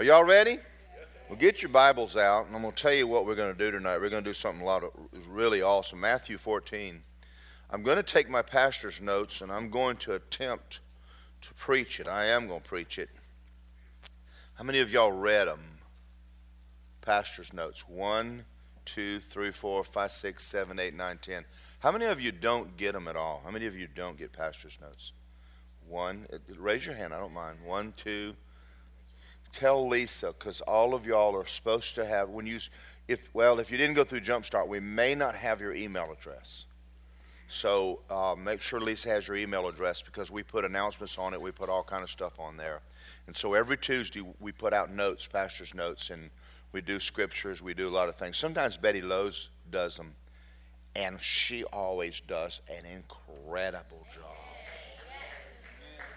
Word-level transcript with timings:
Are 0.00 0.02
y'all 0.02 0.24
ready? 0.24 0.56
Well, 1.28 1.38
get 1.38 1.60
your 1.60 1.68
Bibles 1.68 2.16
out, 2.16 2.46
and 2.46 2.56
I'm 2.56 2.62
going 2.62 2.72
to 2.72 2.82
tell 2.82 2.94
you 2.94 3.06
what 3.06 3.26
we're 3.26 3.34
going 3.34 3.52
to 3.52 3.58
do 3.58 3.70
tonight. 3.70 3.98
We're 3.98 4.08
going 4.08 4.24
to 4.24 4.30
do 4.30 4.32
something 4.32 4.62
a 4.62 4.64
lot 4.64 4.82
of 4.82 4.92
really 5.28 5.60
awesome. 5.60 6.00
Matthew 6.00 6.38
14. 6.38 7.02
I'm 7.68 7.82
going 7.82 7.98
to 7.98 8.02
take 8.02 8.30
my 8.30 8.40
pastor's 8.40 8.98
notes, 8.98 9.42
and 9.42 9.52
I'm 9.52 9.68
going 9.68 9.98
to 9.98 10.14
attempt 10.14 10.80
to 11.42 11.52
preach 11.52 12.00
it. 12.00 12.08
I 12.08 12.24
am 12.28 12.48
going 12.48 12.62
to 12.62 12.66
preach 12.66 12.98
it. 12.98 13.10
How 14.54 14.64
many 14.64 14.80
of 14.80 14.90
y'all 14.90 15.12
read 15.12 15.48
them? 15.48 15.60
Pastor's 17.02 17.52
notes. 17.52 17.86
One, 17.86 18.46
two, 18.86 19.20
three, 19.20 19.50
four, 19.50 19.84
five, 19.84 20.12
six, 20.12 20.44
seven, 20.44 20.78
eight, 20.78 20.94
nine, 20.94 21.18
ten. 21.20 21.44
How 21.80 21.92
many 21.92 22.06
of 22.06 22.22
you 22.22 22.32
don't 22.32 22.74
get 22.78 22.94
them 22.94 23.06
at 23.06 23.16
all? 23.16 23.42
How 23.44 23.50
many 23.50 23.66
of 23.66 23.76
you 23.76 23.86
don't 23.86 24.16
get 24.16 24.32
pastor's 24.32 24.78
notes? 24.80 25.12
One. 25.86 26.26
Uh, 26.32 26.38
raise 26.56 26.86
your 26.86 26.94
hand. 26.94 27.12
I 27.12 27.18
don't 27.18 27.34
mind. 27.34 27.58
One, 27.66 27.92
two 27.98 28.34
tell 29.52 29.88
Lisa 29.88 30.34
because 30.38 30.60
all 30.62 30.94
of 30.94 31.06
y'all 31.06 31.36
are 31.36 31.46
supposed 31.46 31.94
to 31.96 32.06
have 32.06 32.28
when 32.28 32.46
you 32.46 32.58
if 33.08 33.28
well 33.34 33.58
if 33.58 33.70
you 33.70 33.76
didn't 33.76 33.94
go 33.94 34.04
through 34.04 34.20
Jumpstart, 34.20 34.68
we 34.68 34.80
may 34.80 35.14
not 35.14 35.34
have 35.34 35.60
your 35.60 35.74
email 35.74 36.06
address. 36.12 36.66
So 37.48 38.00
uh, 38.08 38.36
make 38.38 38.60
sure 38.60 38.80
Lisa 38.80 39.08
has 39.08 39.26
your 39.26 39.36
email 39.36 39.66
address 39.66 40.02
because 40.02 40.30
we 40.30 40.44
put 40.44 40.64
announcements 40.64 41.18
on 41.18 41.34
it. 41.34 41.40
We 41.40 41.50
put 41.50 41.68
all 41.68 41.82
kind 41.82 42.02
of 42.02 42.10
stuff 42.10 42.38
on 42.38 42.56
there, 42.56 42.80
and 43.26 43.36
so 43.36 43.54
every 43.54 43.76
Tuesday 43.76 44.22
we 44.38 44.52
put 44.52 44.72
out 44.72 44.92
notes, 44.92 45.26
pastors' 45.26 45.74
notes, 45.74 46.10
and 46.10 46.30
we 46.72 46.80
do 46.80 47.00
scriptures. 47.00 47.60
We 47.60 47.74
do 47.74 47.88
a 47.88 47.90
lot 47.90 48.08
of 48.08 48.14
things. 48.14 48.36
Sometimes 48.36 48.76
Betty 48.76 49.02
Lowe's 49.02 49.50
does 49.72 49.96
them, 49.96 50.14
and 50.94 51.20
she 51.20 51.64
always 51.64 52.20
does 52.20 52.60
an 52.68 52.84
incredible 52.86 54.06
job. 54.14 54.24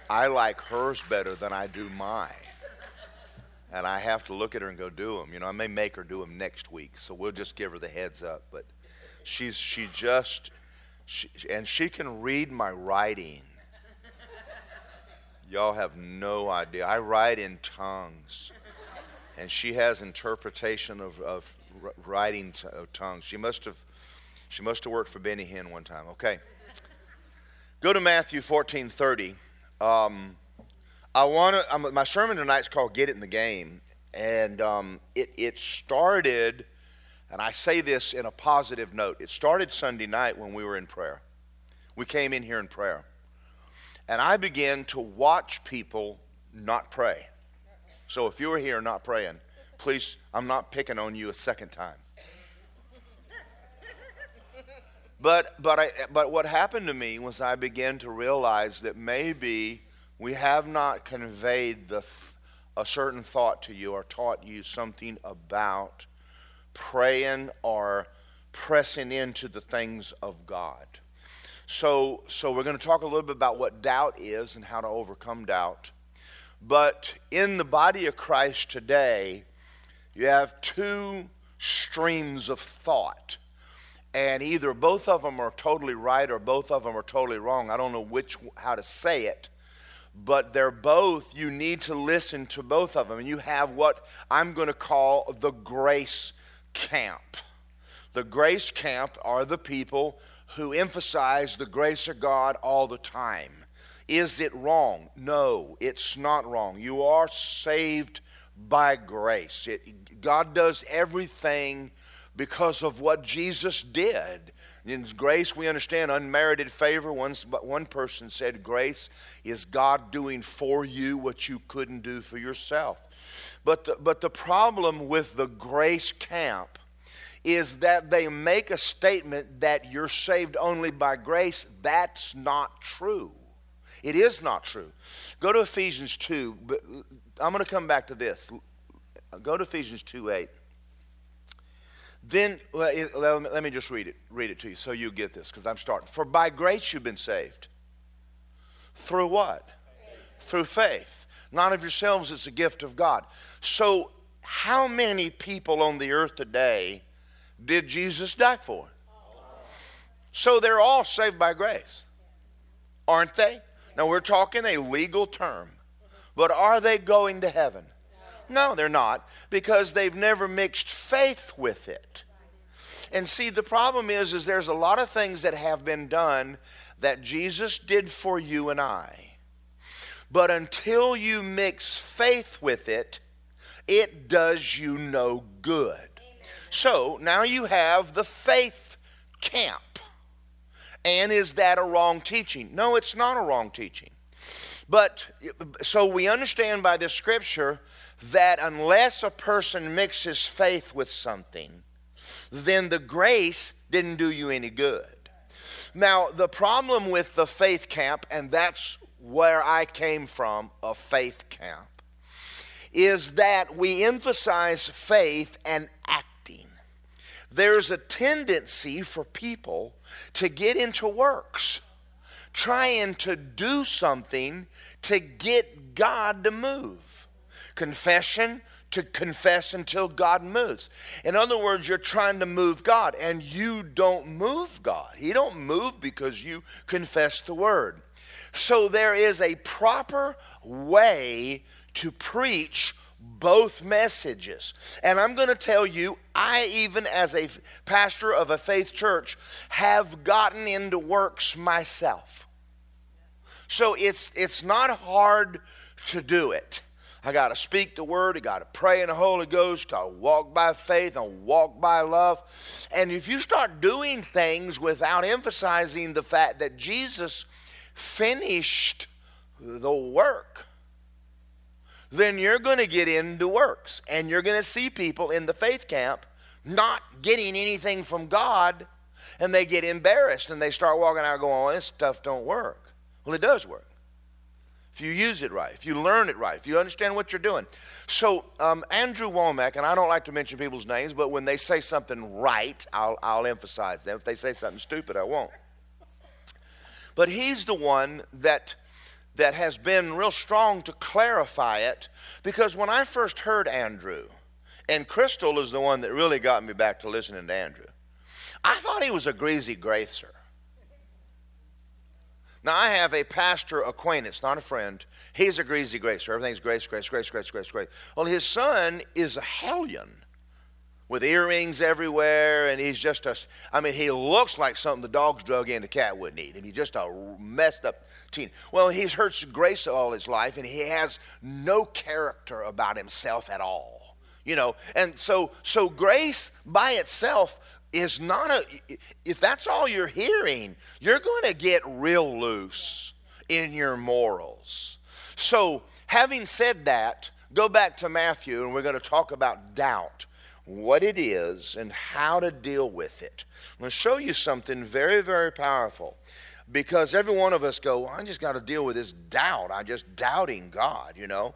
I 0.10 0.28
like 0.28 0.62
hers 0.62 1.04
better 1.10 1.34
than 1.34 1.52
I 1.52 1.66
do 1.66 1.90
mine 1.98 2.30
and 3.74 3.88
I 3.88 4.00
have 4.00 4.24
to 4.26 4.34
look 4.34 4.54
at 4.54 4.62
her 4.62 4.70
and 4.70 4.78
go 4.78 4.90
do 4.90 5.18
them. 5.18 5.34
You 5.34 5.40
know, 5.40 5.48
I 5.48 5.52
may 5.52 5.68
make 5.68 5.96
her 5.96 6.04
do 6.04 6.20
them 6.20 6.38
next 6.38 6.72
week, 6.72 6.92
so 6.98 7.14
we'll 7.14 7.32
just 7.32 7.56
give 7.56 7.72
her 7.72 7.80
the 7.80 7.88
heads 7.90 8.22
up. 8.22 8.44
But 8.52 8.66
she's 9.24 9.58
she 9.58 9.90
just 9.92 10.52
she, 11.06 11.30
and 11.50 11.68
she 11.68 11.90
can 11.90 12.22
read 12.22 12.52
my 12.52 12.72
writing. 12.72 13.42
Y'all 15.50 15.74
have 15.74 15.98
no 15.98 16.50
idea. 16.50 16.86
I 16.86 17.00
write 17.00 17.40
in 17.40 17.60
tongues, 17.62 18.52
and 19.38 19.52
she 19.52 19.74
has 19.74 20.02
interpretation 20.02 21.00
of, 21.00 21.20
of 21.20 21.54
writing 22.06 22.52
t- 22.52 22.68
of 22.68 22.94
tongues. 22.94 23.24
She 23.24 23.38
must 23.38 23.66
have 23.66 23.78
she 24.50 24.62
must 24.62 24.84
have 24.84 24.94
worked 24.94 25.10
for 25.10 25.20
Benny 25.20 25.46
Hinn 25.46 25.72
one 25.72 25.84
time. 25.84 26.06
Okay, 26.12 26.38
go 27.82 27.92
to 27.92 28.00
Matthew 28.00 28.42
fourteen 28.42 28.88
thirty. 28.88 29.36
Um, 29.82 30.38
I 31.16 31.26
want 31.26 31.56
to. 31.56 31.92
My 31.92 32.04
sermon 32.04 32.38
tonight's 32.38 32.68
called 32.68 32.96
"Get 32.96 33.08
It 33.08 33.14
in 33.14 33.20
the 33.20 33.28
Game," 33.28 33.82
and 34.16 34.60
um, 34.60 35.00
it 35.14 35.32
it 35.38 35.60
started, 35.60 36.66
and 37.30 37.40
I 37.40 37.52
say 37.52 37.82
this 37.82 38.14
in 38.14 38.26
a 38.26 38.32
positive 38.32 38.96
note. 38.96 39.18
It 39.20 39.30
started 39.30 39.72
Sunday 39.72 40.08
night 40.08 40.40
when 40.40 40.56
we 40.56 40.64
were 40.64 40.76
in 40.76 40.88
prayer. 40.88 41.22
We 41.96 42.06
came 42.06 42.34
in 42.34 42.42
here 42.42 42.60
in 42.60 42.68
prayer, 42.68 43.06
and 44.08 44.22
I 44.22 44.38
began 44.38 44.86
to 44.86 45.00
watch 45.00 45.64
people 45.64 46.20
not 46.52 46.90
pray. 46.90 47.28
So 48.08 48.26
if 48.26 48.40
you 48.40 48.50
were 48.50 48.58
here 48.58 48.82
not 48.82 49.04
praying, 49.04 49.40
please, 49.78 50.18
I'm 50.34 50.48
not 50.48 50.72
picking 50.72 50.98
on 50.98 51.14
you 51.14 51.30
a 51.30 51.34
second 51.36 51.72
time. 51.72 51.98
But 55.22 55.62
but 55.62 55.80
I 55.80 55.92
but 56.12 56.32
what 56.32 56.48
happened 56.48 56.88
to 56.88 56.94
me 56.96 57.20
was 57.20 57.40
I 57.40 57.56
began 57.56 58.00
to 58.00 58.10
realize 58.10 58.82
that 58.82 58.98
maybe 58.98 59.84
we 60.24 60.36
have 60.36 60.66
not 60.66 61.04
conveyed 61.04 61.88
the, 61.88 62.02
a 62.78 62.86
certain 62.86 63.24
thought 63.24 63.62
to 63.62 63.74
you 63.74 63.92
or 63.92 64.06
taught 64.06 64.42
you 64.42 64.64
something 64.64 65.18
about 65.22 66.06
praying 66.74 67.50
or 67.62 68.08
pressing 68.54 69.12
into 69.12 69.50
the 69.50 69.60
things 69.60 70.14
of 70.24 70.48
God. 70.48 70.86
So, 71.66 72.24
so 72.30 72.54
we're 72.54 72.64
going 72.64 72.78
to 72.78 72.88
talk 72.88 73.02
a 73.02 73.06
little 73.06 73.22
bit 73.22 73.36
about 73.36 73.60
what 73.60 73.82
doubt 73.82 74.18
is 74.18 74.56
and 74.56 74.64
how 74.64 74.80
to 74.80 74.88
overcome 74.88 75.44
doubt. 75.44 75.92
But 76.62 77.16
in 77.30 77.58
the 77.58 77.66
body 77.66 78.06
of 78.06 78.16
Christ 78.16 78.72
today, 78.72 79.44
you 80.14 80.28
have 80.28 80.62
two 80.62 81.30
streams 81.58 82.48
of 82.48 82.62
thought. 82.62 83.36
And 84.14 84.42
either 84.42 84.74
both 84.74 85.10
of 85.10 85.24
them 85.24 85.42
are 85.42 85.54
totally 85.58 85.96
right 85.96 86.32
or 86.32 86.40
both 86.40 86.72
of 86.72 86.84
them 86.84 86.96
are 86.96 87.04
totally 87.04 87.40
wrong. 87.40 87.70
I 87.70 87.76
don't 87.76 87.92
know 87.92 88.00
which 88.00 88.38
how 88.56 88.76
to 88.76 88.84
say 88.84 89.26
it 89.26 89.50
but 90.16 90.54
they're 90.54 90.72
both, 90.72 91.36
you 91.36 91.50
need 91.50 91.82
to 91.82 91.96
listen 91.96 92.46
to 92.48 92.64
both 92.64 92.96
of 92.96 93.08
them. 93.08 93.20
And 93.20 93.28
you 93.28 93.40
have 93.40 93.72
what 93.72 94.06
I'm 94.30 94.54
going 94.54 94.68
to 94.68 94.74
call 94.74 95.36
the 95.40 95.52
grace 95.52 96.34
camp. 96.74 97.38
The 98.14 98.24
grace 98.24 98.70
camp 98.70 99.18
are 99.24 99.44
the 99.44 99.58
people 99.58 100.20
who 100.56 100.72
emphasize 100.72 101.58
the 101.58 101.66
grace 101.66 102.08
of 102.08 102.20
God 102.20 102.56
all 102.62 102.88
the 102.88 102.98
time. 102.98 103.52
Is 104.08 104.40
it 104.40 104.54
wrong? 104.54 105.10
No, 105.16 105.78
it's 105.80 106.18
not 106.18 106.46
wrong. 106.46 106.80
You 106.80 107.04
are 107.04 107.28
saved 107.28 108.22
by 108.56 108.96
grace. 108.96 109.68
It, 109.68 110.22
God 110.22 110.54
does 110.54 110.86
everything 110.90 111.92
because 112.36 112.84
of 112.84 113.00
what 113.00 113.24
Jesus 113.24 113.82
did. 113.82 114.53
In 114.86 115.04
grace, 115.16 115.56
we 115.56 115.70
understand 115.70 116.12
unmerited 116.12 116.70
favor. 116.70 117.12
One, 117.14 117.34
one 117.62 117.86
person 117.86 118.30
said, 118.30 118.64
Grace 118.64 119.10
is 119.44 119.64
God 119.64 120.12
doing 120.12 120.42
for 120.42 120.84
you 120.84 121.18
what 121.18 121.48
you 121.48 121.62
couldn't 121.70 122.02
do 122.02 122.20
for 122.20 122.38
yourself. 122.38 123.60
But 123.64 123.86
the, 123.86 123.98
but 123.98 124.20
the 124.20 124.30
problem 124.30 125.08
with 125.08 125.38
the 125.38 125.48
grace 125.48 126.12
camp 126.12 126.80
is 127.46 127.78
that 127.78 128.10
they 128.10 128.28
make 128.28 128.72
a 128.72 128.78
statement 128.78 129.62
that 129.62 129.92
you're 129.92 130.10
saved 130.10 130.58
only 130.60 130.92
by 130.92 131.16
grace. 131.16 131.66
That's 131.82 132.36
not 132.36 132.82
true. 132.82 133.32
It 134.02 134.18
is 134.18 134.42
not 134.42 134.64
true. 134.66 134.92
Go 135.40 135.54
to 135.54 135.62
Ephesians 135.62 136.18
2. 136.18 136.58
But 136.66 136.82
I'm 137.40 137.54
going 137.54 137.64
to 137.64 137.70
come 137.70 137.88
back 137.88 138.08
to 138.08 138.16
this. 138.16 138.50
Go 139.42 139.56
to 139.58 139.64
Ephesians 139.64 140.04
2 140.04 140.30
8. 140.30 140.50
Then 142.28 142.60
let 142.72 143.64
me 143.64 143.70
just 143.70 143.92
read 143.92 144.08
it, 144.08 144.16
read 144.30 144.50
it 144.50 144.60
to 144.60 144.70
you 144.70 144.76
so 144.76 144.92
you 144.92 145.12
get 145.12 145.34
this 145.34 145.52
because 145.52 145.66
I'm 145.66 145.78
starting. 145.78 146.08
For 146.08 146.24
by 146.24 146.50
grace 146.50 146.94
you've 146.94 147.04
been 147.04 147.18
saved. 147.18 147.68
Through 148.96 149.28
what? 149.28 149.68
Faith. 149.68 150.48
Through 150.48 150.66
faith. 150.66 151.26
Not 151.52 151.74
of 151.74 151.82
yourselves, 151.82 152.32
it's 152.32 152.48
a 152.48 152.52
gift 152.52 152.82
of 152.82 152.96
God. 152.96 153.26
So, 153.62 154.12
how 154.42 154.88
many 154.88 155.30
people 155.30 155.82
on 155.82 155.98
the 155.98 156.12
earth 156.12 156.36
today 156.36 157.02
did 157.64 157.88
Jesus 157.88 158.34
die 158.34 158.58
for? 158.58 158.88
So 160.32 160.60
they're 160.60 160.80
all 160.80 161.04
saved 161.04 161.38
by 161.38 161.54
grace, 161.54 162.04
aren't 163.08 163.36
they? 163.36 163.60
Now 163.96 164.08
we're 164.08 164.20
talking 164.20 164.66
a 164.66 164.78
legal 164.78 165.28
term, 165.28 165.70
but 166.36 166.52
are 166.52 166.82
they 166.82 166.98
going 166.98 167.42
to 167.42 167.50
heaven? 167.50 167.86
No, 168.50 168.76
they're 168.76 168.90
not, 168.90 169.28
because 169.50 169.94
they've 169.94 170.16
never 170.16 170.48
mixed 170.48 170.90
faith 170.90 171.54
with 171.58 171.88
it. 171.88 172.24
And 173.12 173.28
see, 173.28 173.50
the 173.50 173.64
problem 173.64 174.10
is, 174.10 174.34
is 174.34 174.46
there's 174.46 174.68
a 174.68 174.74
lot 174.74 175.00
of 175.00 175.10
things 175.10 175.44
that 175.44 175.54
have 175.54 175.86
been 175.86 176.08
done 176.08 176.58
that 177.00 177.22
Jesus 177.22 177.78
did 177.78 178.10
for 178.10 178.40
you 178.40 178.70
and 178.70 178.82
I. 178.82 179.36
But 180.32 180.50
until 180.50 181.16
you 181.16 181.44
mix 181.44 181.98
faith 181.98 182.58
with 182.60 182.90
it, 182.90 183.20
it 183.88 184.28
does 184.28 184.80
you 184.80 184.98
no 184.98 185.44
good. 185.62 186.10
So 186.70 187.20
now 187.22 187.44
you 187.44 187.66
have 187.66 188.14
the 188.14 188.24
faith 188.24 188.98
camp. 189.42 190.00
And 191.06 191.32
is 191.32 191.54
that 191.54 191.78
a 191.78 191.84
wrong 191.84 192.22
teaching? 192.22 192.70
No, 192.74 192.96
it's 192.96 193.16
not 193.16 193.38
a 193.38 193.42
wrong 193.42 193.70
teaching. 193.70 194.10
But 194.90 195.28
so 195.82 196.06
we 196.06 196.28
understand 196.28 196.82
by 196.82 196.98
this 196.98 197.14
scripture 197.14 197.82
that 198.32 198.60
unless 198.62 199.24
a 199.24 199.30
person 199.30 199.96
mixes 199.96 200.46
faith 200.46 200.96
with 200.96 201.12
something, 201.12 201.84
then 202.52 202.90
the 202.90 203.00
grace 203.00 203.74
didn't 203.92 204.16
do 204.16 204.32
you 204.32 204.50
any 204.50 204.70
good. 204.70 205.06
Now, 205.94 206.30
the 206.30 206.48
problem 206.48 207.10
with 207.10 207.36
the 207.36 207.46
faith 207.46 207.90
camp, 207.90 208.26
and 208.32 208.50
that's 208.50 208.98
where 209.20 209.64
I 209.64 209.86
came 209.86 210.28
from, 210.28 210.72
a 210.82 210.94
faith 210.94 211.50
camp, 211.50 212.02
is 212.92 213.34
that 213.34 213.76
we 213.76 214.04
emphasize 214.04 214.88
faith 214.88 215.58
and 215.66 215.90
acting. 216.08 216.68
There's 217.52 217.92
a 217.92 217.98
tendency 217.98 219.02
for 219.02 219.24
people 219.24 219.94
to 220.34 220.50
get 220.50 220.78
into 220.78 221.08
works, 221.08 221.82
trying 222.54 223.16
to 223.16 223.36
do 223.36 223.86
something 223.86 224.68
to 225.04 225.20
get 225.20 225.96
God 225.96 226.44
to 226.44 226.52
move 226.52 227.13
confession 227.76 228.62
to 228.92 229.04
confess 229.04 229.74
until 229.74 230.08
God 230.08 230.44
moves. 230.44 230.90
In 231.26 231.36
other 231.36 231.58
words, 231.58 231.88
you're 231.88 231.98
trying 231.98 232.40
to 232.40 232.46
move 232.46 232.84
God 232.84 233.16
and 233.16 233.42
you 233.42 233.82
don't 233.82 234.28
move 234.28 234.82
God. 234.84 235.16
He 235.18 235.34
don't 235.34 235.58
move 235.58 236.00
because 236.00 236.44
you 236.44 236.64
confess 236.86 237.42
the 237.42 237.56
word. 237.56 238.02
So 238.54 238.88
there 238.88 239.16
is 239.16 239.42
a 239.42 239.56
proper 239.56 240.38
way 240.64 241.64
to 241.96 242.12
preach 242.12 242.94
both 243.20 243.82
messages. 243.82 244.74
And 245.02 245.20
I'm 245.20 245.34
going 245.34 245.48
to 245.48 245.56
tell 245.56 245.88
you, 245.88 246.20
I, 246.36 246.70
even 246.72 247.08
as 247.08 247.34
a 247.34 247.50
pastor 247.86 248.32
of 248.32 248.50
a 248.50 248.58
faith 248.58 248.94
church, 248.94 249.38
have 249.70 250.24
gotten 250.24 250.68
into 250.68 251.00
works 251.00 251.58
myself. 251.58 252.48
So 253.68 253.96
it's, 253.98 254.32
it's 254.36 254.64
not 254.64 255.00
hard 255.00 255.62
to 256.08 256.22
do 256.22 256.52
it. 256.52 256.82
I 257.26 257.32
got 257.32 257.50
to 257.50 257.56
speak 257.56 257.96
the 257.96 258.04
word. 258.04 258.36
I 258.36 258.42
got 258.42 258.60
to 258.60 258.66
pray 258.78 259.02
in 259.02 259.08
the 259.08 259.16
Holy 259.16 259.46
Ghost. 259.46 259.90
To 259.90 260.08
walk 260.08 260.54
by 260.54 260.74
faith 260.74 261.16
and 261.16 261.46
walk 261.46 261.80
by 261.80 262.02
love. 262.02 262.44
And 262.94 263.12
if 263.12 263.28
you 263.28 263.40
start 263.40 263.80
doing 263.80 264.22
things 264.22 264.80
without 264.80 265.24
emphasizing 265.24 266.14
the 266.14 266.24
fact 266.24 266.60
that 266.60 266.76
Jesus 266.76 267.46
finished 267.94 269.08
the 269.60 269.94
work, 269.94 270.66
then 272.12 272.38
you're 272.38 272.60
going 272.60 272.80
to 272.80 272.88
get 272.88 273.08
into 273.08 273.48
works. 273.48 274.02
And 274.10 274.30
you're 274.30 274.42
going 274.42 274.60
to 274.60 274.64
see 274.64 274.90
people 274.90 275.30
in 275.30 275.46
the 275.46 275.54
faith 275.54 275.88
camp 275.88 276.26
not 276.66 277.02
getting 277.22 277.56
anything 277.56 278.04
from 278.04 278.28
God. 278.28 278.86
And 279.40 279.56
they 279.56 279.66
get 279.66 279.86
embarrassed 279.86 280.50
and 280.50 280.62
they 280.62 280.72
start 280.72 281.00
walking 281.00 281.24
out 281.24 281.40
going, 281.40 281.54
oh, 281.54 281.74
this 281.74 281.86
stuff 281.86 282.22
don't 282.22 282.46
work. 282.46 282.94
Well, 283.24 283.34
it 283.34 283.42
does 283.42 283.66
work 283.66 283.93
if 284.94 285.02
you 285.02 285.12
use 285.12 285.42
it 285.42 285.52
right, 285.52 285.74
if 285.74 285.88
you 285.88 286.00
learn 286.00 286.30
it 286.30 286.38
right, 286.38 286.56
if 286.56 286.68
you 286.68 286.78
understand 286.78 287.16
what 287.16 287.32
you're 287.34 287.40
doing. 287.40 287.66
So, 288.06 288.46
um, 288.60 288.86
Andrew 288.92 289.28
Wommack, 289.28 289.76
and 289.76 289.88
I 289.88 289.96
don't 289.96 290.08
like 290.08 290.26
to 290.26 290.32
mention 290.32 290.60
people's 290.60 290.86
names, 290.86 291.14
but 291.14 291.30
when 291.30 291.46
they 291.46 291.58
say 291.58 291.80
something 291.80 292.36
right, 292.36 292.86
I'll, 292.94 293.18
I'll 293.24 293.48
emphasize 293.48 294.04
them. 294.04 294.16
If 294.18 294.24
they 294.24 294.36
say 294.36 294.54
something 294.54 294.78
stupid, 294.78 295.18
I 295.18 295.24
won't. 295.24 295.50
But 297.16 297.30
he's 297.30 297.66
the 297.66 297.74
one 297.74 298.22
that, 298.34 298.76
that 299.36 299.56
has 299.56 299.80
been 299.80 300.14
real 300.14 300.32
strong 300.32 300.84
to 300.84 300.94
clarify 300.94 301.80
it 301.80 302.08
because 302.44 302.76
when 302.76 302.90
I 302.90 303.04
first 303.04 303.40
heard 303.42 303.68
Andrew, 303.68 304.28
and 304.88 305.08
Crystal 305.08 305.58
is 305.60 305.72
the 305.72 305.80
one 305.80 306.02
that 306.02 306.14
really 306.14 306.40
got 306.40 306.64
me 306.64 306.74
back 306.74 307.00
to 307.00 307.10
listening 307.10 307.48
to 307.48 307.54
Andrew, 307.54 307.88
I 308.64 308.76
thought 308.76 309.02
he 309.02 309.12
was 309.12 309.26
a 309.26 309.34
greasy 309.34 309.76
gracer. 309.76 310.33
Now, 312.64 312.76
I 312.76 312.90
have 312.90 313.14
a 313.14 313.24
pastor 313.24 313.82
acquaintance, 313.82 314.42
not 314.42 314.58
a 314.58 314.62
friend. 314.62 315.06
He's 315.34 315.60
a 315.60 315.64
greasy 315.64 316.00
gracer. 316.00 316.34
Everything's 316.34 316.62
grace, 316.62 316.88
grace, 316.88 317.10
grace, 317.10 317.30
grace, 317.30 317.52
grace, 317.52 317.72
grace. 317.72 317.88
Well, 318.16 318.26
his 318.26 318.46
son 318.46 319.02
is 319.16 319.36
a 319.36 319.42
hellion 319.42 320.24
with 321.10 321.24
earrings 321.24 321.82
everywhere, 321.82 322.70
and 322.70 322.80
he's 322.80 323.00
just 323.00 323.26
a, 323.26 323.38
I 323.74 323.82
mean, 323.82 323.94
he 323.94 324.10
looks 324.12 324.58
like 324.58 324.78
something 324.78 325.02
the 325.02 325.10
dogs 325.10 325.44
drug 325.44 325.70
in 325.70 325.82
the 325.82 325.88
cat 325.90 326.18
wouldn't 326.18 326.40
eat. 326.40 326.56
And 326.56 326.66
he's 326.66 326.76
just 326.76 326.96
a 326.96 327.36
messed 327.38 327.84
up 327.84 328.06
teen. 328.32 328.50
Well, 328.72 328.90
he's 328.90 329.14
heard 329.14 329.36
grace 329.52 329.86
all 329.86 330.14
his 330.14 330.30
life, 330.30 330.56
and 330.56 330.66
he 330.66 330.88
has 330.88 331.20
no 331.42 331.84
character 331.84 332.62
about 332.62 332.98
himself 332.98 333.50
at 333.50 333.60
all. 333.60 334.18
You 334.46 334.58
know, 334.58 334.76
and 334.94 335.18
so 335.18 335.52
so 335.64 335.90
grace 335.90 336.52
by 336.66 336.92
itself 336.92 337.62
is 337.94 338.20
not 338.20 338.52
a, 338.52 338.66
if 339.24 339.40
that's 339.40 339.68
all 339.68 339.88
you're 339.88 340.08
hearing, 340.08 340.76
you're 341.00 341.20
going 341.20 341.44
to 341.44 341.54
get 341.54 341.82
real 341.86 342.40
loose 342.40 343.14
in 343.48 343.72
your 343.72 343.96
morals. 343.96 344.98
So, 345.36 345.84
having 346.08 346.46
said 346.46 346.86
that, 346.86 347.32
go 347.54 347.70
back 347.70 347.98
to 347.98 348.10
Matthew 348.10 348.64
and 348.64 348.74
we're 348.74 348.82
going 348.82 349.00
to 349.00 349.00
talk 349.00 349.32
about 349.32 349.76
doubt, 349.76 350.26
what 350.66 351.04
it 351.04 351.20
is, 351.20 351.76
and 351.76 351.92
how 351.92 352.40
to 352.40 352.52
deal 352.52 352.90
with 352.90 353.22
it. 353.22 353.46
I'm 353.74 353.80
going 353.80 353.90
to 353.90 353.96
show 353.96 354.18
you 354.18 354.34
something 354.34 354.84
very, 354.84 355.22
very 355.22 355.52
powerful 355.52 356.18
because 356.72 357.14
every 357.14 357.36
one 357.36 357.54
of 357.54 357.64
us 357.64 357.80
go, 357.80 358.00
well, 358.00 358.16
I 358.18 358.24
just 358.24 358.42
got 358.42 358.54
to 358.54 358.62
deal 358.62 358.86
with 358.86 358.96
this 358.96 359.12
doubt. 359.12 359.70
I'm 359.72 359.86
just 359.86 360.16
doubting 360.16 360.70
God, 360.70 361.14
you 361.16 361.28
know. 361.28 361.54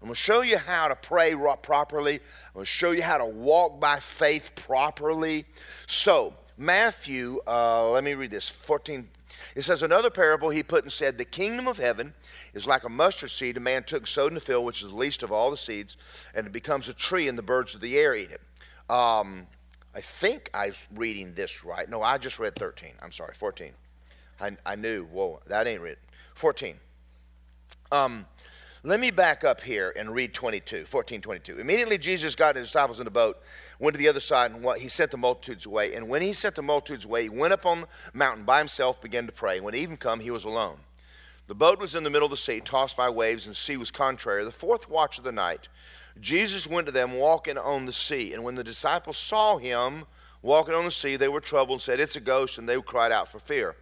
I'm 0.00 0.06
going 0.06 0.14
to 0.14 0.20
show 0.20 0.40
you 0.40 0.56
how 0.56 0.88
to 0.88 0.96
pray 0.96 1.34
properly. 1.62 2.14
I'm 2.14 2.54
going 2.54 2.64
to 2.64 2.70
show 2.70 2.92
you 2.92 3.02
how 3.02 3.18
to 3.18 3.26
walk 3.26 3.80
by 3.80 4.00
faith 4.00 4.52
properly. 4.54 5.44
So, 5.86 6.34
Matthew, 6.56 7.40
uh, 7.46 7.90
let 7.90 8.02
me 8.02 8.14
read 8.14 8.30
this 8.30 8.48
14. 8.48 9.08
It 9.54 9.62
says, 9.62 9.82
Another 9.82 10.08
parable 10.08 10.48
he 10.48 10.62
put 10.62 10.84
and 10.84 10.92
said, 10.92 11.18
The 11.18 11.26
kingdom 11.26 11.68
of 11.68 11.78
heaven 11.78 12.14
is 12.54 12.66
like 12.66 12.84
a 12.84 12.88
mustard 12.88 13.30
seed 13.30 13.58
a 13.58 13.60
man 13.60 13.84
took 13.84 14.06
sowed 14.06 14.28
in 14.28 14.34
the 14.34 14.40
field, 14.40 14.64
which 14.64 14.82
is 14.82 14.88
the 14.88 14.96
least 14.96 15.22
of 15.22 15.30
all 15.30 15.50
the 15.50 15.58
seeds, 15.58 15.98
and 16.34 16.46
it 16.46 16.52
becomes 16.52 16.88
a 16.88 16.94
tree, 16.94 17.28
and 17.28 17.36
the 17.36 17.42
birds 17.42 17.74
of 17.74 17.82
the 17.82 17.98
air 17.98 18.14
eat 18.14 18.30
it. 18.30 18.40
Um, 18.90 19.48
I 19.94 20.00
think 20.00 20.48
I 20.54 20.68
was 20.68 20.86
reading 20.94 21.34
this 21.34 21.62
right. 21.64 21.88
No, 21.88 22.00
I 22.02 22.16
just 22.16 22.38
read 22.38 22.54
13. 22.54 22.92
I'm 23.02 23.12
sorry, 23.12 23.34
14. 23.34 23.72
I, 24.40 24.56
I 24.64 24.76
knew, 24.76 25.04
whoa, 25.04 25.40
that 25.46 25.66
ain't 25.66 25.82
written. 25.82 26.02
14. 26.34 26.76
Um, 27.92 28.26
let 28.82 28.98
me 28.98 29.10
back 29.10 29.44
up 29.44 29.60
here 29.60 29.92
and 29.94 30.14
read 30.14 30.32
22, 30.32 30.84
14, 30.84 31.20
22. 31.20 31.58
Immediately 31.58 31.98
Jesus 31.98 32.34
got 32.34 32.56
his 32.56 32.68
disciples 32.68 32.98
in 32.98 33.04
the 33.04 33.10
boat, 33.10 33.38
went 33.78 33.94
to 33.94 33.98
the 33.98 34.08
other 34.08 34.20
side, 34.20 34.52
and 34.52 34.64
he 34.78 34.88
sent 34.88 35.10
the 35.10 35.18
multitudes 35.18 35.66
away. 35.66 35.94
And 35.94 36.08
when 36.08 36.22
he 36.22 36.32
sent 36.32 36.54
the 36.54 36.62
multitudes 36.62 37.04
away, 37.04 37.24
he 37.24 37.28
went 37.28 37.52
up 37.52 37.66
on 37.66 37.82
the 37.82 37.86
mountain 38.14 38.44
by 38.44 38.58
himself, 38.58 39.02
began 39.02 39.26
to 39.26 39.32
pray. 39.32 39.60
When 39.60 39.74
even 39.74 39.98
come, 39.98 40.20
he 40.20 40.30
was 40.30 40.44
alone. 40.44 40.78
The 41.46 41.54
boat 41.54 41.78
was 41.78 41.94
in 41.94 42.04
the 42.04 42.10
middle 42.10 42.26
of 42.26 42.30
the 42.30 42.38
sea, 42.38 42.60
tossed 42.60 42.96
by 42.96 43.10
waves, 43.10 43.44
and 43.44 43.54
the 43.54 43.58
sea 43.58 43.76
was 43.76 43.90
contrary. 43.90 44.44
The 44.44 44.50
fourth 44.50 44.88
watch 44.88 45.18
of 45.18 45.24
the 45.24 45.32
night, 45.32 45.68
Jesus 46.18 46.66
went 46.66 46.86
to 46.86 46.92
them 46.92 47.14
walking 47.14 47.58
on 47.58 47.84
the 47.84 47.92
sea. 47.92 48.32
And 48.32 48.44
when 48.44 48.54
the 48.54 48.64
disciples 48.64 49.18
saw 49.18 49.58
him 49.58 50.06
walking 50.40 50.74
on 50.74 50.86
the 50.86 50.90
sea, 50.90 51.16
they 51.16 51.28
were 51.28 51.40
troubled 51.40 51.76
and 51.76 51.82
said, 51.82 52.00
It's 52.00 52.16
a 52.16 52.20
ghost, 52.20 52.56
and 52.56 52.66
they 52.66 52.80
cried 52.80 53.12
out 53.12 53.28
for 53.28 53.40
fear. 53.40 53.76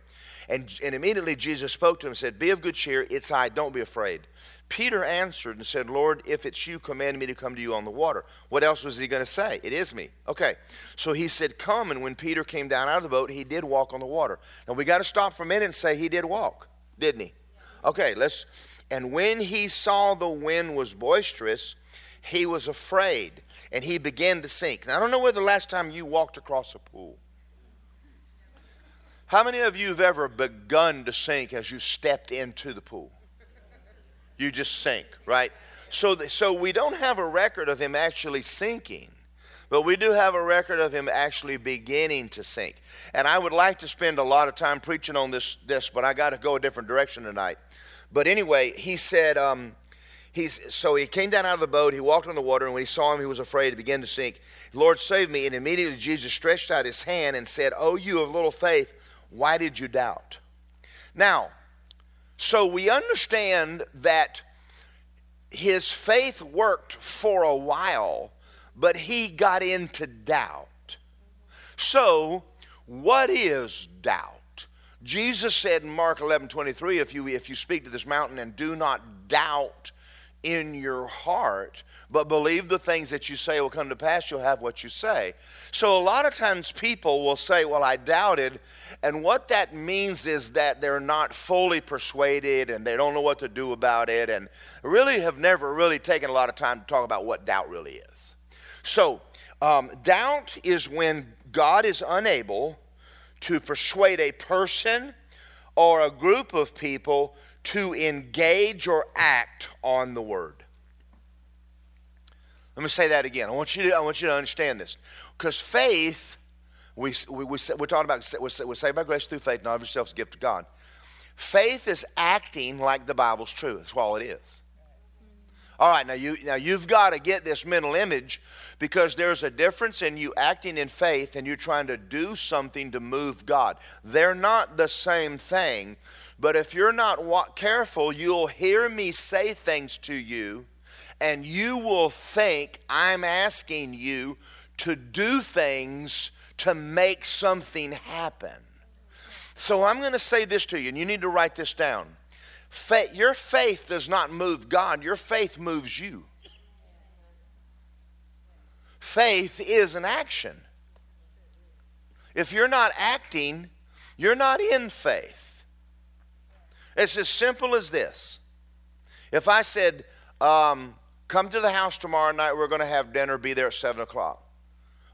And, 0.49 0.73
and 0.83 0.95
immediately 0.95 1.37
Jesus 1.37 1.73
spoke 1.73 2.01
to 2.01 2.07
him 2.07 2.13
and 2.13 2.17
said, 2.17 2.39
Be 2.39 2.51
of 2.51 2.63
good 2.63 2.75
cheer, 2.75 3.07
it's 3.11 3.31
I, 3.31 3.49
don't 3.51 3.75
be 3.75 3.81
afraid. 3.81 4.23
Peter 4.69 5.03
answered 5.03 5.57
and 5.57 5.65
said, 5.65 5.89
Lord, 5.89 6.23
if 6.27 6.45
it's 6.45 6.67
you, 6.67 6.79
command 6.79 7.19
me 7.19 7.27
to 7.27 7.35
come 7.35 7.55
to 7.55 7.61
you 7.61 7.75
on 7.75 7.85
the 7.85 7.91
water. 7.91 8.25
What 8.51 8.63
else 8.63 8.85
was 8.85 8.99
he 8.99 9.09
going 9.09 9.23
to 9.23 9.27
say? 9.27 9.61
It 9.63 9.73
is 9.73 9.95
me. 9.95 10.11
Okay. 10.27 10.57
So 10.95 11.13
he 11.13 11.27
said, 11.27 11.59
Come. 11.59 11.91
And 11.91 12.03
when 12.03 12.15
Peter 12.15 12.45
came 12.45 12.69
down 12.69 12.89
out 12.89 12.99
of 12.99 13.03
the 13.03 13.09
boat, 13.09 13.31
he 13.31 13.45
did 13.45 13.65
walk 13.65 13.95
on 13.95 14.01
the 14.01 14.07
water. 14.07 14.39
Now 14.67 14.75
we 14.75 14.85
got 14.85 14.99
to 14.99 15.05
stop 15.05 15.33
for 15.33 15.45
a 15.45 15.47
minute 15.47 15.65
and 15.65 15.75
say 15.75 15.97
he 15.97 16.09
did 16.09 16.25
walk, 16.25 16.69
didn't 16.99 17.23
he? 17.23 17.33
Okay, 17.85 18.15
let's. 18.15 18.45
And 18.91 19.13
when 19.13 19.41
he 19.41 19.69
saw 19.69 20.15
the 20.15 20.29
wind 20.29 20.77
was 20.77 20.95
boisterous, 20.95 21.75
he 22.21 22.45
was 22.45 22.69
afraid 22.69 23.43
and 23.73 23.85
he 23.85 23.99
began 23.99 24.43
to 24.43 24.49
sink. 24.49 24.87
Now 24.87 24.97
I 24.97 25.01
don't 25.01 25.11
know 25.11 25.19
where 25.19 25.33
the 25.33 25.41
last 25.41 25.71
time 25.71 25.91
you 25.91 26.05
walked 26.05 26.37
across 26.37 26.75
a 26.75 26.79
pool. 26.79 27.17
How 29.27 29.45
many 29.45 29.61
of 29.61 29.77
you 29.77 29.89
have 29.89 30.01
ever 30.01 30.27
begun 30.27 31.05
to 31.05 31.13
sink 31.13 31.53
as 31.53 31.71
you 31.71 31.79
stepped 31.79 32.33
into 32.33 32.73
the 32.73 32.81
pool? 32.81 33.13
You 34.39 34.51
just 34.53 34.79
sink, 34.79 35.07
right? 35.27 35.53
So, 35.91 36.15
th- 36.15 36.31
so 36.31 36.53
we 36.53 36.73
don't 36.73 36.97
have 36.97 37.19
a 37.19 37.27
record 37.27 37.69
of 37.69 37.81
him 37.81 37.95
actually 37.95 38.43
sinking, 38.43 39.11
but 39.69 39.83
we 39.83 39.97
do 39.97 40.13
have 40.13 40.35
a 40.35 40.43
record 40.43 40.81
of 40.81 40.95
him 40.95 41.09
actually 41.13 41.57
beginning 41.57 42.29
to 42.31 42.43
sink. 42.43 42.77
And 43.13 43.27
I 43.27 43.39
would 43.39 43.53
like 43.53 43.79
to 43.79 43.89
spend 43.89 44.19
a 44.19 44.23
lot 44.23 44.49
of 44.49 44.55
time 44.55 44.81
preaching 44.81 45.17
on 45.17 45.31
this, 45.31 45.57
this 45.67 45.91
but 45.91 46.05
I 46.05 46.15
got 46.15 46.31
to 46.31 46.39
go 46.39 46.57
a 46.57 46.61
different 46.61 46.89
direction 46.89 47.25
tonight. 47.25 47.59
But 48.13 48.27
anyway, 48.27 48.73
he 48.73 48.97
said, 48.97 49.37
um, 49.37 49.73
he's, 50.33 50.75
so 50.75 50.95
he 50.95 51.07
came 51.07 51.31
down 51.31 51.45
out 51.45 51.55
of 51.55 51.61
the 51.61 51.67
boat, 51.67 51.93
he 51.93 52.01
walked 52.01 52.27
on 52.27 52.35
the 52.35 52.41
water, 52.41 52.65
and 52.65 52.73
when 52.73 52.83
he 52.83 52.87
saw 52.87 53.13
him, 53.13 53.21
he 53.21 53.27
was 53.27 53.39
afraid, 53.39 53.71
he 53.71 53.77
began 53.77 54.01
to 54.01 54.07
sink. 54.07 54.41
Lord, 54.73 54.99
save 54.99 55.31
me. 55.31 55.47
And 55.47 55.55
immediately 55.55 55.99
Jesus 55.99 56.33
stretched 56.33 56.71
out 56.71 56.87
his 56.87 57.03
hand 57.03 57.37
and 57.37 57.47
said, 57.47 57.73
Oh, 57.77 57.97
you 57.97 58.23
of 58.23 58.31
little 58.31 58.51
faith, 58.51 58.95
why 59.31 59.59
did 59.59 59.79
you 59.79 59.89
doubt? 59.89 60.39
Now, 61.15 61.51
so 62.39 62.65
we 62.65 62.89
understand 62.89 63.83
that 63.93 64.43
his 65.51 65.91
faith 65.91 66.41
worked 66.41 66.95
for 66.95 67.43
a 67.43 67.55
while, 67.55 68.31
but 68.77 68.97
he 68.97 69.29
got 69.29 69.63
into 69.63 70.07
doubt. 70.07 70.97
So, 71.77 72.45
what 72.87 73.29
is 73.29 73.89
doubt? 74.03 74.69
Jesus 75.03 75.57
said 75.57 75.83
in 75.83 75.91
Mark 75.91 76.21
11 76.21 76.47
23, 76.47 76.99
if 76.99 77.13
you, 77.13 77.27
if 77.27 77.49
you 77.49 77.57
speak 77.57 77.85
to 77.85 77.91
this 77.91 78.07
mountain 78.07 78.39
and 78.39 78.55
do 78.55 78.77
not 78.77 79.27
doubt 79.27 79.91
in 80.43 80.75
your 80.75 81.07
heart, 81.07 81.83
but 82.11 82.29
believe 82.29 82.69
the 82.69 82.79
things 82.79 83.11
that 83.11 83.29
you 83.29 83.37
say 83.37 83.61
will 83.61 83.71
come 83.71 83.89
to 83.89 83.97
pass, 83.97 84.31
you'll 84.31 84.41
have 84.41 84.61
what 84.61 84.83
you 84.83 84.89
say. 84.89 85.35
So, 85.73 86.01
a 86.01 86.03
lot 86.03 86.27
of 86.27 86.35
times 86.35 86.71
people 86.73 87.25
will 87.25 87.37
say, 87.37 87.65
Well, 87.65 87.83
I 87.83 87.97
doubted. 87.97 88.61
And 89.03 89.23
what 89.23 89.49
that 89.49 89.75
means 89.75 90.27
is 90.27 90.53
that 90.53 90.81
they're 90.81 91.01
not 91.01 91.33
fully 91.33 91.81
persuaded 91.81 92.71
and 92.71 92.87
they 92.87 92.97
don't 92.97 93.15
know 93.15 93.21
what 93.21 93.41
to 93.41 93.49
do 93.49 93.73
about 93.73 94.09
it 94.09 94.31
and 94.31 94.49
really 94.83 95.21
have 95.21 95.39
never 95.39 95.75
really 95.75 95.99
taken 95.99 96.31
a 96.31 96.33
lot 96.33 96.49
of 96.49 96.55
time 96.55 96.81
to 96.81 96.87
talk 96.87 97.05
about 97.05 97.25
what 97.25 97.45
doubt 97.45 97.69
really 97.69 98.01
is. 98.13 98.37
So, 98.83 99.21
um, 99.61 99.91
doubt 100.03 100.57
is 100.63 100.89
when 100.89 101.35
God 101.51 101.85
is 101.85 102.03
unable 102.07 102.79
to 103.41 103.61
persuade 103.61 104.21
a 104.21 104.33
person 104.33 105.15
or 105.77 106.01
a 106.01 106.11
group 106.11 106.55
of 106.55 106.75
people 106.75 107.37
to 107.69 107.95
engage 107.95 108.89
or 108.89 109.07
act 109.15 109.69
on 109.83 110.15
the 110.15 110.23
word. 110.23 110.65
Let 112.75 112.83
me 112.83 112.89
say 112.89 113.09
that 113.09 113.27
again. 113.27 113.51
I 113.51 113.53
want 113.53 113.77
you 113.77 113.83
to, 113.85 113.97
I 113.97 114.01
want 114.01 114.23
you 114.23 114.29
to 114.29 114.35
understand 114.35 114.81
this. 114.81 114.97
Because 115.37 115.61
faith, 115.61 116.39
we, 116.97 117.13
we, 117.29 117.45
we, 117.45 117.59
we're 117.79 117.87
talking 117.87 118.07
about, 118.07 118.35
we're, 118.41 118.49
saved 118.75 118.95
by 118.95 119.05
grace 119.05 119.27
through 119.27 119.41
faith, 119.41 119.63
not 119.65 119.75
of 119.75 119.81
yourselves, 119.83 120.15
gift 120.15 120.37
of 120.37 120.41
God. 120.41 120.65
Faith 121.37 121.89
is 121.89 122.07
acting 122.17 122.79
like 122.79 123.07
the 123.07 123.15
Bible's 123.15 123.53
true. 123.53 123.77
That's 123.77 123.93
all 123.93 124.17
it 124.17 124.23
is. 124.23 124.63
All 125.81 125.91
right, 125.91 126.05
now 126.05 126.15
you 126.15 126.37
now 126.43 126.57
you've 126.57 126.89
got 126.89 127.13
to 127.13 127.21
get 127.21 127.45
this 127.45 127.65
mental 127.65 127.95
image 127.95 128.43
because 128.81 129.15
there's 129.15 129.45
a 129.45 129.51
difference 129.51 130.03
in 130.03 130.17
you 130.17 130.35
acting 130.37 130.77
in 130.77 130.89
faith 130.89 131.37
and 131.37 131.47
you 131.47 131.55
trying 131.55 131.87
to 131.87 131.97
do 131.97 132.35
something 132.35 132.91
to 132.91 132.99
move 132.99 133.47
God. 133.47 133.77
They're 134.03 134.35
not 134.35 134.77
the 134.77 134.89
same 134.89 135.39
thing, 135.39 135.97
but 136.39 136.57
if 136.57 136.75
you're 136.75 136.93
not 136.93 137.57
careful, 137.57 138.13
you'll 138.13 138.47
hear 138.47 138.89
me 138.89 139.13
say 139.13 139.55
things 139.55 139.99
to 139.99 140.15
you 140.15 140.67
and 141.21 141.45
you 141.45 141.77
will 141.79 142.11
think 142.11 142.81
I'm 142.89 143.25
asking 143.25 143.95
you 143.95 144.39
to 144.79 144.95
do 144.95 145.41
things 145.41 146.31
to 146.59 146.75
make 146.75 147.25
something 147.25 147.93
happen. 147.93 148.65
So 149.55 149.83
I'm 149.83 150.01
going 150.01 150.13
to 150.13 150.19
say 150.19 150.45
this 150.45 150.67
to 150.67 150.81
you, 150.81 150.89
and 150.89 150.99
you 150.99 151.05
need 151.05 151.23
to 151.23 151.29
write 151.29 151.57
this 151.57 151.75
down. 151.75 152.17
Faith, 152.69 153.15
your 153.15 153.35
faith 153.35 153.87
does 153.89 154.09
not 154.09 154.31
move 154.31 154.69
God, 154.69 155.03
your 155.03 155.17
faith 155.17 155.59
moves 155.59 155.99
you. 155.99 156.25
Faith 159.01 159.61
is 159.61 159.95
an 159.95 160.05
action. 160.05 160.61
If 162.35 162.53
you're 162.53 162.69
not 162.69 162.93
acting, 162.97 163.71
you're 164.17 164.37
not 164.37 164.61
in 164.61 164.91
faith. 164.91 165.48
It's 166.99 167.17
as 167.17 167.31
simple 167.31 167.75
as 167.75 167.91
this. 167.91 168.41
If 169.33 169.49
I 169.49 169.63
said, 169.63 170.05
um, 170.41 170.95
Come 171.29 171.51
to 171.51 171.61
the 171.61 171.71
house 171.71 171.99
tomorrow 171.99 172.33
night, 172.33 172.57
we're 172.57 172.69
going 172.69 172.81
to 172.81 172.87
have 172.87 173.13
dinner, 173.13 173.37
be 173.37 173.53
there 173.53 173.67
at 173.67 173.75
7 173.75 174.01
o'clock. 174.01 174.43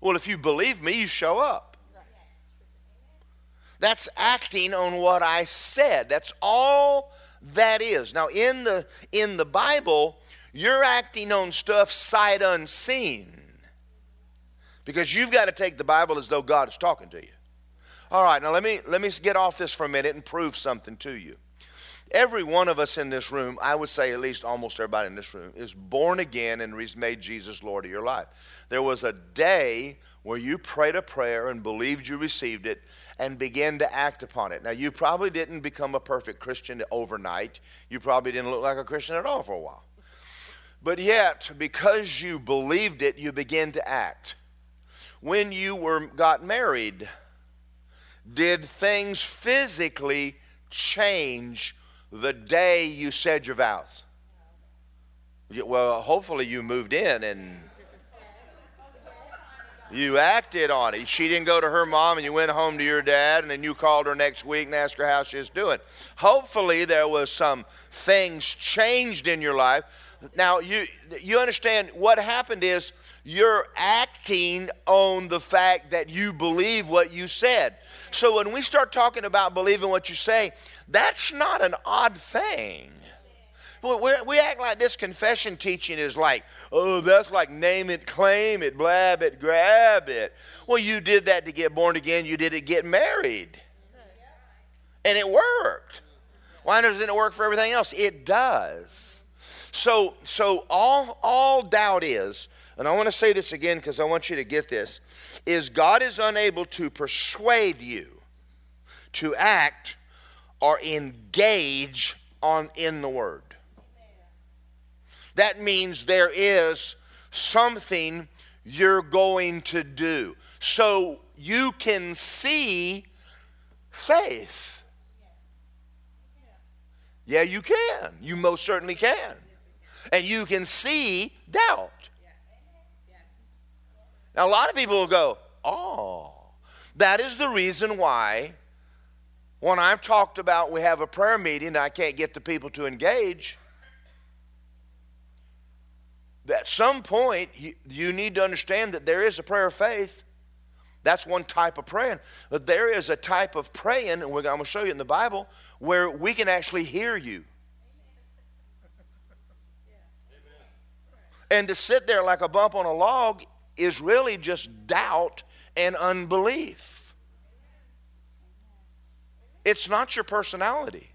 Well, 0.00 0.14
if 0.14 0.28
you 0.28 0.38
believe 0.38 0.80
me, 0.80 0.92
you 0.92 1.06
show 1.08 1.40
up. 1.40 1.76
That's 3.80 4.08
acting 4.16 4.72
on 4.72 4.94
what 4.94 5.22
I 5.22 5.44
said. 5.44 6.08
That's 6.08 6.32
all 6.40 7.12
that 7.42 7.82
is. 7.82 8.14
Now, 8.14 8.28
in 8.28 8.62
the, 8.64 8.86
in 9.10 9.36
the 9.36 9.44
Bible, 9.44 10.18
you're 10.52 10.84
acting 10.84 11.32
on 11.32 11.50
stuff 11.50 11.90
sight 11.90 12.40
unseen 12.40 13.42
because 14.84 15.14
you've 15.14 15.32
got 15.32 15.46
to 15.46 15.52
take 15.52 15.76
the 15.76 15.84
Bible 15.84 16.16
as 16.16 16.28
though 16.28 16.42
God 16.42 16.68
is 16.68 16.76
talking 16.76 17.08
to 17.08 17.20
you. 17.20 17.32
All 18.10 18.22
right, 18.22 18.40
now 18.40 18.52
let 18.52 18.62
me, 18.62 18.80
let 18.86 19.00
me 19.00 19.10
get 19.20 19.34
off 19.34 19.58
this 19.58 19.72
for 19.72 19.84
a 19.84 19.88
minute 19.88 20.14
and 20.14 20.24
prove 20.24 20.56
something 20.56 20.96
to 20.98 21.10
you. 21.10 21.36
Every 22.14 22.44
one 22.44 22.68
of 22.68 22.78
us 22.78 22.96
in 22.96 23.10
this 23.10 23.32
room, 23.32 23.58
I 23.60 23.74
would 23.74 23.88
say 23.88 24.12
at 24.12 24.20
least 24.20 24.44
almost 24.44 24.78
everybody 24.78 25.08
in 25.08 25.16
this 25.16 25.34
room, 25.34 25.52
is 25.56 25.74
born 25.74 26.20
again 26.20 26.60
and 26.60 26.76
made 26.96 27.20
Jesus 27.20 27.60
Lord 27.60 27.84
of 27.84 27.90
your 27.90 28.04
life. 28.04 28.28
There 28.68 28.82
was 28.82 29.02
a 29.02 29.12
day 29.12 29.98
where 30.22 30.38
you 30.38 30.56
prayed 30.56 30.94
a 30.94 31.02
prayer 31.02 31.48
and 31.48 31.60
believed 31.60 32.06
you 32.06 32.16
received 32.16 32.66
it 32.66 32.82
and 33.18 33.36
began 33.36 33.80
to 33.80 33.92
act 33.92 34.22
upon 34.22 34.52
it. 34.52 34.62
Now, 34.62 34.70
you 34.70 34.92
probably 34.92 35.28
didn't 35.28 35.60
become 35.60 35.96
a 35.96 36.00
perfect 36.00 36.38
Christian 36.38 36.84
overnight. 36.92 37.58
You 37.90 37.98
probably 37.98 38.30
didn't 38.30 38.52
look 38.52 38.62
like 38.62 38.78
a 38.78 38.84
Christian 38.84 39.16
at 39.16 39.26
all 39.26 39.42
for 39.42 39.54
a 39.54 39.60
while. 39.60 39.82
But 40.80 41.00
yet, 41.00 41.50
because 41.58 42.22
you 42.22 42.38
believed 42.38 43.02
it, 43.02 43.18
you 43.18 43.32
began 43.32 43.72
to 43.72 43.88
act. 43.88 44.36
When 45.20 45.50
you 45.50 45.74
were 45.74 46.06
got 46.06 46.44
married, 46.44 47.08
did 48.32 48.64
things 48.64 49.20
physically 49.20 50.36
change 50.70 51.74
the 52.14 52.32
day 52.32 52.86
you 52.86 53.10
said 53.10 53.44
your 53.44 53.56
vows? 53.56 54.04
Well, 55.50 56.00
hopefully 56.00 56.46
you 56.46 56.62
moved 56.62 56.92
in 56.92 57.24
and 57.24 57.58
you 59.90 60.18
acted 60.18 60.70
on 60.70 60.94
it. 60.94 61.08
She 61.08 61.28
didn't 61.28 61.46
go 61.46 61.60
to 61.60 61.68
her 61.68 61.84
mom 61.84 62.18
and 62.18 62.24
you 62.24 62.32
went 62.32 62.52
home 62.52 62.78
to 62.78 62.84
your 62.84 63.02
dad 63.02 63.42
and 63.42 63.50
then 63.50 63.64
you 63.64 63.74
called 63.74 64.06
her 64.06 64.14
next 64.14 64.44
week 64.44 64.66
and 64.66 64.74
asked 64.74 64.94
her 64.94 65.08
how 65.08 65.24
she's 65.24 65.50
doing. 65.50 65.78
Hopefully 66.16 66.84
there 66.84 67.08
was 67.08 67.32
some 67.32 67.64
things 67.90 68.44
changed 68.44 69.26
in 69.26 69.42
your 69.42 69.54
life. 69.54 69.82
Now 70.36 70.60
you 70.60 70.86
you 71.20 71.38
understand 71.38 71.90
what 71.94 72.18
happened 72.18 72.62
is 72.64 72.92
you're 73.24 73.66
acting 73.76 74.70
on 74.86 75.28
the 75.28 75.40
fact 75.40 75.90
that 75.90 76.10
you 76.10 76.32
believe 76.32 76.88
what 76.88 77.12
you 77.12 77.26
said. 77.26 77.76
So 78.10 78.36
when 78.36 78.52
we 78.52 78.62
start 78.62 78.92
talking 78.92 79.24
about 79.24 79.54
believing 79.54 79.88
what 79.88 80.08
you 80.08 80.14
say, 80.14 80.52
that's 80.88 81.32
not 81.32 81.64
an 81.64 81.74
odd 81.84 82.16
thing. 82.16 82.92
We 83.82 84.40
act 84.40 84.58
like 84.58 84.78
this 84.78 84.96
confession 84.96 85.58
teaching 85.58 85.98
is 85.98 86.16
like, 86.16 86.42
oh, 86.72 87.02
that's 87.02 87.30
like 87.30 87.50
name 87.50 87.90
it, 87.90 88.06
claim 88.06 88.62
it, 88.62 88.78
blab 88.78 89.22
it, 89.22 89.38
grab 89.38 90.08
it. 90.08 90.32
Well, 90.66 90.78
you 90.78 91.00
did 91.00 91.26
that 91.26 91.44
to 91.44 91.52
get 91.52 91.74
born 91.74 91.96
again. 91.96 92.24
You 92.24 92.38
did 92.38 92.54
it 92.54 92.62
get 92.62 92.86
married. 92.86 93.60
And 95.04 95.18
it 95.18 95.28
worked. 95.28 96.00
Why 96.62 96.80
doesn't 96.80 97.06
it 97.06 97.14
work 97.14 97.34
for 97.34 97.44
everything 97.44 97.72
else? 97.72 97.92
It 97.92 98.24
does. 98.24 99.22
So, 99.38 100.14
so 100.24 100.64
all, 100.70 101.18
all 101.22 101.62
doubt 101.62 102.04
is, 102.04 102.48
and 102.78 102.88
I 102.88 102.96
want 102.96 103.06
to 103.06 103.12
say 103.12 103.34
this 103.34 103.52
again 103.52 103.76
because 103.76 104.00
I 104.00 104.04
want 104.04 104.30
you 104.30 104.36
to 104.36 104.44
get 104.44 104.70
this, 104.70 105.00
is 105.44 105.68
God 105.68 106.02
is 106.02 106.18
unable 106.18 106.64
to 106.66 106.88
persuade 106.88 107.82
you 107.82 108.22
to 109.12 109.34
act 109.34 109.96
or 110.64 110.80
engage 110.80 112.16
on 112.42 112.70
in 112.74 113.02
the 113.02 113.08
word. 113.08 113.42
That 115.34 115.60
means 115.60 116.06
there 116.06 116.30
is 116.34 116.96
something 117.30 118.28
you're 118.64 119.02
going 119.02 119.60
to 119.60 119.84
do. 119.84 120.36
So 120.60 121.20
you 121.36 121.72
can 121.72 122.14
see 122.14 123.04
faith. 123.90 124.84
Yeah, 127.26 127.42
you 127.42 127.60
can. 127.60 128.14
You 128.22 128.34
most 128.34 128.64
certainly 128.64 128.94
can. 128.94 129.34
And 130.12 130.24
you 130.24 130.46
can 130.46 130.64
see 130.64 131.34
doubt. 131.50 132.08
Now, 134.34 134.48
a 134.48 134.50
lot 134.50 134.70
of 134.70 134.76
people 134.76 134.96
will 134.96 135.06
go, 135.08 135.36
oh, 135.62 136.32
that 136.96 137.20
is 137.20 137.36
the 137.36 137.50
reason 137.50 137.98
why 137.98 138.54
when 139.64 139.78
I've 139.78 140.02
talked 140.02 140.36
about 140.36 140.70
we 140.70 140.82
have 140.82 141.00
a 141.00 141.06
prayer 141.06 141.38
meeting 141.38 141.74
I 141.74 141.88
can't 141.88 142.16
get 142.16 142.34
the 142.34 142.40
people 142.40 142.68
to 142.70 142.84
engage, 142.84 143.56
at 146.46 146.68
some 146.68 147.02
point 147.02 147.48
you, 147.56 147.74
you 147.88 148.12
need 148.12 148.34
to 148.34 148.44
understand 148.44 148.92
that 148.92 149.06
there 149.06 149.24
is 149.24 149.38
a 149.38 149.42
prayer 149.42 149.68
of 149.68 149.72
faith. 149.72 150.22
That's 151.02 151.26
one 151.26 151.44
type 151.44 151.78
of 151.78 151.86
praying. 151.86 152.20
But 152.50 152.66
there 152.66 152.94
is 152.94 153.08
a 153.08 153.16
type 153.16 153.56
of 153.56 153.72
praying, 153.72 154.10
and 154.10 154.24
I'm 154.24 154.30
going 154.32 154.58
to 154.58 154.64
show 154.66 154.84
you 154.84 154.90
in 154.90 154.98
the 154.98 155.04
Bible, 155.04 155.48
where 155.78 156.10
we 156.10 156.34
can 156.34 156.46
actually 156.46 156.84
hear 156.84 157.16
you. 157.16 157.44
And 161.50 161.68
to 161.68 161.74
sit 161.74 162.06
there 162.06 162.22
like 162.22 162.42
a 162.42 162.48
bump 162.48 162.74
on 162.74 162.84
a 162.84 162.92
log 162.92 163.44
is 163.78 163.98
really 163.98 164.36
just 164.36 164.86
doubt 164.86 165.42
and 165.74 165.96
unbelief. 165.96 167.03
It's 169.64 169.88
not 169.88 170.14
your 170.14 170.24
personality. 170.24 171.10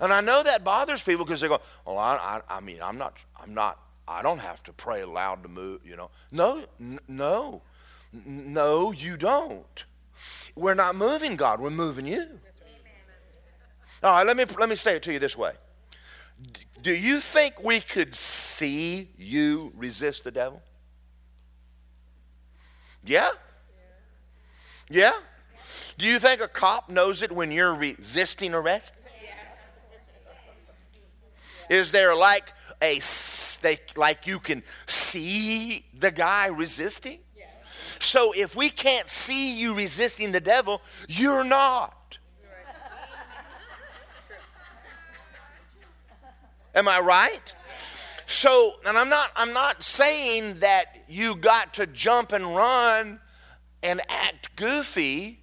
And 0.00 0.12
I 0.12 0.20
know 0.20 0.42
that 0.42 0.64
bothers 0.64 1.02
people 1.02 1.24
because 1.24 1.40
they 1.40 1.48
go, 1.48 1.60
"Well, 1.86 1.98
I, 1.98 2.40
I, 2.48 2.56
I, 2.56 2.60
mean, 2.60 2.78
I'm 2.82 2.98
not, 2.98 3.16
I'm 3.40 3.54
not, 3.54 3.78
I 4.08 4.22
don't 4.22 4.40
have 4.40 4.62
to 4.64 4.72
pray 4.72 5.04
loud 5.04 5.42
to 5.44 5.48
move." 5.48 5.80
You 5.84 5.96
know, 5.96 6.10
no, 6.32 6.64
n- 6.80 6.98
no, 7.06 7.62
n- 8.12 8.52
no, 8.52 8.92
you 8.92 9.16
don't. 9.16 9.84
We're 10.56 10.74
not 10.74 10.96
moving 10.96 11.36
God; 11.36 11.60
we're 11.60 11.70
moving 11.70 12.06
you. 12.06 12.26
All 14.02 14.12
right, 14.12 14.26
let 14.26 14.36
me 14.36 14.44
let 14.58 14.68
me 14.68 14.74
say 14.74 14.96
it 14.96 15.02
to 15.04 15.12
you 15.12 15.18
this 15.18 15.38
way. 15.38 15.52
Do 16.82 16.92
you 16.92 17.20
think 17.20 17.62
we 17.62 17.80
could 17.80 18.14
see 18.14 19.08
you 19.16 19.72
resist 19.74 20.24
the 20.24 20.30
devil? 20.30 20.60
Yeah. 23.04 23.30
Yeah? 24.88 25.12
Do 25.98 26.06
you 26.06 26.18
think 26.18 26.40
a 26.40 26.48
cop 26.48 26.90
knows 26.90 27.22
it 27.22 27.32
when 27.32 27.50
you're 27.50 27.74
resisting 27.74 28.54
arrest? 28.54 28.92
Is 31.70 31.92
there 31.92 32.14
like 32.14 32.52
a 32.82 33.00
like 33.96 34.26
you 34.26 34.38
can 34.38 34.62
see 34.86 35.86
the 35.98 36.10
guy 36.10 36.48
resisting? 36.48 37.20
So 38.00 38.32
if 38.36 38.54
we 38.54 38.68
can't 38.68 39.08
see 39.08 39.58
you 39.58 39.74
resisting 39.74 40.32
the 40.32 40.40
devil, 40.40 40.82
you're 41.08 41.44
not. 41.44 42.18
Am 46.74 46.88
I 46.88 46.98
right? 46.98 47.54
So, 48.26 48.74
and 48.84 48.98
I'm 48.98 49.08
not 49.08 49.30
I'm 49.36 49.52
not 49.52 49.82
saying 49.82 50.58
that 50.58 50.86
you 51.08 51.36
got 51.36 51.74
to 51.74 51.86
jump 51.86 52.32
and 52.32 52.54
run 52.54 53.20
and 53.84 54.00
act 54.08 54.56
goofy. 54.56 55.40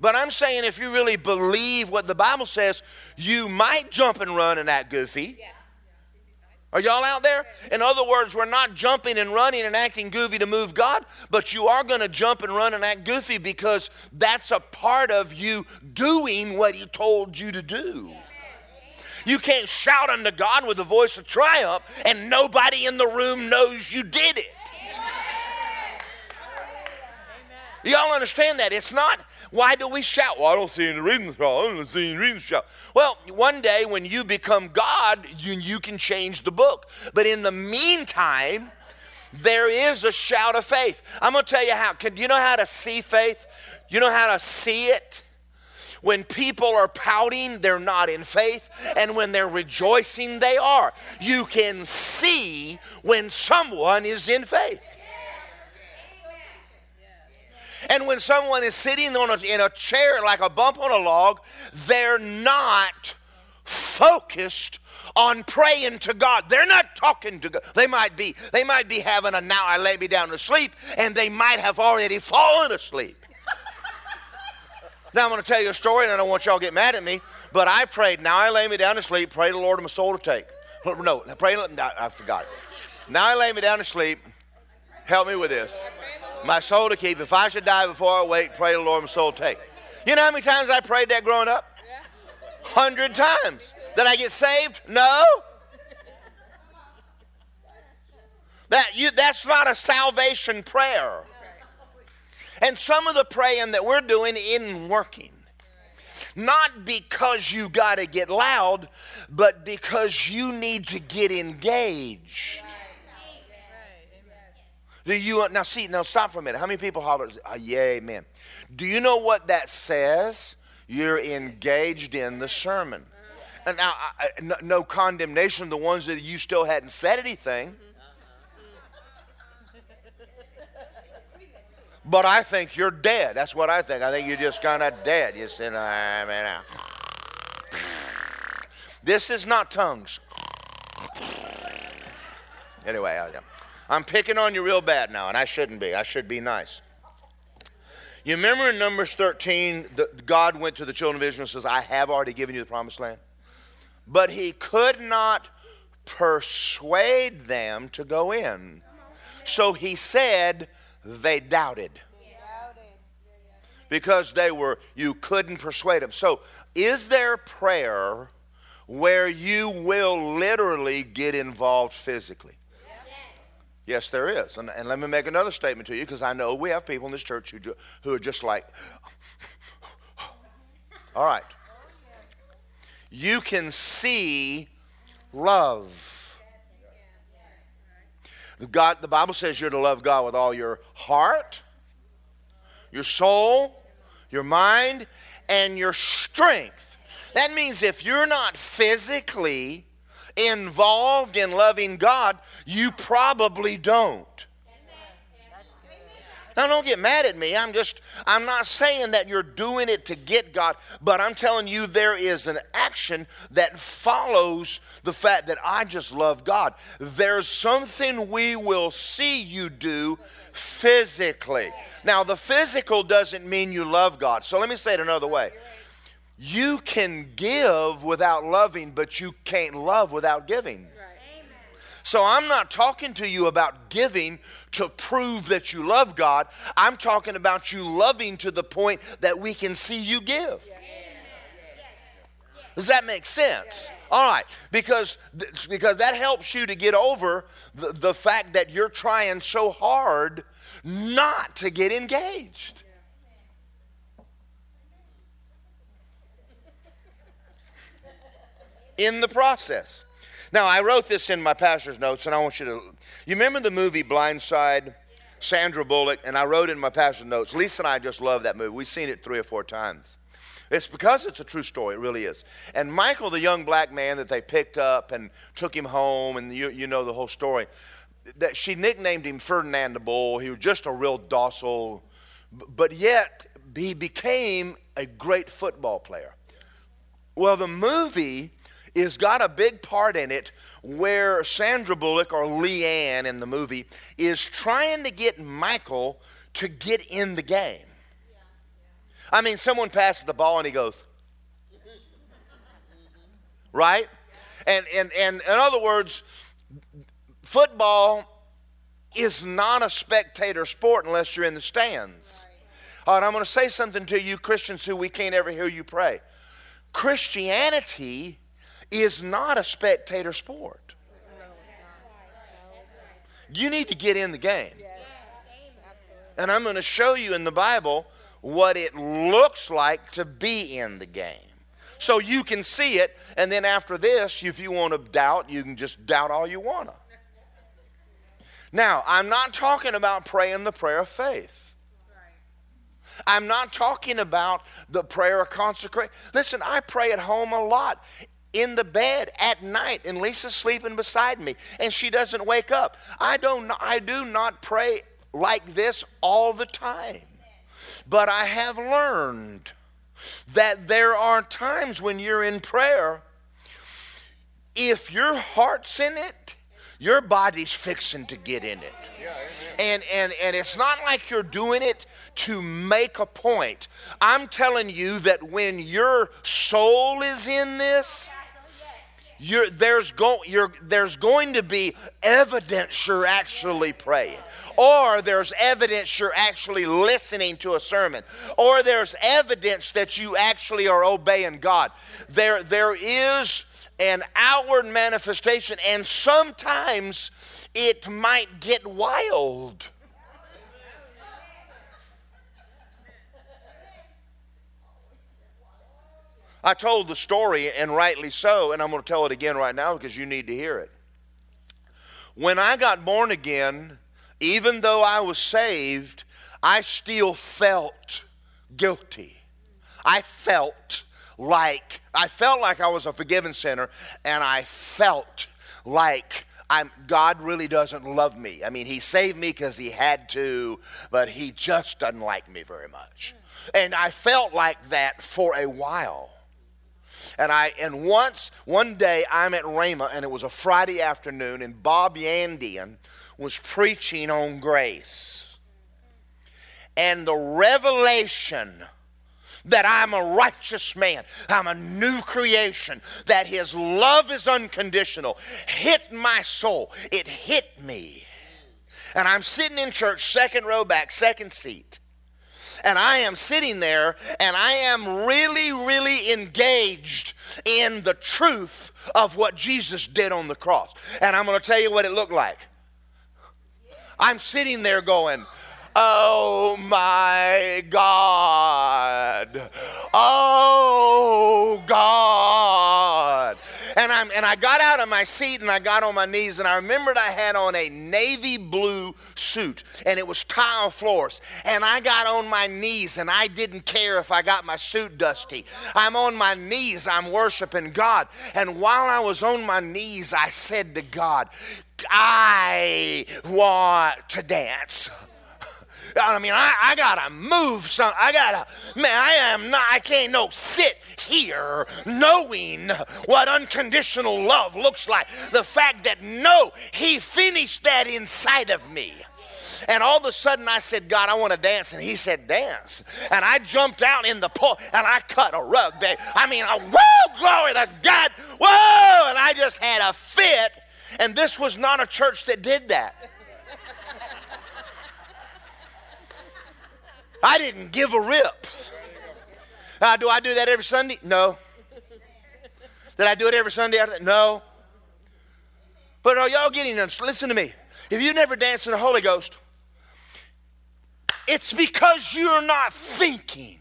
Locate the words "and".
4.20-4.34, 4.58-4.70, 9.18-9.34, 9.62-9.74, 12.42-12.54, 12.74-12.84, 22.06-22.30, 48.96-49.14, 57.88-58.06, 70.96-71.14, 76.04-76.12, 102.62-102.78, 123.66-123.76, 145.26-145.36, 151.42-151.50, 174.56-174.70, 174.70-174.88, 195.48-195.78, 262.26-262.34, 266.22-266.36, 267.82-267.88, 272.74-272.92, 275.12-275.30, 276.36-276.54, 300.58-300.66, 304.66-304.84, 304.94-305.10, 305.18-305.36, 326.38-326.50, 333.36-333.52, 350.04-350.18, 351.78-351.92, 369.78-370.02, 370.12-370.32, 370.42-370.54, 395.86-396.04, 407.72-407.94, 408.72-408.82, 424.24-424.44, 433.74-433.94, 437.40-437.50, 437.80-438.04, 440.12-440.24, 441.62-441.82, 446.98-447.26, 459.14-459.26, 462.84-462.98, 464.38-464.56, 471.20-471.34, 484.00-484.10, 484.34-484.46, 485.60-485.70, 486.58-486.66, 490.06-490.18, 491.66-491.84, 493.18-493.30, 498.54-498.80, 519.88-520.02, 521.92-522.02, 523.30-523.44, 524.92-525.06, 529.30-529.38, 531.18-531.34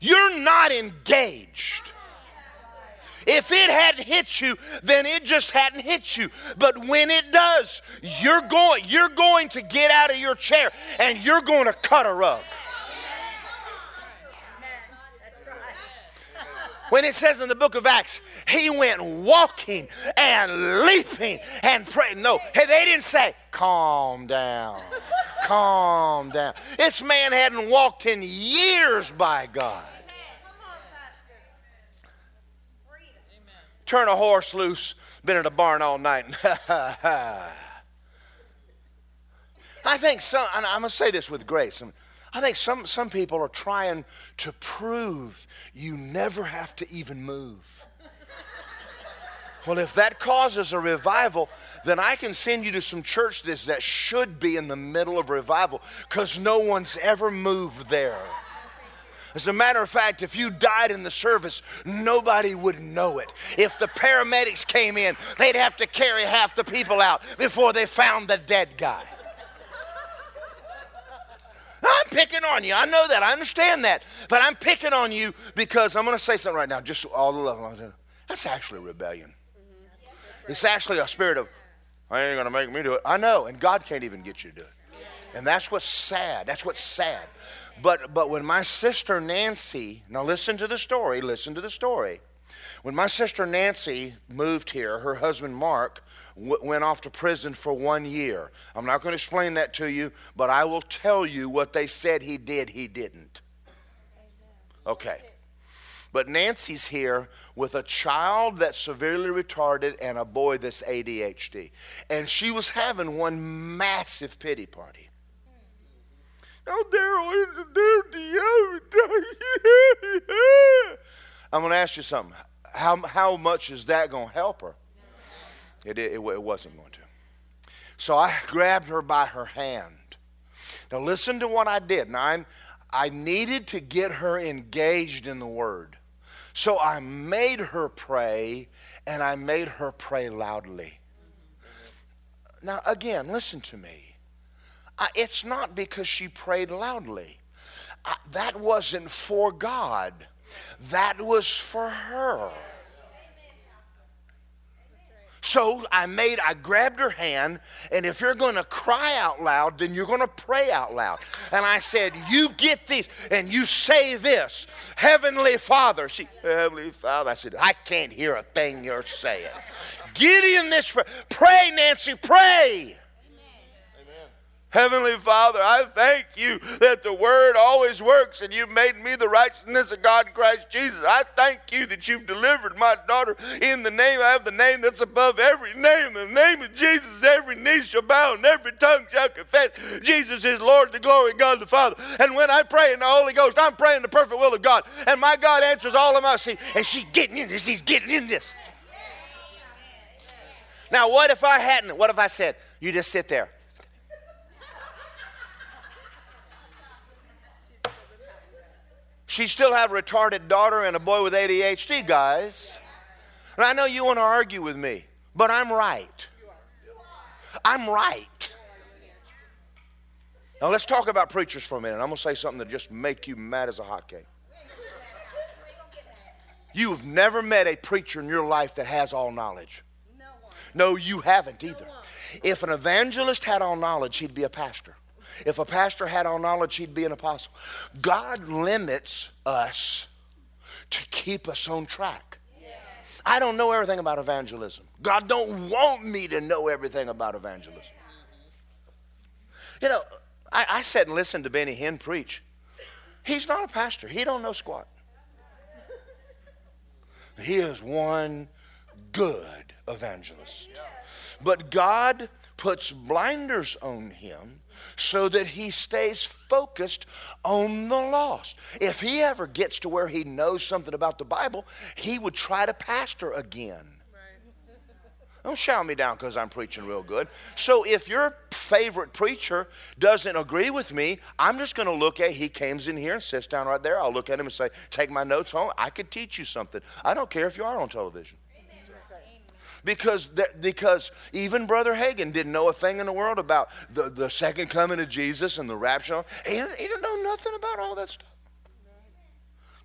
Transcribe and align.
You're 0.00 0.38
not 0.38 0.70
engaged. 0.70 1.93
If 3.26 3.52
it 3.52 3.70
hadn't 3.70 4.04
hit 4.04 4.40
you, 4.40 4.56
then 4.82 5.06
it 5.06 5.24
just 5.24 5.50
hadn't 5.50 5.82
hit 5.82 6.16
you. 6.16 6.30
But 6.58 6.78
when 6.86 7.10
it 7.10 7.32
does, 7.32 7.82
you're 8.20 8.42
going, 8.42 8.84
you're 8.86 9.08
going 9.08 9.48
to 9.50 9.62
get 9.62 9.90
out 9.90 10.10
of 10.10 10.18
your 10.18 10.34
chair 10.34 10.70
and 10.98 11.18
you're 11.18 11.42
going 11.42 11.66
to 11.66 11.72
cut 11.72 12.06
a 12.06 12.12
rug. 12.12 12.42
When 16.90 17.04
it 17.04 17.14
says 17.14 17.40
in 17.40 17.48
the 17.48 17.54
book 17.54 17.74
of 17.74 17.86
Acts, 17.86 18.20
he 18.46 18.70
went 18.70 19.02
walking 19.02 19.88
and 20.16 20.84
leaping 20.86 21.38
and 21.62 21.86
praying. 21.86 22.20
No, 22.22 22.38
hey, 22.54 22.66
they 22.66 22.84
didn't 22.84 23.04
say, 23.04 23.34
calm 23.50 24.26
down, 24.26 24.80
calm 25.44 26.28
down. 26.30 26.52
This 26.76 27.02
man 27.02 27.32
hadn't 27.32 27.68
walked 27.68 28.06
in 28.06 28.20
years 28.22 29.10
by 29.10 29.48
God. 29.52 29.82
Turn 33.94 34.08
a 34.08 34.16
horse 34.16 34.54
loose, 34.54 34.96
been 35.24 35.36
in 35.36 35.46
a 35.46 35.50
barn 35.50 35.80
all 35.80 35.98
night. 35.98 36.26
I 36.66 37.52
think 39.98 40.20
some, 40.20 40.44
and 40.56 40.66
I'm 40.66 40.80
going 40.80 40.90
to 40.90 40.96
say 40.96 41.12
this 41.12 41.30
with 41.30 41.46
grace. 41.46 41.80
I 42.32 42.40
think 42.40 42.56
some, 42.56 42.86
some 42.86 43.08
people 43.08 43.38
are 43.38 43.48
trying 43.48 44.04
to 44.38 44.52
prove 44.54 45.46
you 45.74 45.96
never 45.96 46.42
have 46.42 46.74
to 46.76 46.90
even 46.90 47.22
move. 47.22 47.86
Well, 49.64 49.78
if 49.78 49.94
that 49.94 50.18
causes 50.18 50.72
a 50.72 50.80
revival, 50.80 51.48
then 51.84 52.00
I 52.00 52.16
can 52.16 52.34
send 52.34 52.64
you 52.64 52.72
to 52.72 52.82
some 52.82 53.04
churches 53.04 53.66
that 53.66 53.80
should 53.80 54.40
be 54.40 54.56
in 54.56 54.66
the 54.66 54.74
middle 54.74 55.20
of 55.20 55.30
revival 55.30 55.80
because 56.08 56.36
no 56.36 56.58
one's 56.58 56.96
ever 56.96 57.30
moved 57.30 57.90
there. 57.90 58.18
As 59.34 59.48
a 59.48 59.52
matter 59.52 59.82
of 59.82 59.90
fact, 59.90 60.22
if 60.22 60.36
you 60.36 60.50
died 60.50 60.90
in 60.90 61.02
the 61.02 61.10
service, 61.10 61.62
nobody 61.84 62.54
would 62.54 62.78
know 62.78 63.18
it. 63.18 63.32
If 63.58 63.78
the 63.78 63.88
paramedics 63.88 64.66
came 64.66 64.96
in, 64.96 65.16
they'd 65.38 65.56
have 65.56 65.76
to 65.76 65.86
carry 65.86 66.22
half 66.22 66.54
the 66.54 66.62
people 66.62 67.00
out 67.00 67.20
before 67.36 67.72
they 67.72 67.86
found 67.86 68.28
the 68.28 68.38
dead 68.38 68.76
guy. 68.76 69.02
I'm 71.82 72.08
picking 72.10 72.44
on 72.44 72.64
you. 72.64 72.74
I 72.74 72.86
know 72.86 73.06
that. 73.08 73.22
I 73.22 73.32
understand 73.32 73.84
that. 73.84 74.04
But 74.28 74.40
I'm 74.42 74.54
picking 74.54 74.92
on 74.92 75.12
you 75.12 75.34
because 75.54 75.96
I'm 75.96 76.04
going 76.04 76.16
to 76.16 76.22
say 76.22 76.36
something 76.36 76.56
right 76.56 76.68
now, 76.68 76.80
just 76.80 77.04
all 77.04 77.32
the 77.32 77.40
love. 77.40 77.92
That's 78.28 78.46
actually 78.46 78.80
rebellion. 78.80 79.34
It's 80.48 80.64
actually 80.64 80.98
a 80.98 81.08
spirit 81.08 81.38
of, 81.38 81.48
I 82.10 82.22
ain't 82.22 82.36
going 82.36 82.46
to 82.46 82.50
make 82.50 82.72
me 82.72 82.82
do 82.82 82.94
it. 82.94 83.00
I 83.04 83.16
know, 83.16 83.46
and 83.46 83.58
God 83.58 83.84
can't 83.84 84.04
even 84.04 84.22
get 84.22 84.44
you 84.44 84.50
to 84.50 84.56
do 84.56 84.62
it. 84.62 84.70
And 85.34 85.46
that's 85.46 85.70
what's 85.70 85.84
sad. 85.84 86.46
That's 86.46 86.64
what's 86.64 86.80
sad. 86.80 87.26
But, 87.82 88.14
but 88.14 88.30
when 88.30 88.44
my 88.44 88.62
sister 88.62 89.20
Nancy, 89.20 90.02
now 90.08 90.22
listen 90.22 90.56
to 90.58 90.66
the 90.66 90.78
story, 90.78 91.20
listen 91.20 91.54
to 91.54 91.60
the 91.60 91.70
story. 91.70 92.20
When 92.82 92.94
my 92.94 93.06
sister 93.06 93.46
Nancy 93.46 94.14
moved 94.28 94.70
here, 94.70 94.98
her 95.00 95.16
husband 95.16 95.56
Mark 95.56 96.04
w- 96.36 96.58
went 96.62 96.84
off 96.84 97.00
to 97.02 97.10
prison 97.10 97.54
for 97.54 97.72
one 97.72 98.04
year. 98.04 98.52
I'm 98.74 98.86
not 98.86 99.00
going 99.00 99.12
to 99.12 99.16
explain 99.16 99.54
that 99.54 99.74
to 99.74 99.90
you, 99.90 100.12
but 100.36 100.50
I 100.50 100.64
will 100.64 100.82
tell 100.82 101.26
you 101.26 101.48
what 101.48 101.72
they 101.72 101.86
said 101.86 102.22
he 102.22 102.36
did, 102.36 102.70
he 102.70 102.86
didn't. 102.86 103.40
Okay. 104.86 105.18
But 106.12 106.28
Nancy's 106.28 106.88
here 106.88 107.28
with 107.56 107.74
a 107.74 107.82
child 107.82 108.58
that's 108.58 108.78
severely 108.78 109.30
retarded 109.30 109.96
and 110.00 110.16
a 110.16 110.24
boy 110.24 110.58
that's 110.58 110.82
ADHD. 110.82 111.72
And 112.08 112.28
she 112.28 112.50
was 112.50 112.70
having 112.70 113.16
one 113.16 113.76
massive 113.76 114.38
pity 114.38 114.66
party. 114.66 115.03
Oh, 116.66 116.84
Daryl, 116.90 117.30
I'm 121.52 121.60
going 121.62 121.70
to 121.70 121.76
ask 121.76 121.96
you 121.96 122.02
something. 122.02 122.34
How, 122.72 122.96
how 123.02 123.36
much 123.36 123.70
is 123.70 123.84
that 123.86 124.10
going 124.10 124.28
to 124.28 124.32
help 124.34 124.62
her? 124.62 124.74
It, 125.84 125.98
it, 125.98 126.12
it 126.12 126.42
wasn't 126.42 126.76
going 126.76 126.90
to. 126.92 127.00
So 127.96 128.16
I 128.16 128.34
grabbed 128.46 128.88
her 128.88 129.02
by 129.02 129.26
her 129.26 129.44
hand. 129.44 130.16
Now, 130.90 131.00
listen 131.00 131.38
to 131.40 131.48
what 131.48 131.68
I 131.68 131.78
did. 131.78 132.10
Now, 132.10 132.22
I'm, 132.22 132.46
I 132.90 133.10
needed 133.10 133.66
to 133.68 133.80
get 133.80 134.12
her 134.12 134.38
engaged 134.38 135.26
in 135.26 135.38
the 135.38 135.46
Word. 135.46 135.96
So 136.52 136.78
I 136.78 137.00
made 137.00 137.60
her 137.60 137.88
pray, 137.88 138.68
and 139.06 139.22
I 139.22 139.34
made 139.34 139.68
her 139.68 139.92
pray 139.92 140.30
loudly. 140.30 141.00
Now, 142.62 142.80
again, 142.86 143.28
listen 143.28 143.60
to 143.62 143.76
me. 143.76 144.13
It's 145.14 145.44
not 145.44 145.74
because 145.74 146.08
she 146.08 146.28
prayed 146.28 146.70
loudly. 146.70 147.38
That 148.32 148.60
wasn't 148.60 149.10
for 149.10 149.50
God, 149.50 150.12
that 150.90 151.20
was 151.20 151.48
for 151.48 151.88
her. 151.88 152.50
So 155.44 155.84
I 155.92 156.06
made, 156.06 156.38
I 156.40 156.54
grabbed 156.54 156.98
her 156.98 157.10
hand, 157.10 157.60
and 157.92 158.06
if 158.06 158.22
you're 158.22 158.34
going 158.34 158.54
to 158.54 158.64
cry 158.64 159.18
out 159.20 159.42
loud, 159.42 159.78
then 159.78 159.92
you're 159.92 160.06
going 160.06 160.20
to 160.20 160.26
pray 160.26 160.70
out 160.70 160.94
loud. 160.94 161.18
And 161.52 161.66
I 161.66 161.80
said, 161.80 162.14
You 162.30 162.48
get 162.56 162.86
this, 162.86 163.10
and 163.30 163.52
you 163.52 163.66
say 163.66 164.16
this 164.16 164.66
Heavenly 164.96 165.58
Father. 165.58 166.08
She, 166.08 166.28
Heavenly 166.40 166.92
Father. 166.92 167.30
I 167.30 167.34
said, 167.34 167.54
I 167.60 167.74
can't 167.74 168.10
hear 168.10 168.36
a 168.36 168.42
thing 168.42 168.82
you're 168.82 169.04
saying. 169.04 169.50
Get 170.14 170.44
in 170.44 170.70
this, 170.70 170.96
pray, 171.28 171.70
Nancy, 171.74 172.14
pray. 172.14 172.96
Heavenly 174.74 175.14
Father, 175.18 175.60
I 175.62 175.84
thank 175.94 176.26
you 176.34 176.58
that 176.80 177.04
the 177.04 177.14
word 177.14 177.54
always 177.56 178.02
works 178.02 178.42
and 178.42 178.52
you've 178.52 178.72
made 178.72 178.96
me 178.96 179.14
the 179.14 179.28
righteousness 179.28 179.92
of 179.92 180.02
God 180.02 180.26
in 180.26 180.32
Christ 180.32 180.68
Jesus. 180.68 180.98
I 181.06 181.22
thank 181.36 181.60
you 181.70 181.86
that 181.86 182.08
you've 182.08 182.26
delivered 182.26 182.76
my 182.76 182.96
daughter 183.06 183.36
in 183.62 183.84
the 183.84 183.92
name. 183.92 184.18
I 184.20 184.30
have 184.30 184.44
the 184.44 184.50
name 184.50 184.80
that's 184.80 185.00
above 185.00 185.38
every 185.38 185.74
name. 185.74 186.08
In 186.08 186.14
the 186.14 186.34
name 186.34 186.60
of 186.60 186.74
Jesus, 186.74 187.22
every 187.22 187.54
knee 187.54 187.82
shall 187.82 188.02
bow 188.02 188.34
and 188.34 188.44
every 188.44 188.72
tongue 188.72 189.06
shall 189.12 189.28
confess 189.28 189.70
Jesus 190.02 190.44
is 190.44 190.60
Lord, 190.60 190.90
the 190.90 190.98
glory 190.98 191.30
of 191.30 191.38
God 191.38 191.60
the 191.60 191.66
Father. 191.66 191.94
And 192.18 192.34
when 192.34 192.50
I 192.50 192.64
pray 192.64 192.92
in 192.92 192.98
the 192.98 193.06
Holy 193.06 193.32
Ghost, 193.32 193.56
I'm 193.60 193.76
praying 193.76 194.02
the 194.02 194.08
perfect 194.08 194.40
will 194.40 194.54
of 194.54 194.62
God. 194.62 194.82
And 195.06 195.20
my 195.20 195.36
God 195.40 195.62
answers 195.62 195.94
all 195.94 196.16
of 196.16 196.24
my 196.24 196.34
see. 196.34 196.56
And 196.74 196.84
she's 196.84 197.06
getting 197.12 197.36
in 197.38 197.46
this. 197.46 197.64
He's 197.64 197.82
getting 197.82 198.10
in 198.10 198.26
this. 198.26 198.56
Now, 200.90 201.08
what 201.08 201.30
if 201.30 201.44
I 201.44 201.60
hadn't? 201.60 201.96
What 201.96 202.10
if 202.10 202.18
I 202.18 202.26
said, 202.26 202.56
you 202.80 202.90
just 202.90 203.12
sit 203.12 203.28
there? 203.28 203.50
She 209.26 209.46
still 209.46 209.74
have 209.74 209.90
a 209.92 209.94
retarded 209.94 210.48
daughter 210.48 210.84
and 210.84 210.94
a 210.96 210.98
boy 210.98 211.22
with 211.22 211.32
ADHD, 211.32 212.06
guys. 212.06 212.78
And 213.56 213.64
I 213.64 213.72
know 213.72 213.84
you 213.84 214.04
want 214.04 214.18
to 214.18 214.22
argue 214.22 214.62
with 214.62 214.76
me, 214.76 215.06
but 215.34 215.50
I'm 215.50 215.72
right. 215.72 216.28
I'm 217.64 217.88
right. 217.88 218.50
Now 220.60 220.70
let's 220.70 220.86
talk 220.86 221.08
about 221.08 221.30
preachers 221.30 221.66
for 221.66 221.78
a 221.78 221.80
minute. 221.80 221.96
I'm 221.96 222.06
going 222.06 222.16
to 222.16 222.22
say 222.22 222.34
something 222.34 222.58
that 222.58 222.70
just 222.70 222.90
make 222.90 223.26
you 223.26 223.36
mad 223.36 223.68
as 223.68 223.78
a 223.78 223.82
hotcake. 223.82 224.24
You 226.74 226.90
have 226.90 227.06
never 227.06 227.40
met 227.40 227.66
a 227.66 227.76
preacher 227.76 228.20
in 228.20 228.28
your 228.28 228.44
life 228.44 228.74
that 228.74 228.86
has 228.86 229.12
all 229.12 229.30
knowledge. 229.30 229.84
No, 230.74 230.96
you 230.96 231.20
haven't 231.20 231.62
either. 231.62 231.86
If 232.42 232.64
an 232.64 232.70
evangelist 232.70 233.44
had 233.44 233.62
all 233.62 233.76
knowledge, 233.76 234.16
he'd 234.18 234.34
be 234.34 234.42
a 234.42 234.48
pastor. 234.48 234.96
If 235.46 235.58
a 235.58 235.64
pastor 235.64 236.06
had 236.06 236.26
all 236.26 236.38
knowledge, 236.38 236.76
he'd 236.76 236.94
be 236.94 237.04
an 237.04 237.12
apostle. 237.12 237.52
God 238.00 238.48
limits 238.48 239.30
us 239.44 240.08
to 240.90 241.06
keep 241.08 241.48
us 241.48 241.68
on 241.68 241.86
track. 241.86 242.38
I 243.26 243.38
don't 243.38 243.56
know 243.56 243.72
everything 243.72 243.98
about 243.98 244.18
evangelism. 244.18 244.84
God 245.00 245.28
don't 245.28 245.70
want 245.70 246.04
me 246.04 246.28
to 246.28 246.40
know 246.40 246.68
everything 246.68 247.08
about 247.08 247.34
evangelism. 247.34 247.94
You 249.80 249.88
know, 249.88 250.00
I, 250.52 250.66
I 250.70 250.82
sat 250.82 251.06
and 251.06 251.14
listened 251.14 251.44
to 251.44 251.50
Benny 251.50 251.74
Hinn 251.74 251.98
preach. 251.98 252.42
He's 253.22 253.48
not 253.48 253.64
a 253.64 253.72
pastor. 253.72 254.08
He 254.08 254.24
don't 254.24 254.42
know 254.42 254.52
squat. 254.52 254.86
He 257.40 257.56
is 257.56 257.82
one 257.82 258.48
good 259.12 259.72
evangelist. 259.88 260.68
But 261.42 261.70
God 261.70 262.28
puts 262.56 262.92
blinders 262.92 263.76
on 263.82 264.10
him 264.10 264.60
so 264.96 265.28
that 265.28 265.48
he 265.48 265.70
stays 265.70 266.24
focused 266.24 267.06
on 267.44 267.88
the 267.88 267.96
lost. 267.96 268.56
If 268.80 269.00
he 269.00 269.20
ever 269.20 269.46
gets 269.46 269.78
to 269.80 269.88
where 269.88 270.08
he 270.08 270.24
knows 270.24 270.64
something 270.64 270.94
about 270.94 271.18
the 271.18 271.24
Bible, 271.24 271.66
he 271.94 272.18
would 272.18 272.34
try 272.34 272.66
to 272.66 272.74
pastor 272.74 273.32
again. 273.32 273.94
Don't 275.44 275.58
shout 275.58 275.84
me 275.84 275.94
down 275.94 276.16
because 276.16 276.38
I'm 276.38 276.48
preaching 276.48 276.86
real 276.86 277.02
good. 277.02 277.28
So 277.54 277.84
if 277.84 278.08
your 278.08 278.34
favorite 278.50 279.12
preacher 279.12 279.68
doesn't 279.98 280.34
agree 280.34 280.70
with 280.70 280.90
me, 280.94 281.18
I'm 281.38 281.58
just 281.58 281.74
going 281.74 281.86
to 281.86 281.92
look 281.92 282.18
at 282.18 282.30
he 282.30 282.48
comes 282.48 282.88
in 282.88 282.96
here 282.96 283.12
and 283.12 283.22
sits 283.22 283.46
down 283.46 283.66
right 283.66 283.82
there. 283.82 284.00
I'll 284.00 284.12
look 284.12 284.30
at 284.30 284.40
him 284.40 284.46
and 284.46 284.52
say, 284.52 284.70
"Take 284.88 285.10
my 285.10 285.22
notes 285.22 285.50
home. 285.50 285.70
I 285.76 285.90
could 285.90 286.10
teach 286.10 286.38
you 286.38 286.46
something. 286.46 286.80
I 287.04 287.12
don't 287.12 287.28
care 287.28 287.46
if 287.46 287.58
you 287.58 287.64
are 287.64 287.78
on 287.78 287.90
television." 287.90 288.38
Because, 289.84 290.30
because 290.60 291.12
even 291.32 291.66
Brother 291.66 291.94
Hagin 291.94 292.32
didn't 292.32 292.52
know 292.52 292.68
a 292.68 292.72
thing 292.72 292.98
in 293.00 293.06
the 293.06 293.12
world 293.12 293.38
about 293.38 293.68
the, 293.92 294.10
the 294.10 294.30
second 294.30 294.70
coming 294.70 294.98
of 294.98 295.08
Jesus 295.08 295.58
and 295.58 295.68
the 295.68 295.76
rapture. 295.76 296.24
He, 296.46 296.54
he 296.54 296.58
didn't 296.58 297.02
know 297.02 297.22
nothing 297.22 297.52
about 297.54 297.78
all 297.78 297.94
that 297.96 298.08
stuff. 298.08 298.30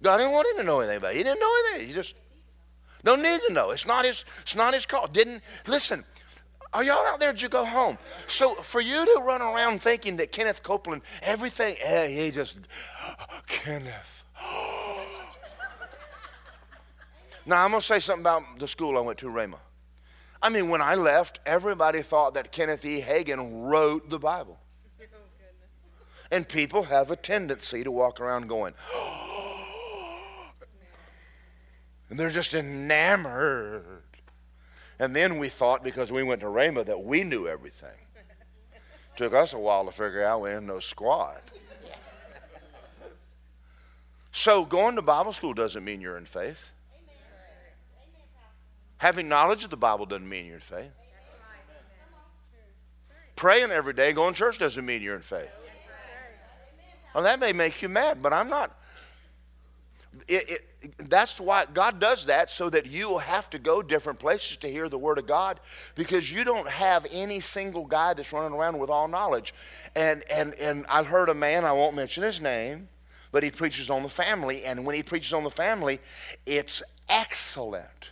God 0.02 0.18
didn't 0.18 0.32
want 0.32 0.48
him 0.52 0.58
to 0.58 0.64
know 0.64 0.80
anything 0.80 0.98
about 0.98 1.12
it. 1.14 1.18
He 1.18 1.24
didn't 1.24 1.40
know 1.40 1.54
anything. 1.66 1.90
He 1.90 1.94
just 1.94 2.16
don't 3.04 3.22
need 3.22 3.42
to 3.48 3.54
know. 3.54 3.72
It's 3.72 3.86
not 3.86 4.06
his, 4.06 4.24
it's 4.42 4.56
not 4.56 4.74
his 4.74 4.86
call. 4.86 5.08
Didn't 5.08 5.44
listen. 5.68 6.06
Are 6.72 6.84
y'all 6.84 7.06
out 7.08 7.20
there? 7.20 7.34
Did 7.34 7.42
you 7.42 7.50
go 7.50 7.66
home? 7.66 7.98
So 8.28 8.54
for 8.56 8.80
you 8.80 9.04
to 9.04 9.22
run 9.26 9.42
around 9.42 9.82
thinking 9.82 10.18
that 10.18 10.32
Kenneth 10.32 10.62
Copeland, 10.64 11.02
everything, 11.22 11.76
eh, 11.82 12.08
he 12.08 12.32
just, 12.32 12.58
Kenneth. 13.48 14.24
now 17.46 17.66
I'm 17.66 17.72
gonna 17.72 17.82
say 17.82 18.00
something 18.00 18.22
about 18.22 18.60
the 18.60 18.68
school 18.68 18.98
I 18.98 19.02
went 19.02 19.18
to, 19.20 19.26
Rhema. 19.26 19.58
I 20.42 20.50
mean, 20.50 20.70
when 20.70 20.82
I 20.82 20.96
left, 20.96 21.40
everybody 21.46 22.02
thought 22.02 22.34
that 22.36 22.52
Kenneth 22.52 22.86
E. 22.86 23.02
Hagin 23.02 23.70
wrote 23.70 24.10
the 24.10 24.20
Bible. 24.20 24.60
And 26.32 26.48
people 26.48 26.84
have 26.84 27.10
a 27.10 27.16
tendency 27.16 27.84
to 27.84 27.92
walk 27.92 28.22
around 28.22 28.48
going, 28.48 28.76
and 32.10 32.20
they're 32.20 32.30
just 32.30 32.54
enamored. 32.54 34.04
And 35.00 35.16
then 35.16 35.40
we 35.40 35.50
thought, 35.50 35.84
because 35.84 36.12
we 36.12 36.24
went 36.24 36.42
to 36.42 36.48
Rhema, 36.48 36.86
that 36.86 37.04
we 37.04 37.24
knew 37.24 37.48
everything. 37.48 37.98
Took 39.16 39.34
us 39.34 39.54
a 39.54 39.60
while 39.60 39.86
to 39.86 39.92
figure 39.92 40.24
out 40.24 40.42
we 40.42 40.50
didn't 40.50 40.68
know 40.68 40.80
squat. 40.80 41.42
So 44.32 44.64
going 44.64 44.96
to 44.96 45.02
Bible 45.02 45.34
school 45.34 45.54
doesn't 45.54 45.84
mean 45.84 46.00
you're 46.00 46.18
in 46.18 46.26
faith. 46.26 46.72
Having 49.00 49.30
knowledge 49.30 49.64
of 49.64 49.70
the 49.70 49.78
Bible 49.78 50.06
doesn't 50.06 50.28
mean 50.28 50.46
you're 50.46 50.56
in 50.56 50.62
faith. 50.62 50.92
Praying 53.36 53.72
every 53.72 53.94
day, 53.94 54.12
going 54.12 54.34
to 54.34 54.38
church 54.38 54.60
doesn't 54.60 54.86
mean 54.86 55.02
you're 55.02 55.16
in 55.16 55.22
faith. 55.22 55.50
Well, 57.16 57.24
that 57.24 57.40
may 57.40 57.54
make 57.54 57.82
you 57.82 57.90
mad, 57.90 58.22
but 58.22 58.34
I'm 58.34 58.50
not. 58.50 58.78
it, 60.28 60.50
it, 60.50 61.10
that's 61.10 61.40
why 61.40 61.66
God 61.74 62.00
does 62.00 62.26
that 62.26 62.52
so 62.52 62.70
that 62.70 62.88
you 62.88 63.10
will 63.10 63.20
have 63.20 63.50
to 63.52 63.60
go 63.60 63.82
different 63.82 64.20
places 64.20 64.58
to 64.58 64.68
hear 64.68 64.90
the 64.90 64.98
Word 64.98 65.18
of 65.18 65.26
God 65.26 65.62
because 65.96 66.32
you 66.32 66.44
don't 66.44 66.70
have 66.70 67.08
any 67.12 67.40
single 67.40 67.86
guy 67.86 68.14
that's 68.14 68.34
running 68.34 68.58
around 68.58 68.80
with 68.80 68.90
all 68.90 69.08
knowledge. 69.08 69.54
And, 69.96 70.24
and, 70.30 70.54
and 70.56 70.86
I 70.90 71.04
heard 71.04 71.30
a 71.30 71.34
man, 71.34 71.64
I 71.64 71.72
won't 71.72 71.96
mention 71.96 72.24
his 72.24 72.42
name, 72.42 72.90
but 73.32 73.44
he 73.44 73.52
preaches 73.52 73.90
on 73.90 74.04
the 74.04 74.10
family. 74.10 74.66
And 74.66 74.86
when 74.86 74.96
he 74.96 75.04
preaches 75.04 75.32
on 75.32 75.46
the 75.46 75.52
family, 75.52 76.00
it's 76.46 76.84
excellent. 77.08 78.12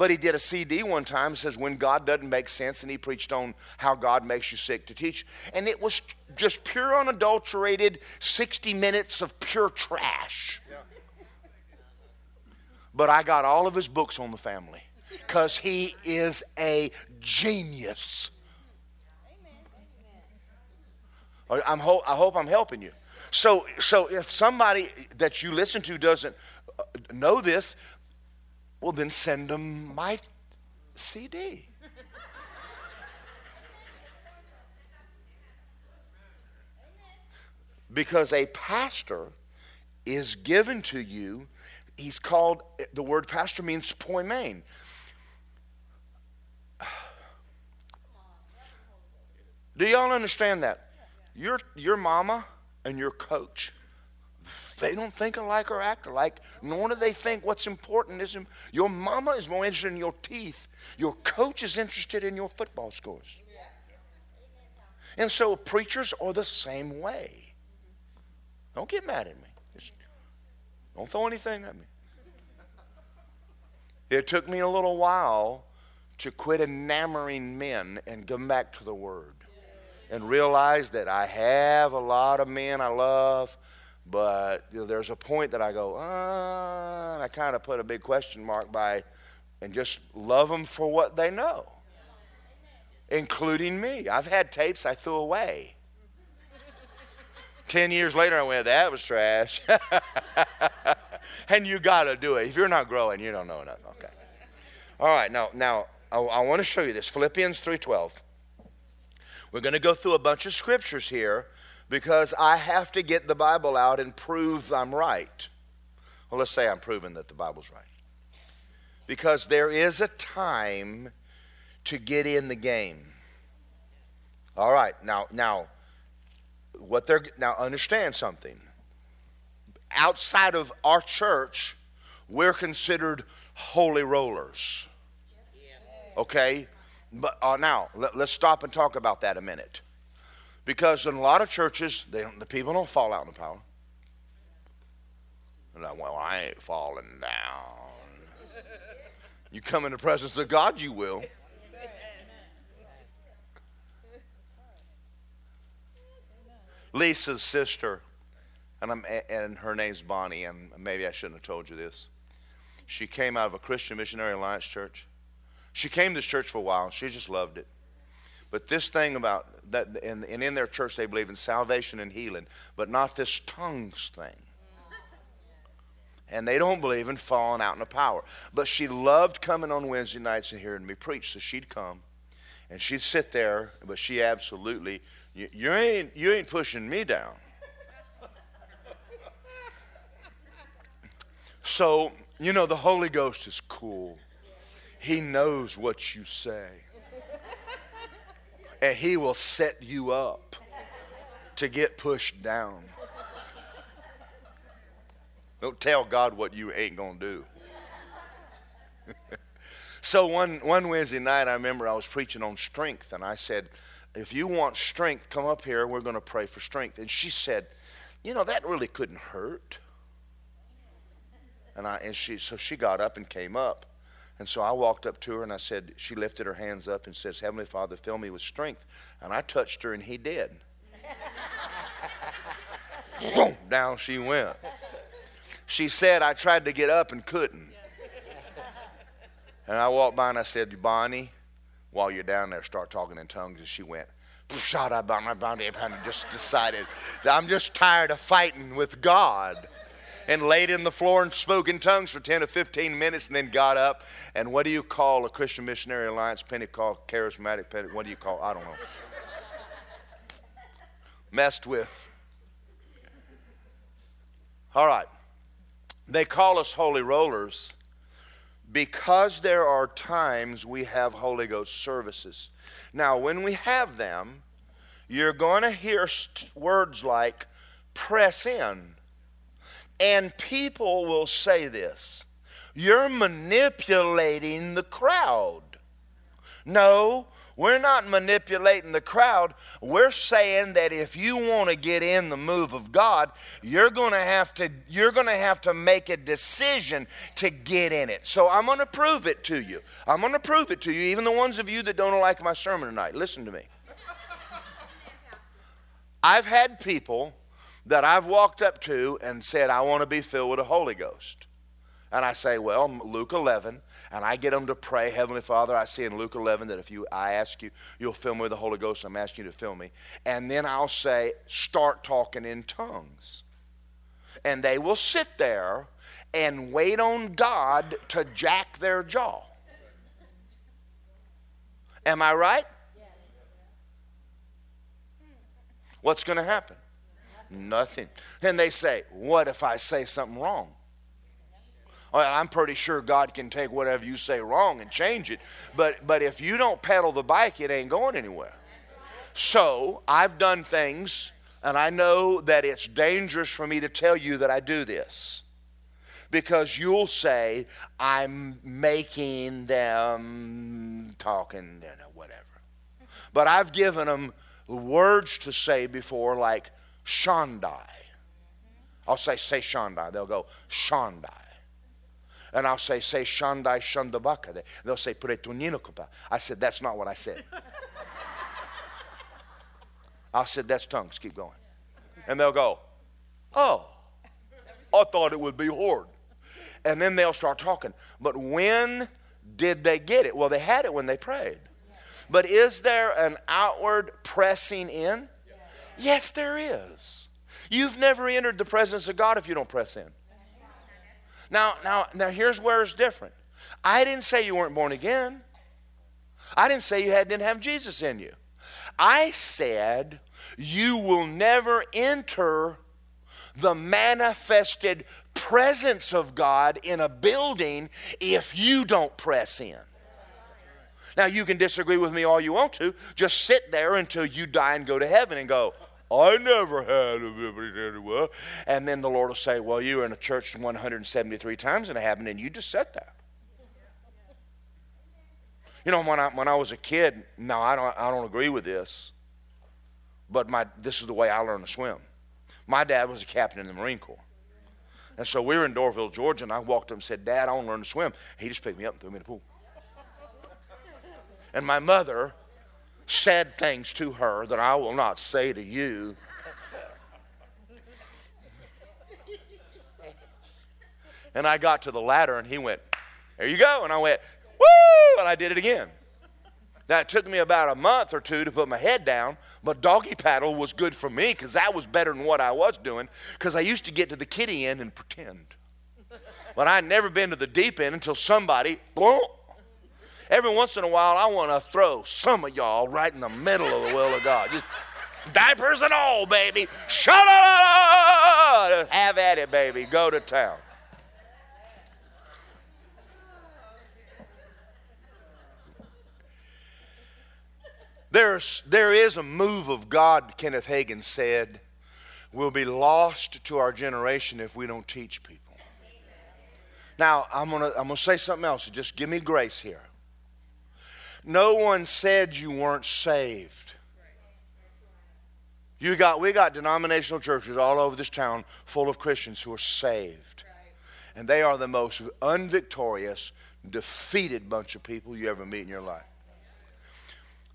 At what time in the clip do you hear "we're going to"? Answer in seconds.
109.52-109.78, 215.86-216.20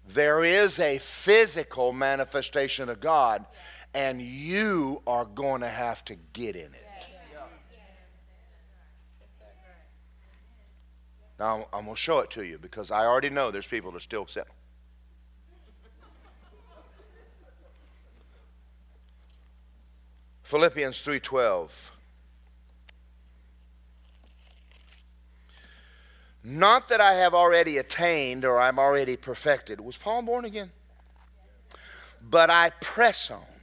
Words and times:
There 0.07 0.43
is 0.43 0.79
a 0.79 0.99
physical 0.99 1.93
manifestation 1.93 2.89
of 2.89 2.99
God, 2.99 3.45
and 3.93 4.21
you 4.21 5.01
are 5.07 5.25
going 5.25 5.61
to 5.61 5.69
have 5.69 6.03
to 6.05 6.15
get 6.33 6.55
in 6.55 6.73
it. 6.73 6.84
Now, 11.39 11.67
I'm 11.73 11.83
going 11.83 11.95
to 11.95 12.01
show 12.01 12.19
it 12.19 12.31
to 12.31 12.43
you 12.43 12.57
because 12.57 12.91
I 12.91 13.05
already 13.05 13.29
know 13.29 13.51
there's 13.51 13.67
people 13.67 13.91
that 13.91 13.97
are 13.97 13.99
still 14.01 14.27
sin. 14.27 14.43
Philippians 20.43 21.01
3:12 21.01 21.89
Not 26.43 26.89
that 26.89 27.01
I 27.01 27.13
have 27.15 27.33
already 27.33 27.79
attained 27.79 28.45
or 28.45 28.59
I'm 28.59 28.77
already 28.77 29.17
perfected. 29.17 29.81
Was 29.81 29.97
Paul 29.97 30.21
born 30.21 30.45
again? 30.45 30.71
But 32.21 32.51
I 32.51 32.69
press 32.79 33.31
on 33.31 33.54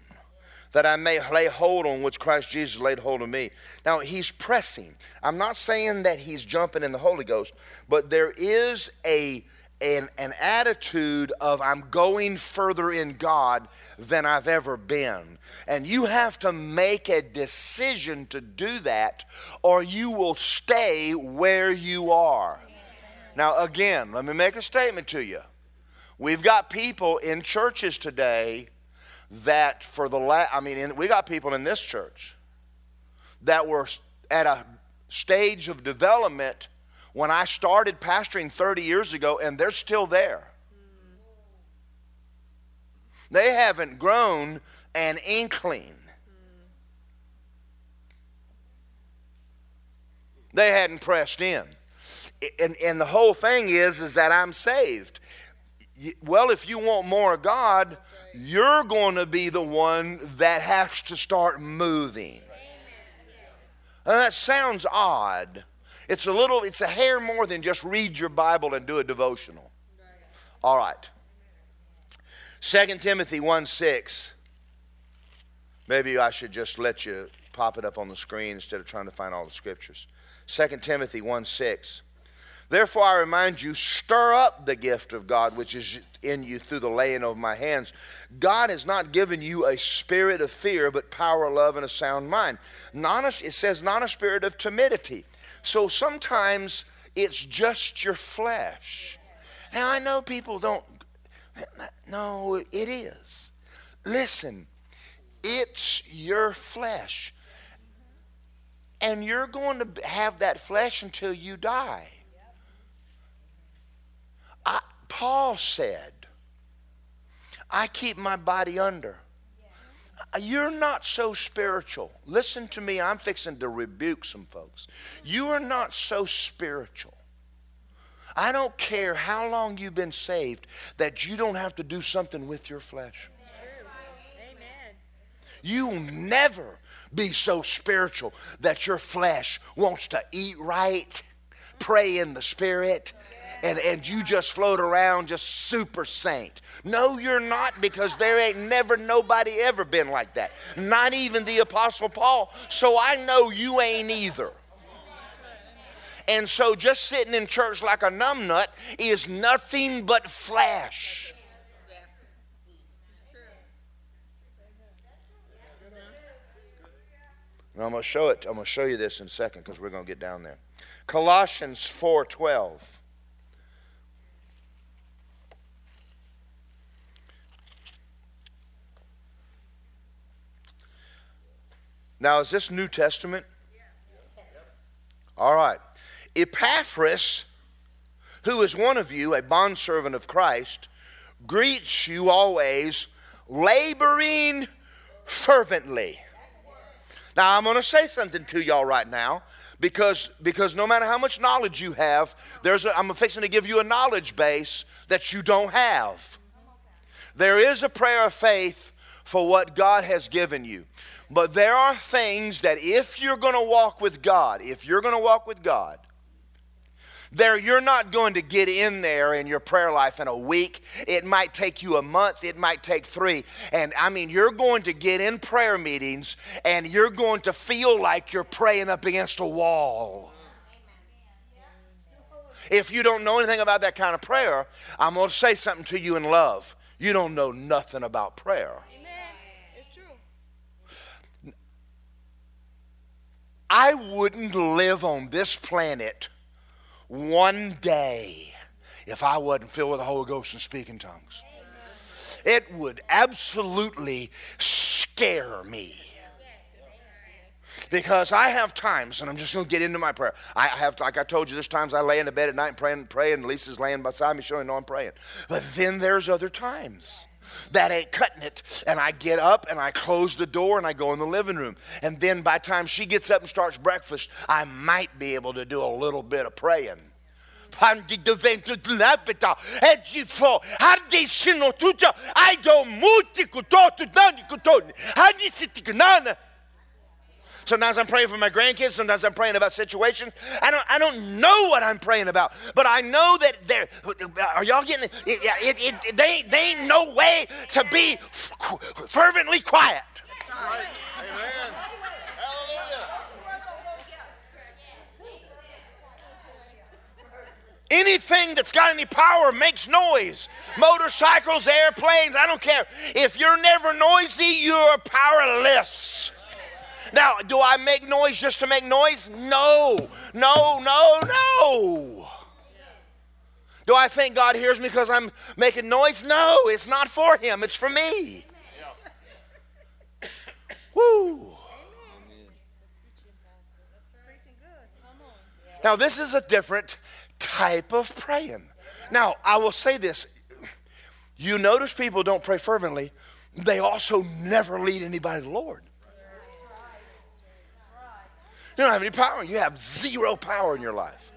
that 0.72 0.86
I 0.86 0.96
may 0.96 1.20
lay 1.30 1.46
hold 1.46 1.86
on 1.86 2.02
which 2.02 2.18
Christ 2.18 2.50
Jesus 2.50 2.80
laid 2.80 2.98
hold 2.98 3.22
of 3.22 3.28
me. 3.28 3.50
Now, 3.84 4.00
he's 4.00 4.30
pressing. 4.30 4.96
I'm 5.22 5.38
not 5.38 5.56
saying 5.56 6.02
that 6.02 6.20
he's 6.20 6.44
jumping 6.44 6.82
in 6.82 6.92
the 6.92 6.98
Holy 6.98 7.24
Ghost, 7.24 7.54
but 7.88 8.10
there 8.10 8.32
is 8.36 8.90
a, 9.04 9.44
an, 9.80 10.08
an 10.18 10.32
attitude 10.40 11.32
of 11.40 11.60
I'm 11.60 11.84
going 11.90 12.38
further 12.38 12.90
in 12.90 13.16
God 13.16 13.68
than 13.98 14.24
I've 14.24 14.48
ever 14.48 14.76
been. 14.76 15.38
And 15.68 15.86
you 15.86 16.06
have 16.06 16.38
to 16.40 16.52
make 16.52 17.08
a 17.08 17.22
decision 17.22 18.26
to 18.26 18.40
do 18.40 18.78
that, 18.80 19.24
or 19.62 19.82
you 19.82 20.10
will 20.10 20.34
stay 20.34 21.14
where 21.14 21.70
you 21.70 22.10
are. 22.10 22.60
Now, 23.36 23.58
again, 23.58 24.12
let 24.12 24.24
me 24.24 24.32
make 24.32 24.56
a 24.56 24.62
statement 24.62 25.06
to 25.08 25.22
you. 25.24 25.40
We've 26.18 26.42
got 26.42 26.70
people 26.70 27.18
in 27.18 27.42
churches 27.42 27.98
today 27.98 28.68
that, 29.32 29.82
for 29.82 30.08
the 30.08 30.18
last, 30.18 30.50
I 30.52 30.60
mean, 30.60 30.76
in, 30.76 30.94
we 30.96 31.08
got 31.08 31.26
people 31.26 31.54
in 31.54 31.64
this 31.64 31.80
church 31.80 32.36
that 33.42 33.66
were 33.66 33.88
at 34.30 34.46
a 34.46 34.66
stage 35.08 35.68
of 35.68 35.82
development 35.82 36.68
when 37.12 37.30
I 37.30 37.44
started 37.44 38.00
pastoring 38.00 38.52
30 38.52 38.82
years 38.82 39.14
ago, 39.14 39.38
and 39.42 39.58
they're 39.58 39.70
still 39.70 40.06
there. 40.06 40.48
They 43.30 43.52
haven't 43.54 43.98
grown 43.98 44.60
an 44.94 45.18
inkling. 45.26 45.94
They 50.52 50.70
hadn't 50.70 51.00
pressed 51.00 51.40
in. 51.40 51.64
And, 52.58 52.76
and 52.76 53.00
the 53.00 53.06
whole 53.06 53.32
thing 53.32 53.70
is, 53.70 54.00
is 54.00 54.14
that 54.14 54.32
I'm 54.32 54.52
saved. 54.52 55.20
Well, 56.22 56.50
if 56.50 56.68
you 56.68 56.78
want 56.78 57.06
more 57.06 57.34
of 57.34 57.42
God, 57.42 57.96
you're 58.34 58.84
going 58.84 59.16
to 59.16 59.26
be 59.26 59.48
the 59.48 59.62
one 59.62 60.18
that 60.36 60.62
has 60.62 61.02
to 61.02 61.16
start 61.16 61.60
moving. 61.60 62.40
And 64.04 64.14
that 64.14 64.32
sounds 64.32 64.84
odd. 64.90 65.64
It's 66.08 66.26
a 66.26 66.32
little, 66.32 66.62
it's 66.62 66.80
a 66.80 66.86
hair 66.86 67.20
more 67.20 67.46
than 67.46 67.62
just 67.62 67.84
read 67.84 68.18
your 68.18 68.28
Bible 68.28 68.74
and 68.74 68.86
do 68.86 68.98
a 68.98 69.04
devotional. 69.04 69.70
All 70.62 70.76
right. 70.76 71.10
2 72.60 72.98
Timothy 72.98 73.40
1 73.40 73.66
6. 73.66 74.34
Maybe 75.88 76.16
I 76.16 76.30
should 76.30 76.52
just 76.52 76.78
let 76.78 77.04
you 77.04 77.28
pop 77.52 77.76
it 77.76 77.84
up 77.84 77.98
on 77.98 78.08
the 78.08 78.16
screen 78.16 78.52
instead 78.52 78.80
of 78.80 78.86
trying 78.86 79.04
to 79.04 79.10
find 79.10 79.34
all 79.34 79.44
the 79.44 79.50
scriptures. 79.50 80.06
2 80.46 80.78
Timothy 80.80 81.20
1 81.20 81.44
6. 81.44 82.02
Therefore, 82.72 83.02
I 83.02 83.18
remind 83.18 83.60
you, 83.60 83.74
stir 83.74 84.32
up 84.32 84.64
the 84.64 84.76
gift 84.76 85.12
of 85.12 85.26
God 85.26 85.58
which 85.58 85.74
is 85.74 86.00
in 86.22 86.42
you 86.42 86.58
through 86.58 86.78
the 86.78 86.88
laying 86.88 87.22
of 87.22 87.36
my 87.36 87.54
hands. 87.54 87.92
God 88.40 88.70
has 88.70 88.86
not 88.86 89.12
given 89.12 89.42
you 89.42 89.66
a 89.66 89.76
spirit 89.76 90.40
of 90.40 90.50
fear, 90.50 90.90
but 90.90 91.10
power, 91.10 91.50
love, 91.50 91.76
and 91.76 91.84
a 91.84 91.88
sound 91.88 92.30
mind. 92.30 92.56
Not 92.94 93.24
a, 93.24 93.46
it 93.46 93.52
says, 93.52 93.82
not 93.82 94.02
a 94.02 94.08
spirit 94.08 94.42
of 94.42 94.56
timidity. 94.56 95.26
So 95.62 95.86
sometimes 95.86 96.86
it's 97.14 97.44
just 97.44 98.06
your 98.06 98.14
flesh. 98.14 99.18
Now, 99.74 99.92
I 99.92 99.98
know 99.98 100.22
people 100.22 100.58
don't, 100.58 100.84
no, 102.10 102.54
it 102.54 102.66
is. 102.72 103.50
Listen, 104.06 104.66
it's 105.44 106.10
your 106.10 106.54
flesh. 106.54 107.34
And 108.98 109.22
you're 109.22 109.46
going 109.46 109.78
to 109.78 110.08
have 110.08 110.38
that 110.38 110.58
flesh 110.58 111.02
until 111.02 111.34
you 111.34 111.58
die. 111.58 112.08
Paul 115.12 115.58
said, 115.58 116.12
I 117.70 117.86
keep 117.86 118.16
my 118.16 118.36
body 118.36 118.78
under. 118.78 119.18
You're 120.40 120.70
not 120.70 121.04
so 121.04 121.34
spiritual. 121.34 122.10
Listen 122.24 122.66
to 122.68 122.80
me, 122.80 122.98
I'm 122.98 123.18
fixing 123.18 123.58
to 123.58 123.68
rebuke 123.68 124.24
some 124.24 124.46
folks. 124.50 124.86
You 125.22 125.48
are 125.48 125.60
not 125.60 125.92
so 125.92 126.24
spiritual. 126.24 127.12
I 128.34 128.52
don't 128.52 128.74
care 128.78 129.14
how 129.14 129.50
long 129.50 129.76
you've 129.76 129.94
been 129.94 130.12
saved 130.12 130.66
that 130.96 131.26
you 131.26 131.36
don't 131.36 131.56
have 131.56 131.76
to 131.76 131.82
do 131.82 132.00
something 132.00 132.48
with 132.48 132.70
your 132.70 132.80
flesh. 132.80 133.28
You 135.60 135.88
will 135.88 136.00
never 136.00 136.78
be 137.14 137.28
so 137.28 137.60
spiritual 137.60 138.32
that 138.60 138.86
your 138.86 138.98
flesh 138.98 139.60
wants 139.76 140.08
to 140.08 140.24
eat 140.32 140.58
right, 140.58 141.22
pray 141.78 142.16
in 142.16 142.32
the 142.32 142.40
spirit, 142.40 143.12
and, 143.62 143.78
and 143.78 144.06
you 144.06 144.22
just 144.22 144.52
float 144.52 144.80
around 144.80 145.28
just 145.28 145.44
super 145.44 146.04
saint. 146.04 146.60
No, 146.84 147.18
you're 147.18 147.40
not 147.40 147.80
because 147.80 148.16
there 148.16 148.40
ain't 148.40 148.58
never 148.68 148.96
nobody 148.96 149.52
ever 149.60 149.84
been 149.84 150.10
like 150.10 150.34
that. 150.34 150.52
Not 150.76 151.14
even 151.14 151.44
the 151.44 151.58
Apostle 151.58 152.08
Paul. 152.08 152.52
So 152.68 152.96
I 153.00 153.24
know 153.26 153.50
you 153.50 153.80
ain't 153.80 154.10
either. 154.10 154.52
And 156.28 156.48
so 156.48 156.74
just 156.74 157.04
sitting 157.04 157.34
in 157.34 157.46
church 157.46 157.82
like 157.82 158.02
a 158.02 158.10
numbnut 158.10 158.66
is 158.98 159.28
nothing 159.28 160.06
but 160.06 160.28
flesh. 160.28 161.34
And 167.74 167.82
I'm 167.82 167.90
going 167.90 168.02
to 168.02 168.08
show 168.08 168.28
it. 168.28 168.44
I'm 168.46 168.54
going 168.54 168.64
to 168.64 168.70
show 168.70 168.84
you 168.84 168.96
this 168.96 169.20
in 169.20 169.26
a 169.26 169.30
second 169.30 169.64
because 169.64 169.80
we're 169.80 169.90
going 169.90 170.04
to 170.04 170.08
get 170.08 170.18
down 170.18 170.42
there. 170.42 170.58
Colossians 171.06 171.80
4:12. 171.80 172.98
Now, 182.22 182.38
is 182.38 182.50
this 182.50 182.70
New 182.70 182.86
Testament? 182.86 183.44
All 185.36 185.56
right. 185.56 185.78
Epaphras, 186.36 187.46
who 188.44 188.62
is 188.62 188.76
one 188.76 188.96
of 188.96 189.10
you, 189.10 189.34
a 189.34 189.42
bondservant 189.42 190.14
of 190.14 190.28
Christ, 190.28 190.86
greets 191.48 192.06
you 192.06 192.30
always, 192.30 193.08
laboring 193.48 194.68
fervently. 195.24 196.20
Now, 197.36 197.58
I'm 197.58 197.64
going 197.64 197.74
to 197.74 197.82
say 197.82 198.06
something 198.06 198.44
to 198.44 198.60
y'all 198.62 198.84
right 198.84 199.08
now 199.08 199.42
because, 199.80 200.30
because 200.40 200.76
no 200.76 200.86
matter 200.86 201.06
how 201.06 201.18
much 201.18 201.40
knowledge 201.40 201.82
you 201.82 201.92
have, 201.94 202.36
there's 202.62 202.84
a, 202.84 202.96
I'm 202.96 203.12
fixing 203.14 203.42
to 203.42 203.48
give 203.48 203.66
you 203.66 203.80
a 203.80 203.84
knowledge 203.84 204.36
base 204.36 204.84
that 205.08 205.32
you 205.32 205.42
don't 205.42 205.72
have. 205.72 206.38
There 207.34 207.58
is 207.58 207.82
a 207.82 207.88
prayer 207.88 208.24
of 208.26 208.32
faith 208.32 208.92
for 209.24 209.48
what 209.48 209.74
God 209.74 210.04
has 210.04 210.28
given 210.28 210.64
you. 210.64 210.84
But 211.32 211.54
there 211.54 211.72
are 211.72 211.94
things 211.94 212.60
that 212.60 212.76
if 212.78 213.20
you're 213.20 213.38
going 213.38 213.54
to 213.54 213.66
walk 213.66 214.02
with 214.02 214.20
God, 214.20 214.60
if 214.60 214.84
you're 214.86 215.00
going 215.00 215.14
to 215.14 215.22
walk 215.22 215.46
with 215.46 215.62
God, 215.62 215.98
there 217.32 217.58
you're 217.58 217.80
not 217.80 218.12
going 218.12 218.34
to 218.34 218.42
get 218.42 218.68
in 218.68 219.00
there 219.00 219.32
in 219.32 219.46
your 219.46 219.58
prayer 219.58 219.90
life 219.90 220.20
in 220.20 220.28
a 220.28 220.36
week. 220.36 220.82
It 221.08 221.24
might 221.24 221.54
take 221.54 221.82
you 221.82 221.96
a 221.96 222.02
month, 222.02 222.44
it 222.44 222.58
might 222.58 222.82
take 222.82 223.06
3. 223.06 223.44
And 223.72 223.94
I 223.98 224.10
mean, 224.10 224.28
you're 224.28 224.50
going 224.50 224.82
to 224.82 224.92
get 224.92 225.22
in 225.22 225.38
prayer 225.38 225.78
meetings 225.78 226.36
and 226.66 226.86
you're 226.86 227.08
going 227.08 227.40
to 227.42 227.54
feel 227.54 227.98
like 227.98 228.34
you're 228.34 228.44
praying 228.44 228.90
up 228.90 229.06
against 229.06 229.40
a 229.40 229.46
wall. 229.46 230.34
If 232.70 232.92
you 232.92 233.02
don't 233.02 233.24
know 233.24 233.38
anything 233.38 233.60
about 233.60 233.80
that 233.80 233.94
kind 233.94 234.14
of 234.14 234.20
prayer, 234.20 234.66
I'm 234.98 235.14
going 235.14 235.30
to 235.30 235.34
say 235.34 235.54
something 235.54 235.84
to 235.84 235.98
you 235.98 236.16
in 236.16 236.24
love. 236.24 236.76
You 236.98 237.14
don't 237.14 237.34
know 237.34 237.52
nothing 237.52 238.02
about 238.02 238.36
prayer. 238.36 238.82
I 243.74 243.94
wouldn't 243.94 244.54
live 244.54 245.02
on 245.02 245.30
this 245.30 245.56
planet 245.56 246.28
one 247.08 247.78
day 247.80 248.52
if 249.06 249.22
I 249.22 249.38
wasn't 249.38 249.70
filled 249.70 249.92
with 249.92 250.00
the 250.00 250.04
Holy 250.04 250.28
Ghost 250.28 250.52
and 250.52 250.60
speaking 250.60 250.98
tongues. 250.98 251.42
It 252.44 252.70
would 252.74 253.00
absolutely 253.08 254.30
scare 254.58 255.64
me. 255.64 255.94
Because 257.88 258.30
I 258.30 258.48
have 258.48 258.74
times, 258.74 259.22
and 259.22 259.30
I'm 259.30 259.38
just 259.38 259.54
going 259.54 259.64
to 259.64 259.70
get 259.70 259.80
into 259.80 259.98
my 259.98 260.12
prayer. 260.12 260.34
I 260.54 260.66
have, 260.66 261.00
like 261.00 261.16
I 261.16 261.24
told 261.24 261.48
you, 261.48 261.54
there's 261.54 261.66
times 261.66 261.94
I 261.94 262.02
lay 262.02 262.18
in 262.18 262.26
the 262.26 262.32
bed 262.32 262.50
at 262.50 262.54
night 262.54 262.68
and 262.68 262.76
pray 262.76 262.92
and 262.92 263.08
pray, 263.08 263.32
and 263.32 263.42
Lisa's 263.42 263.80
laying 263.80 264.02
beside 264.02 264.36
me, 264.36 264.42
showing 264.42 264.66
know 264.66 264.76
I'm 264.76 264.84
praying. 264.84 265.12
But 265.48 265.62
then 265.76 265.98
there's 265.98 266.28
other 266.28 266.50
times 266.50 267.26
that 267.72 267.90
ain't 267.90 268.12
cutting 268.12 268.42
it. 268.42 268.62
And 268.86 269.00
I 269.00 269.10
get 269.10 269.38
up 269.38 269.66
and 269.70 269.78
I 269.78 269.90
close 269.90 270.36
the 270.36 270.46
door 270.46 270.78
and 270.78 270.86
I 270.86 270.92
go 270.92 271.12
in 271.12 271.18
the 271.18 271.26
living 271.26 271.56
room. 271.56 271.76
And 272.02 272.20
then 272.20 272.42
by 272.42 272.58
the 272.58 272.64
time 272.64 272.86
she 272.86 273.06
gets 273.06 273.30
up 273.30 273.40
and 273.40 273.48
starts 273.48 273.78
breakfast, 273.78 274.28
I 274.48 274.64
might 274.64 275.18
be 275.18 275.34
able 275.34 275.54
to 275.54 275.64
do 275.64 275.82
a 275.82 275.92
little 275.96 276.22
bit 276.22 276.46
of 276.46 276.56
praying. 276.56 277.00
Sometimes 287.64 287.98
I'm 287.98 288.06
praying 288.06 288.28
for 288.28 288.38
my 288.38 288.50
grandkids. 288.50 288.92
Sometimes 288.92 289.24
I'm 289.24 289.34
praying 289.34 289.56
about 289.56 289.72
situations. 289.72 290.32
I 290.60 290.70
don't, 290.70 290.84
I 290.88 290.98
don't 290.98 291.40
know 291.40 291.68
what 291.68 291.82
I'm 291.82 291.98
praying 291.98 292.28
about, 292.28 292.52
but 292.74 292.86
I 292.86 293.00
know 293.00 293.36
that 293.40 293.66
there. 293.66 293.88
Are 294.54 294.64
y'all 294.64 294.84
getting 294.84 295.04
it? 295.04 295.12
it, 295.26 295.40
it, 295.62 296.04
it 296.04 296.16
they, 296.16 296.44
they 296.48 296.72
ain't 296.72 296.86
no 296.86 297.12
way 297.14 297.46
to 297.70 297.84
be 297.92 298.16
fervently 299.06 299.60
quiet. 299.60 300.02
Right. 300.50 300.86
Amen. 301.18 301.72
Hallelujah. 302.36 303.08
Anything 307.90 308.54
that's 308.54 308.72
got 308.72 308.90
any 308.90 309.04
power 309.04 309.52
makes 309.52 309.86
noise. 309.86 310.48
Motorcycles, 310.78 311.66
airplanes, 311.66 312.34
I 312.34 312.46
don't 312.46 312.60
care. 312.60 312.86
If 313.14 313.38
you're 313.38 313.60
never 313.60 313.92
noisy, 313.92 314.60
you're 314.60 314.96
powerless. 314.98 316.31
Now, 317.12 317.36
do 317.46 317.60
I 317.60 317.76
make 317.76 318.08
noise 318.08 318.40
just 318.40 318.58
to 318.60 318.66
make 318.66 318.84
noise? 318.84 319.28
No, 319.28 320.08
no, 320.32 320.80
no, 320.80 321.20
no. 321.24 322.28
Do 323.86 323.94
I 323.94 324.08
think 324.08 324.34
God 324.34 324.56
hears 324.56 324.80
me 324.80 324.88
because 324.88 325.10
I'm 325.10 325.30
making 325.56 325.88
noise? 325.88 326.24
No, 326.24 326.56
it's 326.66 326.86
not 326.86 327.08
for 327.08 327.36
Him, 327.36 327.62
it's 327.62 327.76
for 327.76 327.90
me. 327.90 328.44
Woo. 330.94 331.56
Now, 335.84 335.96
this 335.96 336.18
is 336.18 336.32
a 336.34 336.40
different 336.40 336.96
type 337.40 337.92
of 337.92 338.14
praying. 338.14 338.68
Now, 339.10 339.34
I 339.44 339.56
will 339.56 339.72
say 339.72 339.98
this. 339.98 340.26
You 341.36 341.58
notice 341.58 341.92
people 341.92 342.22
don't 342.22 342.42
pray 342.42 342.58
fervently, 342.58 343.10
they 343.56 343.80
also 343.80 344.22
never 344.40 344.78
lead 344.78 345.02
anybody 345.02 345.40
to 345.40 345.48
the 345.48 345.52
Lord. 345.52 345.82
You 348.76 348.84
don't 348.84 348.92
have 348.92 349.02
any 349.02 349.10
power. 349.10 349.44
You 349.44 349.58
have 349.58 349.80
zero 349.80 350.36
power 350.36 350.74
in 350.74 350.82
your 350.82 350.94
life. 350.94 351.32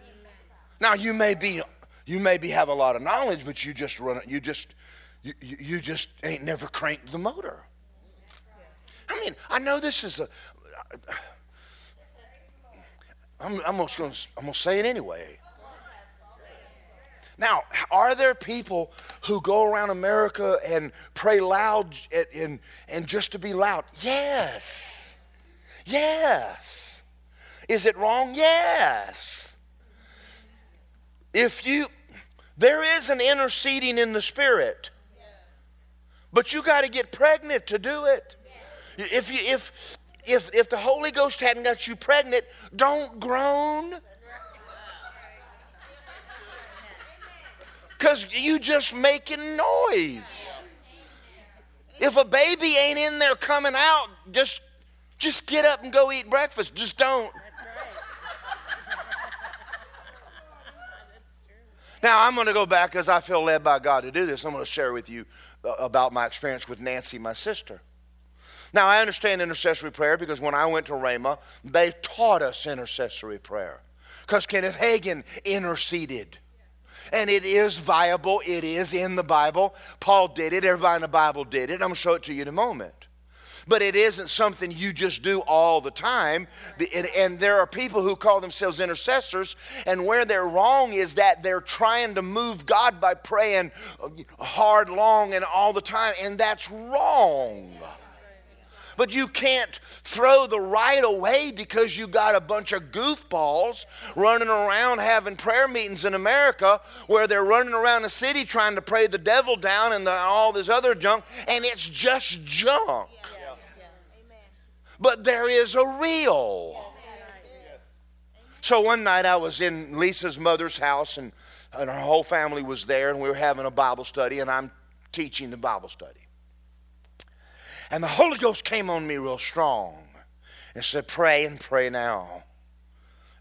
Now 0.80 0.94
you 0.94 1.14
may 1.14 1.36
be 1.36 1.62
you 2.06 2.20
maybe 2.20 2.50
have 2.50 2.70
a 2.70 2.74
lot 2.74 2.96
of 2.96 3.02
knowledge, 3.02 3.46
but 3.46 3.66
you 3.66 3.74
just 3.74 4.00
run. 4.00 4.22
You 4.28 4.40
just 4.40 4.76
you, 5.24 5.34
you 5.42 5.80
just 5.80 6.10
ain't 6.24 6.44
never 6.44 6.68
cranked 6.68 7.12
the 7.12 7.18
motor. 7.18 7.64
I 9.10 9.20
mean, 9.20 9.36
I 9.50 9.60
know 9.60 9.80
this 9.80 10.04
is 10.04 10.20
a. 10.20 10.30
I'm, 13.40 13.60
I'm 13.68 13.86
to 13.86 14.12
I'm 14.38 14.46
to 14.46 14.54
say 14.54 14.80
it 14.80 14.86
anyway. 14.86 15.40
Now, 17.38 17.64
are 17.92 18.16
there 18.16 18.34
people 18.34 18.94
who 19.24 19.42
go 19.42 19.66
around 19.70 19.90
America 19.90 20.58
and 20.66 20.94
pray 21.14 21.42
loud 21.42 21.96
and, 22.14 22.26
and, 22.34 22.60
and 22.88 23.08
just 23.08 23.34
to 23.34 23.40
be 23.40 23.54
loud? 23.54 23.84
Yes. 24.02 25.20
Yes. 25.86 26.95
Is 27.68 27.86
it 27.86 27.98
wrong? 27.98 28.34
Yes. 28.36 29.56
If 31.34 31.66
you, 31.66 31.88
there 32.58 32.84
is 32.98 33.10
an 33.10 33.20
interceding 33.20 33.98
in 33.98 34.14
the 34.14 34.22
spirit, 34.22 34.90
but 36.32 36.54
you 36.54 36.62
got 36.62 36.84
to 36.84 36.90
get 36.90 37.12
pregnant 37.12 37.68
to 37.68 37.80
do 37.80 38.06
it. 38.06 38.36
If 38.98 39.32
you, 39.32 39.54
if, 39.54 39.98
if, 40.26 40.54
if 40.54 40.70
the 40.70 40.78
Holy 40.78 41.12
Ghost 41.12 41.40
hadn't 41.40 41.64
got 41.64 41.88
you 41.88 41.96
pregnant, 41.96 42.46
don't 42.76 43.20
groan. 43.20 43.96
Because 47.98 48.28
you 48.32 48.60
just 48.60 48.96
making 48.96 49.58
noise. 49.58 50.60
If 52.00 52.18
a 52.18 52.26
baby 52.26 52.76
ain't 52.78 53.00
in 53.00 53.20
there 53.20 53.36
coming 53.36 53.74
out, 53.76 54.08
just 54.32 54.62
just 55.18 55.48
get 55.48 55.66
up 55.66 55.82
and 55.82 55.94
go 55.94 56.12
eat 56.12 56.30
breakfast. 56.30 56.76
Just 56.76 56.98
don't. 56.98 57.32
Now, 62.06 62.24
I'm 62.24 62.36
going 62.36 62.46
to 62.46 62.54
go 62.54 62.68
back 62.68 62.96
as 62.96 63.10
I 63.10 63.20
feel 63.20 63.44
led 63.44 63.64
by 63.64 63.80
God 63.80 64.02
to 64.02 64.12
do 64.12 64.28
this. 64.28 64.46
I'm 64.46 64.52
going 64.52 64.64
to 64.64 64.70
share 64.70 64.94
with 64.94 65.10
you 65.10 65.26
uh, 65.64 65.72
about 65.80 66.14
my 66.14 66.28
experience 66.28 66.70
with 66.70 66.80
Nancy, 66.80 67.18
my 67.18 67.34
sister. 67.34 67.82
Now, 68.74 68.86
I 68.86 69.02
understand 69.02 69.42
intercessory 69.42 69.92
prayer 69.92 70.16
because 70.16 70.40
when 70.40 70.54
I 70.54 70.68
went 70.68 70.86
to 70.86 70.92
Rhema, 70.92 71.40
they 71.64 71.94
taught 72.04 72.44
us 72.44 72.68
intercessory 72.68 73.40
prayer 73.40 73.82
because 74.22 74.46
Kenneth 74.46 74.78
Hagin 74.78 75.24
interceded. 75.44 76.38
And 77.12 77.28
it 77.28 77.44
is 77.44 77.80
viable, 77.80 78.40
it 78.46 78.64
is 78.64 78.94
in 78.94 79.16
the 79.16 79.24
Bible. 79.24 79.74
Paul 80.00 80.28
did 80.28 80.54
it, 80.54 80.64
everybody 80.64 80.98
in 80.98 81.02
the 81.02 81.08
Bible 81.08 81.44
did 81.44 81.72
it. 81.72 81.74
I'm 81.74 81.80
going 81.80 81.94
to 81.94 82.00
show 82.00 82.14
it 82.14 82.22
to 82.24 82.36
you 82.36 82.44
in 82.44 82.48
a 82.48 82.52
moment 82.52 83.08
but 83.68 83.82
it 83.82 83.96
isn't 83.96 84.30
something 84.30 84.72
you 84.72 84.94
just 84.94 85.24
do 85.24 85.40
all 85.42 85.82
the 85.82 85.92
time. 85.92 86.48
And 87.16 87.40
there 87.40 87.60
are 87.60 87.68
people 87.68 88.02
who 88.02 88.16
call 88.16 88.40
themselves 88.40 88.80
intercessors, 88.80 89.56
and 89.86 90.06
where 90.06 90.26
they're 90.26 90.48
wrong 90.48 90.94
is 90.94 91.16
that 91.16 91.44
they're 91.44 91.62
trying 91.62 92.16
to 92.16 92.22
move 92.22 92.66
God 92.66 93.02
by 93.02 93.14
praying 93.14 93.72
uh, 94.02 94.10
hard, 94.40 94.90
long, 94.90 95.34
and 95.34 95.44
all 95.44 95.74
the 95.74 95.82
time, 95.82 96.14
and 96.22 96.38
that's 96.38 96.70
wrong. 96.70 97.72
But 98.98 99.14
you 99.14 99.28
can't 99.28 99.80
throw 100.04 100.48
the 100.48 100.60
right 100.60 101.04
away 101.04 101.52
because 101.52 101.98
you 101.98 102.08
got 102.08 102.36
a 102.36 102.40
bunch 102.40 102.72
of 102.72 102.92
goofballs 102.92 103.86
running 104.16 104.48
around 104.48 105.00
having 105.00 105.36
prayer 105.36 105.68
meetings 105.68 106.06
in 106.06 106.14
America 106.14 106.80
where 107.08 107.28
they're 107.28 107.44
running 107.44 107.74
around 107.74 108.04
the 108.04 108.10
city 108.10 108.46
trying 108.46 108.76
to 108.76 108.82
pray 108.82 109.08
the 109.08 109.18
devil 109.18 109.58
down 109.58 109.92
and 109.92 110.08
the, 110.08 110.12
all 110.12 110.54
this 110.54 110.70
other 110.70 110.96
junk, 110.96 111.26
and 111.48 111.66
it's 111.66 111.90
just 111.90 112.46
junk. 112.46 113.10
But 115.00 115.24
there 115.24 115.50
is 115.50 115.76
a 115.76 115.86
real. 116.00 116.94
So 118.62 118.82
one 118.82 119.04
night 119.04 119.26
I 119.26 119.36
was 119.36 119.62
in 119.62 120.00
Lisa's 120.00 120.40
mother's 120.40 120.80
house, 120.80 121.18
and, 121.20 121.32
and 121.72 121.88
her 121.90 122.00
whole 122.00 122.24
family 122.24 122.64
was 122.64 122.86
there, 122.86 123.12
and 123.12 123.20
we 123.20 123.30
were 123.30 123.36
having 123.36 123.66
a 123.66 123.72
Bible 123.72 124.06
study, 124.06 124.40
and 124.40 124.50
I'm 124.50 124.72
teaching 125.12 125.52
the 125.52 125.58
Bible 125.58 125.90
study. 125.90 126.22
And 127.92 128.04
the 128.04 128.08
Holy 128.08 128.38
Ghost 128.38 128.64
came 128.64 128.90
on 128.90 129.06
me 129.06 129.18
real 129.18 129.38
strong 129.38 130.08
and 130.74 130.84
said, 130.84 131.08
Pray 131.08 131.46
and 131.46 131.60
pray 131.60 131.92
now. 131.92 132.45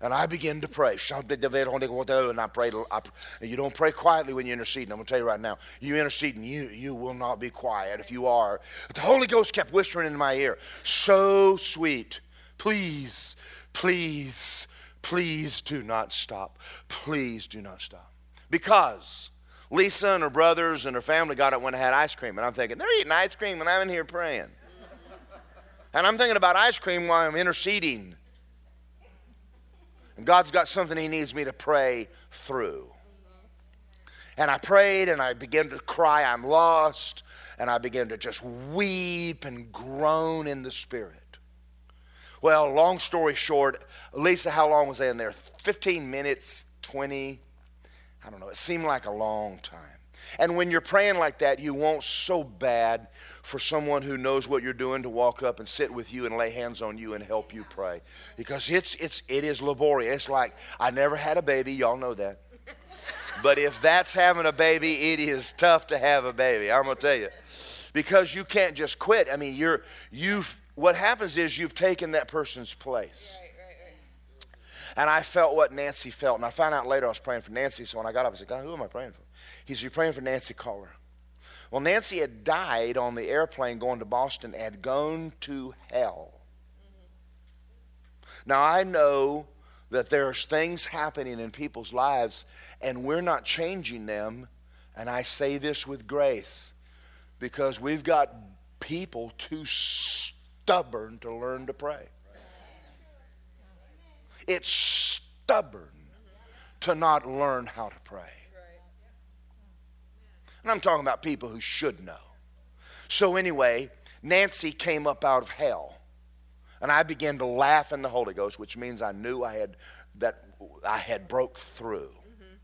And 0.01 0.13
I 0.13 0.27
begin 0.27 0.61
to 0.61 0.69
pray. 0.69 0.99
And 1.11 2.41
I 2.41 2.47
prayed. 2.47 2.75
I, 2.91 3.01
you 3.41 3.57
don't 3.57 3.75
pray 3.75 3.93
quietly 3.93 4.35
when 4.35 4.47
you 4.47 4.53
intercede. 4.53 4.91
I'm 4.91 4.97
going 4.97 5.07
to 5.07 5.11
tell 5.11 5.19
you 5.19 5.25
right 5.25 5.41
now. 5.41 5.59
You 5.81 5.97
intercede 5.97 6.37
and 6.37 6.45
you, 6.45 6.69
you 6.69 6.95
will 6.95 7.15
not 7.15 7.41
be 7.41 7.49
quiet 7.51 8.01
if 8.01 8.11
you 8.11 8.27
are. 8.27 8.61
But 8.87 8.97
the 8.97 9.03
Holy 9.03 9.27
Ghost 9.27 9.53
kept 9.53 9.73
whispering 9.73 10.07
in 10.07 10.17
my 10.17 10.35
ear, 10.35 10.59
so 10.83 11.57
sweet. 11.57 12.21
Please, 12.59 13.37
please, 13.73 14.67
please 15.03 15.61
do 15.61 15.83
not 15.83 16.13
stop. 16.13 16.59
Please 16.89 17.47
do 17.47 17.63
not 17.63 17.81
stop. 17.81 18.13
Because 18.51 19.31
Lisa 19.71 20.11
and 20.11 20.23
her 20.23 20.31
brothers 20.31 20.87
and 20.87 20.95
her 20.95 21.03
family 21.03 21.35
got 21.35 21.53
up 21.53 21.63
when 21.63 21.73
they 21.73 21.79
had 21.79 21.95
ice 21.95 22.15
cream. 22.15 22.39
And 22.39 22.47
I'm 22.47 22.53
thinking, 22.53 22.79
they're 22.79 23.01
eating 23.01 23.13
ice 23.13 23.35
cream 23.35 23.61
and 23.61 23.69
I'm 23.69 23.83
in 23.83 23.89
here 23.89 24.05
praying. 24.05 24.49
and 25.93 26.07
I'm 26.07 26.19
thinking 26.19 26.37
about 26.37 26.57
ice 26.57 26.79
cream 26.79 27.09
while 27.09 27.27
I'm 27.27 27.37
interceding. 27.37 28.17
And 30.17 30.25
God's 30.25 30.51
got 30.51 30.69
something 30.69 30.97
He 30.97 31.09
needs 31.09 31.35
me 31.35 31.45
to 31.45 31.53
pray 31.53 32.09
through. 32.31 32.91
And 34.37 34.51
I 34.51 34.59
prayed 34.59 35.09
and 35.09 35.23
I 35.23 35.33
began 35.33 35.69
to 35.71 35.79
cry, 35.79 36.25
I'm 36.25 36.45
lost. 36.45 37.23
And 37.59 37.71
I 37.71 37.79
began 37.79 38.09
to 38.09 38.17
just 38.17 38.43
weep 38.43 39.45
and 39.45 39.71
groan 39.71 40.47
in 40.47 40.63
the 40.63 40.73
Spirit. 40.73 41.39
Well, 42.43 42.71
long 42.73 42.99
story 42.99 43.35
short, 43.35 43.85
Lisa, 44.13 44.51
how 44.51 44.69
long 44.69 44.89
was 44.89 45.01
I 45.01 45.07
in 45.07 45.17
there? 45.17 45.33
15 45.63 46.11
minutes, 46.11 46.67
20, 46.83 47.41
I 48.25 48.31
don't 48.31 48.41
know. 48.41 48.49
It 48.49 48.57
seemed 48.57 48.85
like 48.85 49.07
a 49.07 49.11
long 49.11 49.59
time. 49.59 49.94
And 50.39 50.57
when 50.57 50.71
you're 50.71 50.81
praying 50.81 51.19
like 51.19 51.39
that, 51.39 51.61
you 51.61 51.75
want 51.75 52.03
so 52.03 52.45
bad 52.45 53.09
for 53.43 53.59
someone 53.59 54.03
who 54.03 54.17
knows 54.17 54.49
what 54.49 54.63
you're 54.63 54.73
doing 54.73 55.03
to 55.03 55.09
walk 55.09 55.43
up 55.43 55.59
and 55.59 55.69
sit 55.69 55.93
with 55.93 56.13
you 56.13 56.27
and 56.27 56.37
lay 56.37 56.51
hands 56.51 56.83
on 56.83 56.99
you 56.99 57.15
and 57.15 57.23
help 57.23 57.55
you 57.55 57.65
pray. 57.69 58.03
Because 58.37 58.71
it's 58.71 58.95
it's 58.97 59.23
it 59.29 59.45
is 59.45 59.63
laborious. 59.63 60.15
It's 60.15 60.29
like 60.29 60.55
I 60.81 60.91
never 60.91 61.17
had 61.17 61.39
a 61.39 61.43
baby, 61.43 61.73
y'all 61.73 61.97
know 61.97 62.15
that. 62.15 62.41
But 63.43 63.59
if 63.59 63.81
that's 63.81 64.15
having 64.15 64.47
a 64.47 64.53
baby, 64.53 65.13
it 65.13 65.21
is 65.21 65.53
tough 65.53 65.89
to 65.89 65.99
have 65.99 66.25
a 66.25 66.33
baby. 66.33 66.71
I'm 66.71 66.85
gonna 66.85 66.95
tell 66.95 67.17
you. 67.17 67.29
Because 67.93 68.35
you 68.35 68.45
can't 68.45 68.75
just 68.75 68.99
quit. 68.99 69.29
I 69.33 69.37
mean, 69.37 69.55
you're 69.55 69.83
you've 70.11 70.61
what 70.75 70.97
happens 70.97 71.39
is 71.39 71.59
you've 71.59 71.75
taken 71.75 72.13
that 72.13 72.29
person's 72.29 72.75
place. 72.75 73.39
And 74.97 75.11
I 75.11 75.23
felt 75.23 75.57
what 75.57 75.73
Nancy 75.73 76.11
felt. 76.11 76.37
And 76.37 76.45
I 76.45 76.51
found 76.51 76.75
out 76.75 76.87
later 76.87 77.07
I 77.07 77.09
was 77.09 77.19
praying 77.19 77.43
for 77.43 77.51
Nancy. 77.51 77.85
So 77.85 77.99
when 77.99 78.07
I 78.07 78.13
got 78.13 78.27
up, 78.27 78.33
I 78.33 78.37
said, 78.37 78.47
God, 78.47 78.65
who 78.65 78.73
am 78.73 78.83
I 78.83 78.87
praying 78.87 79.13
for? 79.13 79.24
He 79.65 79.75
You're 79.75 79.91
praying 79.91 80.13
for 80.13 80.21
Nancy 80.21 80.55
Caller. 80.55 80.91
Well, 81.71 81.81
Nancy 81.81 82.19
had 82.19 82.45
died 82.45 82.97
on 82.97 83.15
the 83.15 83.29
airplane 83.29 83.79
going 83.79 83.99
to 83.99 84.05
Boston, 84.05 84.53
had 84.53 84.83
gone 84.83 85.33
to 85.41 85.75
hell. 85.91 86.33
Now, 88.47 88.63
I 88.63 88.85
know 88.85 89.47
that 89.91 90.11
there's 90.11 90.45
things 90.45 90.87
happening 90.87 91.41
in 91.41 91.51
people's 91.51 91.93
lives, 91.93 92.45
and 92.81 93.05
we're 93.05 93.23
not 93.23 93.45
changing 93.45 94.07
them. 94.07 94.49
And 94.97 95.11
I 95.11 95.23
say 95.23 95.59
this 95.59 95.87
with 95.87 96.07
grace 96.07 96.73
because 97.39 97.81
we've 97.81 98.05
got 98.05 98.33
people 98.81 99.33
too 99.39 99.65
stubborn 99.65 101.19
to 101.21 101.35
learn 101.35 101.67
to 101.67 101.73
pray. 101.73 102.07
It's 104.47 104.69
stubborn 104.69 105.89
to 106.81 106.95
not 106.95 107.27
learn 107.27 107.67
how 107.67 107.89
to 107.89 107.99
pray. 108.05 108.44
And 110.65 110.73
I'm 110.73 110.81
talking 110.81 111.05
about 111.05 111.23
people 111.23 111.49
who 111.49 111.61
should 111.61 112.05
know. 112.05 112.17
So, 113.07 113.37
anyway, 113.37 113.91
Nancy 114.23 114.73
came 114.73 115.07
up 115.07 115.25
out 115.25 115.43
of 115.43 115.51
hell. 115.51 115.95
And 116.81 116.91
I 116.91 117.03
began 117.03 117.39
to 117.39 117.47
laugh 117.47 117.93
in 117.93 118.03
the 118.03 118.09
Holy 118.09 118.35
Ghost, 118.35 118.59
which 118.59 118.77
means 118.77 119.01
I 119.03 119.13
knew 119.13 119.45
I 119.45 119.55
had 119.55 119.77
that 120.17 120.45
I 120.87 120.99
had 120.99 121.29
broke 121.29 121.59
through. 121.59 122.11
Mm-hmm. 122.11 122.55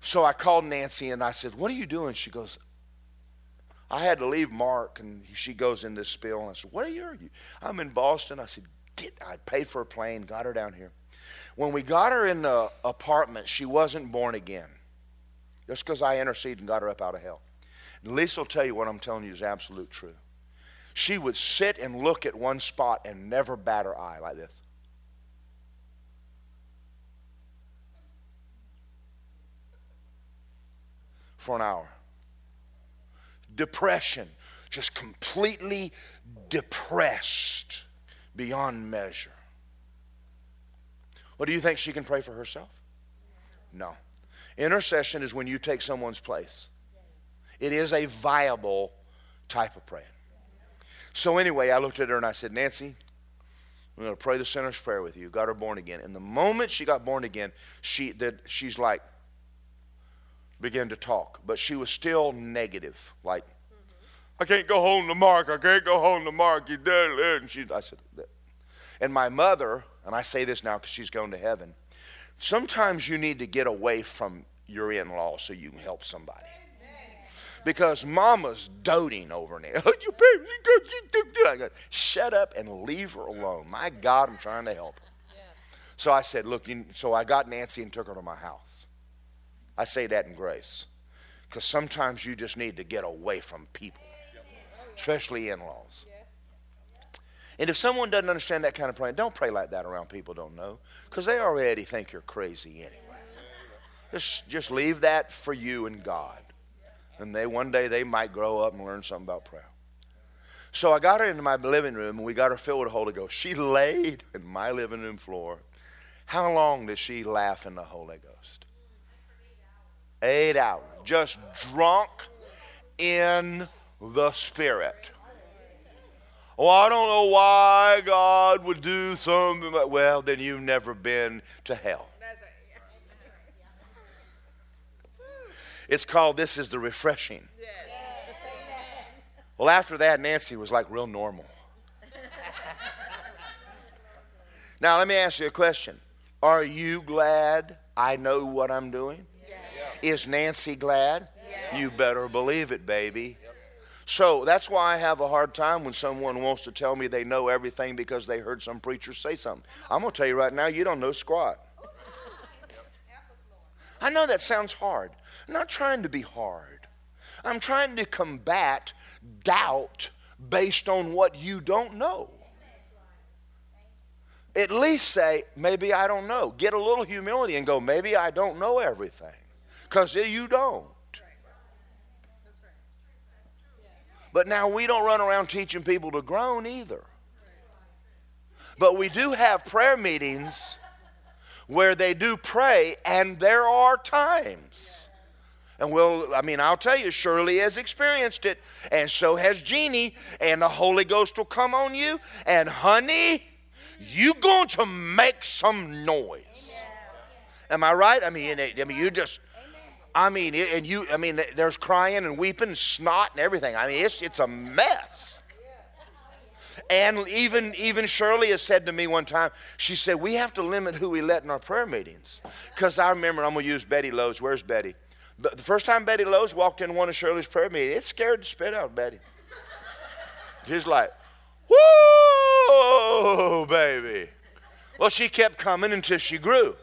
So 0.00 0.24
I 0.24 0.32
called 0.32 0.64
Nancy 0.64 1.10
and 1.10 1.22
I 1.22 1.30
said, 1.30 1.54
What 1.54 1.70
are 1.70 1.74
you 1.74 1.86
doing? 1.86 2.14
She 2.14 2.30
goes, 2.30 2.58
I 3.90 4.00
had 4.00 4.18
to 4.18 4.26
leave 4.26 4.50
Mark, 4.50 4.98
and 4.98 5.24
she 5.34 5.54
goes 5.54 5.84
in 5.84 5.94
this 5.94 6.08
spiel. 6.08 6.40
And 6.40 6.50
I 6.50 6.52
said, 6.54 6.72
Where 6.72 6.86
are 6.86 6.88
you? 6.88 7.30
I'm 7.62 7.80
in 7.80 7.90
Boston. 7.90 8.40
I 8.40 8.46
said, 8.46 8.64
Get, 8.96 9.14
I 9.26 9.36
paid 9.36 9.66
for 9.66 9.80
a 9.80 9.86
plane, 9.86 10.22
got 10.22 10.44
her 10.44 10.52
down 10.52 10.72
here. 10.72 10.92
When 11.56 11.72
we 11.72 11.82
got 11.82 12.12
her 12.12 12.26
in 12.26 12.42
the 12.42 12.70
apartment, 12.84 13.48
she 13.48 13.64
wasn't 13.64 14.10
born 14.10 14.34
again. 14.34 14.68
Just 15.66 15.84
because 15.84 16.02
I 16.02 16.20
interceded 16.20 16.58
and 16.58 16.68
got 16.68 16.82
her 16.82 16.88
up 16.88 17.00
out 17.00 17.14
of 17.14 17.22
hell. 17.22 17.40
And 18.02 18.14
Lisa 18.14 18.40
will 18.40 18.46
tell 18.46 18.64
you 18.64 18.74
what 18.74 18.86
I'm 18.86 18.98
telling 18.98 19.24
you 19.24 19.30
is 19.32 19.42
absolute 19.42 19.90
truth. 19.90 20.14
She 20.92 21.18
would 21.18 21.36
sit 21.36 21.78
and 21.78 21.96
look 21.96 22.24
at 22.26 22.34
one 22.34 22.60
spot 22.60 23.00
and 23.04 23.28
never 23.28 23.56
bat 23.56 23.86
her 23.86 23.98
eye 23.98 24.18
like 24.20 24.36
this. 24.36 24.62
For 31.36 31.56
an 31.56 31.62
hour. 31.62 31.88
Depression, 33.54 34.28
just 34.70 34.94
completely 34.94 35.92
depressed 36.48 37.84
beyond 38.36 38.90
measure. 38.90 39.30
Well, 41.36 41.46
do 41.46 41.52
you 41.52 41.60
think 41.60 41.78
she 41.78 41.92
can 41.92 42.04
pray 42.04 42.20
for 42.20 42.32
herself? 42.32 42.70
No. 43.72 43.96
Intercession 44.56 45.22
is 45.22 45.34
when 45.34 45.46
you 45.46 45.58
take 45.58 45.82
someone's 45.82 46.20
place. 46.20 46.68
It 47.60 47.72
is 47.72 47.92
a 47.92 48.06
viable 48.06 48.92
type 49.48 49.76
of 49.76 49.86
praying. 49.86 50.06
So 51.12 51.38
anyway, 51.38 51.70
I 51.70 51.78
looked 51.78 52.00
at 52.00 52.08
her 52.08 52.16
and 52.16 52.26
I 52.26 52.32
said, 52.32 52.52
Nancy, 52.52 52.96
I'm 53.96 54.02
going 54.04 54.14
to 54.14 54.20
pray 54.20 54.38
the 54.38 54.44
sinner's 54.44 54.80
prayer 54.80 55.02
with 55.02 55.16
you. 55.16 55.28
Got 55.30 55.48
her 55.48 55.54
born 55.54 55.78
again. 55.78 56.00
And 56.00 56.14
the 56.14 56.20
moment 56.20 56.70
she 56.70 56.84
got 56.84 57.04
born 57.04 57.24
again, 57.24 57.52
she 57.80 58.12
that 58.12 58.40
she's 58.46 58.78
like 58.78 59.02
began 60.60 60.88
to 60.88 60.96
talk, 60.96 61.40
but 61.46 61.58
she 61.58 61.76
was 61.76 61.90
still 61.90 62.32
negative. 62.32 63.14
Like, 63.22 63.44
I 64.40 64.44
can't 64.44 64.66
go 64.66 64.80
home 64.80 65.06
to 65.06 65.14
Mark. 65.14 65.48
I 65.48 65.58
can't 65.58 65.84
go 65.84 66.00
home 66.00 66.24
to 66.24 66.32
Mark. 66.32 66.68
You 66.68 66.76
dead. 66.76 67.10
And 67.40 67.48
she, 67.48 67.66
I 67.72 67.80
said, 67.80 67.98
and 69.00 69.12
my 69.12 69.28
mother, 69.28 69.84
and 70.04 70.14
I 70.14 70.22
say 70.22 70.44
this 70.44 70.64
now 70.64 70.78
because 70.78 70.90
she's 70.90 71.10
going 71.10 71.30
to 71.30 71.38
heaven. 71.38 71.74
Sometimes 72.38 73.08
you 73.08 73.18
need 73.18 73.38
to 73.38 73.46
get 73.46 73.66
away 73.66 74.02
from 74.02 74.44
your 74.66 74.92
in-laws 74.92 75.42
so 75.42 75.52
you 75.52 75.70
can 75.70 75.78
help 75.78 76.04
somebody. 76.04 76.46
Because 77.64 78.04
mama's 78.04 78.68
doting 78.82 79.32
over 79.32 79.58
go, 81.58 81.68
Shut 81.88 82.34
up 82.34 82.52
and 82.56 82.82
leave 82.82 83.14
her 83.14 83.22
alone. 83.26 83.66
My 83.70 83.88
God, 83.88 84.28
I'm 84.28 84.36
trying 84.36 84.66
to 84.66 84.74
help 84.74 85.00
her. 85.00 85.06
So 85.96 86.12
I 86.12 86.22
said, 86.22 86.44
look, 86.44 86.68
so 86.92 87.14
I 87.14 87.24
got 87.24 87.48
Nancy 87.48 87.82
and 87.82 87.92
took 87.92 88.08
her 88.08 88.14
to 88.14 88.22
my 88.22 88.34
house. 88.34 88.88
I 89.78 89.84
say 89.84 90.06
that 90.08 90.26
in 90.26 90.34
grace. 90.34 90.86
Because 91.48 91.64
sometimes 91.64 92.24
you 92.26 92.34
just 92.34 92.56
need 92.56 92.76
to 92.78 92.84
get 92.84 93.04
away 93.04 93.40
from 93.40 93.68
people, 93.72 94.02
especially 94.96 95.50
in 95.50 95.60
laws. 95.60 96.06
And 97.58 97.70
if 97.70 97.76
someone 97.76 98.10
doesn't 98.10 98.28
understand 98.28 98.64
that 98.64 98.74
kind 98.74 98.90
of 98.90 98.96
praying, 98.96 99.14
don't 99.14 99.34
pray 99.34 99.50
like 99.50 99.70
that 99.70 99.84
around 99.84 100.08
people 100.08 100.34
don't 100.34 100.56
know, 100.56 100.78
because 101.08 101.26
they 101.26 101.38
already 101.38 101.82
think 101.82 102.12
you're 102.12 102.22
crazy 102.22 102.80
anyway. 102.80 102.98
Just, 104.12 104.48
just 104.48 104.70
leave 104.70 105.00
that 105.00 105.32
for 105.32 105.52
you 105.52 105.86
and 105.86 106.02
God. 106.02 106.40
And 107.18 107.34
they 107.34 107.46
one 107.46 107.70
day 107.70 107.88
they 107.88 108.04
might 108.04 108.32
grow 108.32 108.58
up 108.58 108.74
and 108.74 108.84
learn 108.84 109.02
something 109.02 109.24
about 109.24 109.44
prayer. 109.44 109.68
So 110.72 110.92
I 110.92 110.98
got 110.98 111.20
her 111.20 111.26
into 111.26 111.42
my 111.42 111.54
living 111.54 111.94
room 111.94 112.18
and 112.18 112.24
we 112.26 112.34
got 112.34 112.50
her 112.50 112.56
filled 112.56 112.80
with 112.80 112.88
the 112.88 112.92
Holy 112.92 113.12
Ghost. 113.12 113.34
She 113.34 113.54
laid 113.54 114.24
in 114.34 114.44
my 114.44 114.72
living 114.72 115.02
room 115.02 115.16
floor. 115.16 115.58
How 116.26 116.52
long 116.52 116.86
does 116.86 116.98
she 116.98 117.22
laugh 117.22 117.66
in 117.66 117.76
the 117.76 117.84
Holy 117.84 118.16
Ghost? 118.16 118.64
Eight 120.20 120.56
hours. 120.56 120.82
Just 121.04 121.38
drunk 121.70 122.10
in 122.98 123.68
the 124.00 124.32
Spirit. 124.32 125.10
Oh, 126.56 126.68
I 126.68 126.88
don't 126.88 127.08
know 127.08 127.32
why 127.32 128.02
God 128.04 128.64
would 128.64 128.80
do 128.80 129.16
something 129.16 129.72
like, 129.72 129.88
well, 129.88 130.22
then 130.22 130.38
you've 130.38 130.60
never 130.60 130.94
been 130.94 131.42
to 131.64 131.74
hell. 131.74 132.08
It's 135.86 136.06
called 136.06 136.38
This 136.38 136.56
is 136.56 136.70
the 136.70 136.78
Refreshing. 136.78 137.46
Well, 139.58 139.68
after 139.68 139.98
that, 139.98 140.18
Nancy 140.18 140.56
was 140.56 140.72
like 140.72 140.90
real 140.90 141.06
normal. 141.06 141.44
now, 144.80 144.98
let 144.98 145.06
me 145.06 145.14
ask 145.14 145.40
you 145.40 145.46
a 145.46 145.50
question. 145.50 146.00
Are 146.42 146.64
you 146.64 147.02
glad 147.02 147.76
I 147.96 148.16
know 148.16 148.44
what 148.44 148.70
I'm 148.70 148.90
doing? 148.90 149.26
Yes. 149.48 149.98
Is 150.02 150.26
Nancy 150.26 150.74
glad? 150.74 151.28
Yes. 151.48 151.80
You 151.80 151.90
better 151.90 152.28
believe 152.28 152.72
it, 152.72 152.84
baby. 152.84 153.36
So 154.06 154.44
that's 154.44 154.68
why 154.68 154.94
I 154.94 154.96
have 154.98 155.20
a 155.20 155.28
hard 155.28 155.54
time 155.54 155.84
when 155.84 155.94
someone 155.94 156.42
wants 156.42 156.64
to 156.64 156.72
tell 156.72 156.94
me 156.94 157.06
they 157.06 157.24
know 157.24 157.48
everything 157.48 157.96
because 157.96 158.26
they 158.26 158.38
heard 158.38 158.62
some 158.62 158.80
preacher 158.80 159.12
say 159.12 159.34
something. 159.34 159.64
I'm 159.90 160.00
going 160.00 160.12
to 160.12 160.16
tell 160.16 160.26
you 160.26 160.36
right 160.36 160.52
now, 160.52 160.66
you 160.66 160.84
don't 160.84 161.00
know 161.00 161.12
squat. 161.12 161.58
I 164.00 164.10
know 164.10 164.26
that 164.26 164.42
sounds 164.42 164.74
hard. 164.74 165.12
I'm 165.48 165.54
not 165.54 165.70
trying 165.70 166.02
to 166.02 166.10
be 166.10 166.20
hard. 166.20 166.86
I'm 167.44 167.60
trying 167.60 167.96
to 167.96 168.04
combat 168.04 168.92
doubt 169.42 170.10
based 170.50 170.88
on 170.88 171.12
what 171.12 171.36
you 171.36 171.60
don't 171.60 171.94
know. 171.94 172.30
At 174.56 174.70
least 174.70 175.08
say, 175.08 175.44
maybe 175.56 175.92
I 175.92 176.06
don't 176.06 176.28
know. 176.28 176.54
Get 176.56 176.74
a 176.74 176.82
little 176.82 177.04
humility 177.04 177.56
and 177.56 177.66
go, 177.66 177.80
maybe 177.80 178.14
I 178.14 178.30
don't 178.30 178.58
know 178.58 178.78
everything. 178.78 179.34
Because 179.84 180.14
you 180.14 180.46
don't. 180.46 180.86
But 184.34 184.48
now 184.48 184.66
we 184.66 184.88
don't 184.88 185.04
run 185.04 185.20
around 185.20 185.46
teaching 185.46 185.84
people 185.84 186.10
to 186.10 186.20
groan 186.20 186.66
either. 186.66 187.04
But 188.78 188.98
we 188.98 189.08
do 189.08 189.30
have 189.32 189.64
prayer 189.64 189.96
meetings 189.96 190.80
where 191.68 191.94
they 191.94 192.14
do 192.14 192.36
pray, 192.36 192.96
and 193.06 193.38
there 193.38 193.62
are 193.62 193.96
times. 193.96 195.06
And 195.78 195.92
we'll, 195.92 196.34
I 196.34 196.42
mean, 196.42 196.58
I'll 196.58 196.76
tell 196.76 196.96
you, 196.96 197.12
Shirley 197.12 197.58
has 197.58 197.76
experienced 197.76 198.44
it, 198.44 198.60
and 198.90 199.08
so 199.08 199.36
has 199.36 199.62
Jeannie, 199.62 200.16
and 200.40 200.60
the 200.60 200.68
Holy 200.68 201.04
Ghost 201.04 201.38
will 201.38 201.44
come 201.44 201.72
on 201.72 201.94
you, 201.94 202.18
and 202.44 202.68
honey, 202.68 203.44
you 204.00 204.34
going 204.34 204.66
to 204.68 204.84
make 204.84 205.44
some 205.44 206.04
noise. 206.04 206.74
Am 207.70 207.84
I 207.84 207.92
right? 207.92 208.22
I 208.24 208.30
mean, 208.30 208.58
I 208.58 208.84
mean, 208.84 208.96
you 208.96 209.12
just 209.12 209.38
I 210.14 210.30
mean, 210.30 210.54
and 210.54 210.86
you, 210.86 211.06
I 211.12 211.16
mean, 211.16 211.40
there's 211.56 211.76
crying 211.76 212.24
and 212.24 212.38
weeping, 212.38 212.68
and 212.68 212.78
snot 212.78 213.32
and 213.32 213.40
everything. 213.40 213.74
I 213.74 213.88
mean, 213.88 214.04
it's, 214.04 214.22
it's 214.22 214.38
a 214.38 214.46
mess. 214.46 215.42
And 216.90 217.26
even, 217.28 217.74
even 217.76 218.06
Shirley 218.06 218.50
has 218.50 218.62
said 218.62 218.86
to 218.86 218.92
me 218.92 219.06
one 219.06 219.24
time, 219.24 219.50
she 219.76 219.96
said, 219.96 220.16
we 220.16 220.34
have 220.34 220.52
to 220.54 220.62
limit 220.62 220.96
who 220.96 221.08
we 221.10 221.22
let 221.22 221.42
in 221.42 221.50
our 221.50 221.58
prayer 221.58 221.86
meetings. 221.86 222.42
Because 222.74 222.98
I 222.98 223.10
remember, 223.10 223.44
I'm 223.44 223.54
going 223.54 223.64
to 223.64 223.72
use 223.72 223.84
Betty 223.84 224.10
Lowe's. 224.10 224.40
Where's 224.40 224.62
Betty? 224.62 224.94
The 225.38 225.50
first 225.62 225.86
time 225.86 226.04
Betty 226.04 226.24
Lowe's 226.24 226.54
walked 226.54 226.80
in 226.80 226.94
one 226.94 227.08
of 227.08 227.16
Shirley's 227.16 227.48
prayer 227.48 227.70
meetings, 227.70 227.96
it 227.96 228.04
scared 228.04 228.42
the 228.42 228.44
spit 228.44 228.74
out 228.74 228.94
Betty. 228.94 229.18
She's 230.68 230.86
like, 230.86 231.12
whoa, 231.68 233.66
baby. 233.66 234.30
Well, 234.98 235.10
she 235.10 235.28
kept 235.28 235.58
coming 235.58 235.92
until 235.92 236.18
she 236.18 236.38
grew 236.38 236.76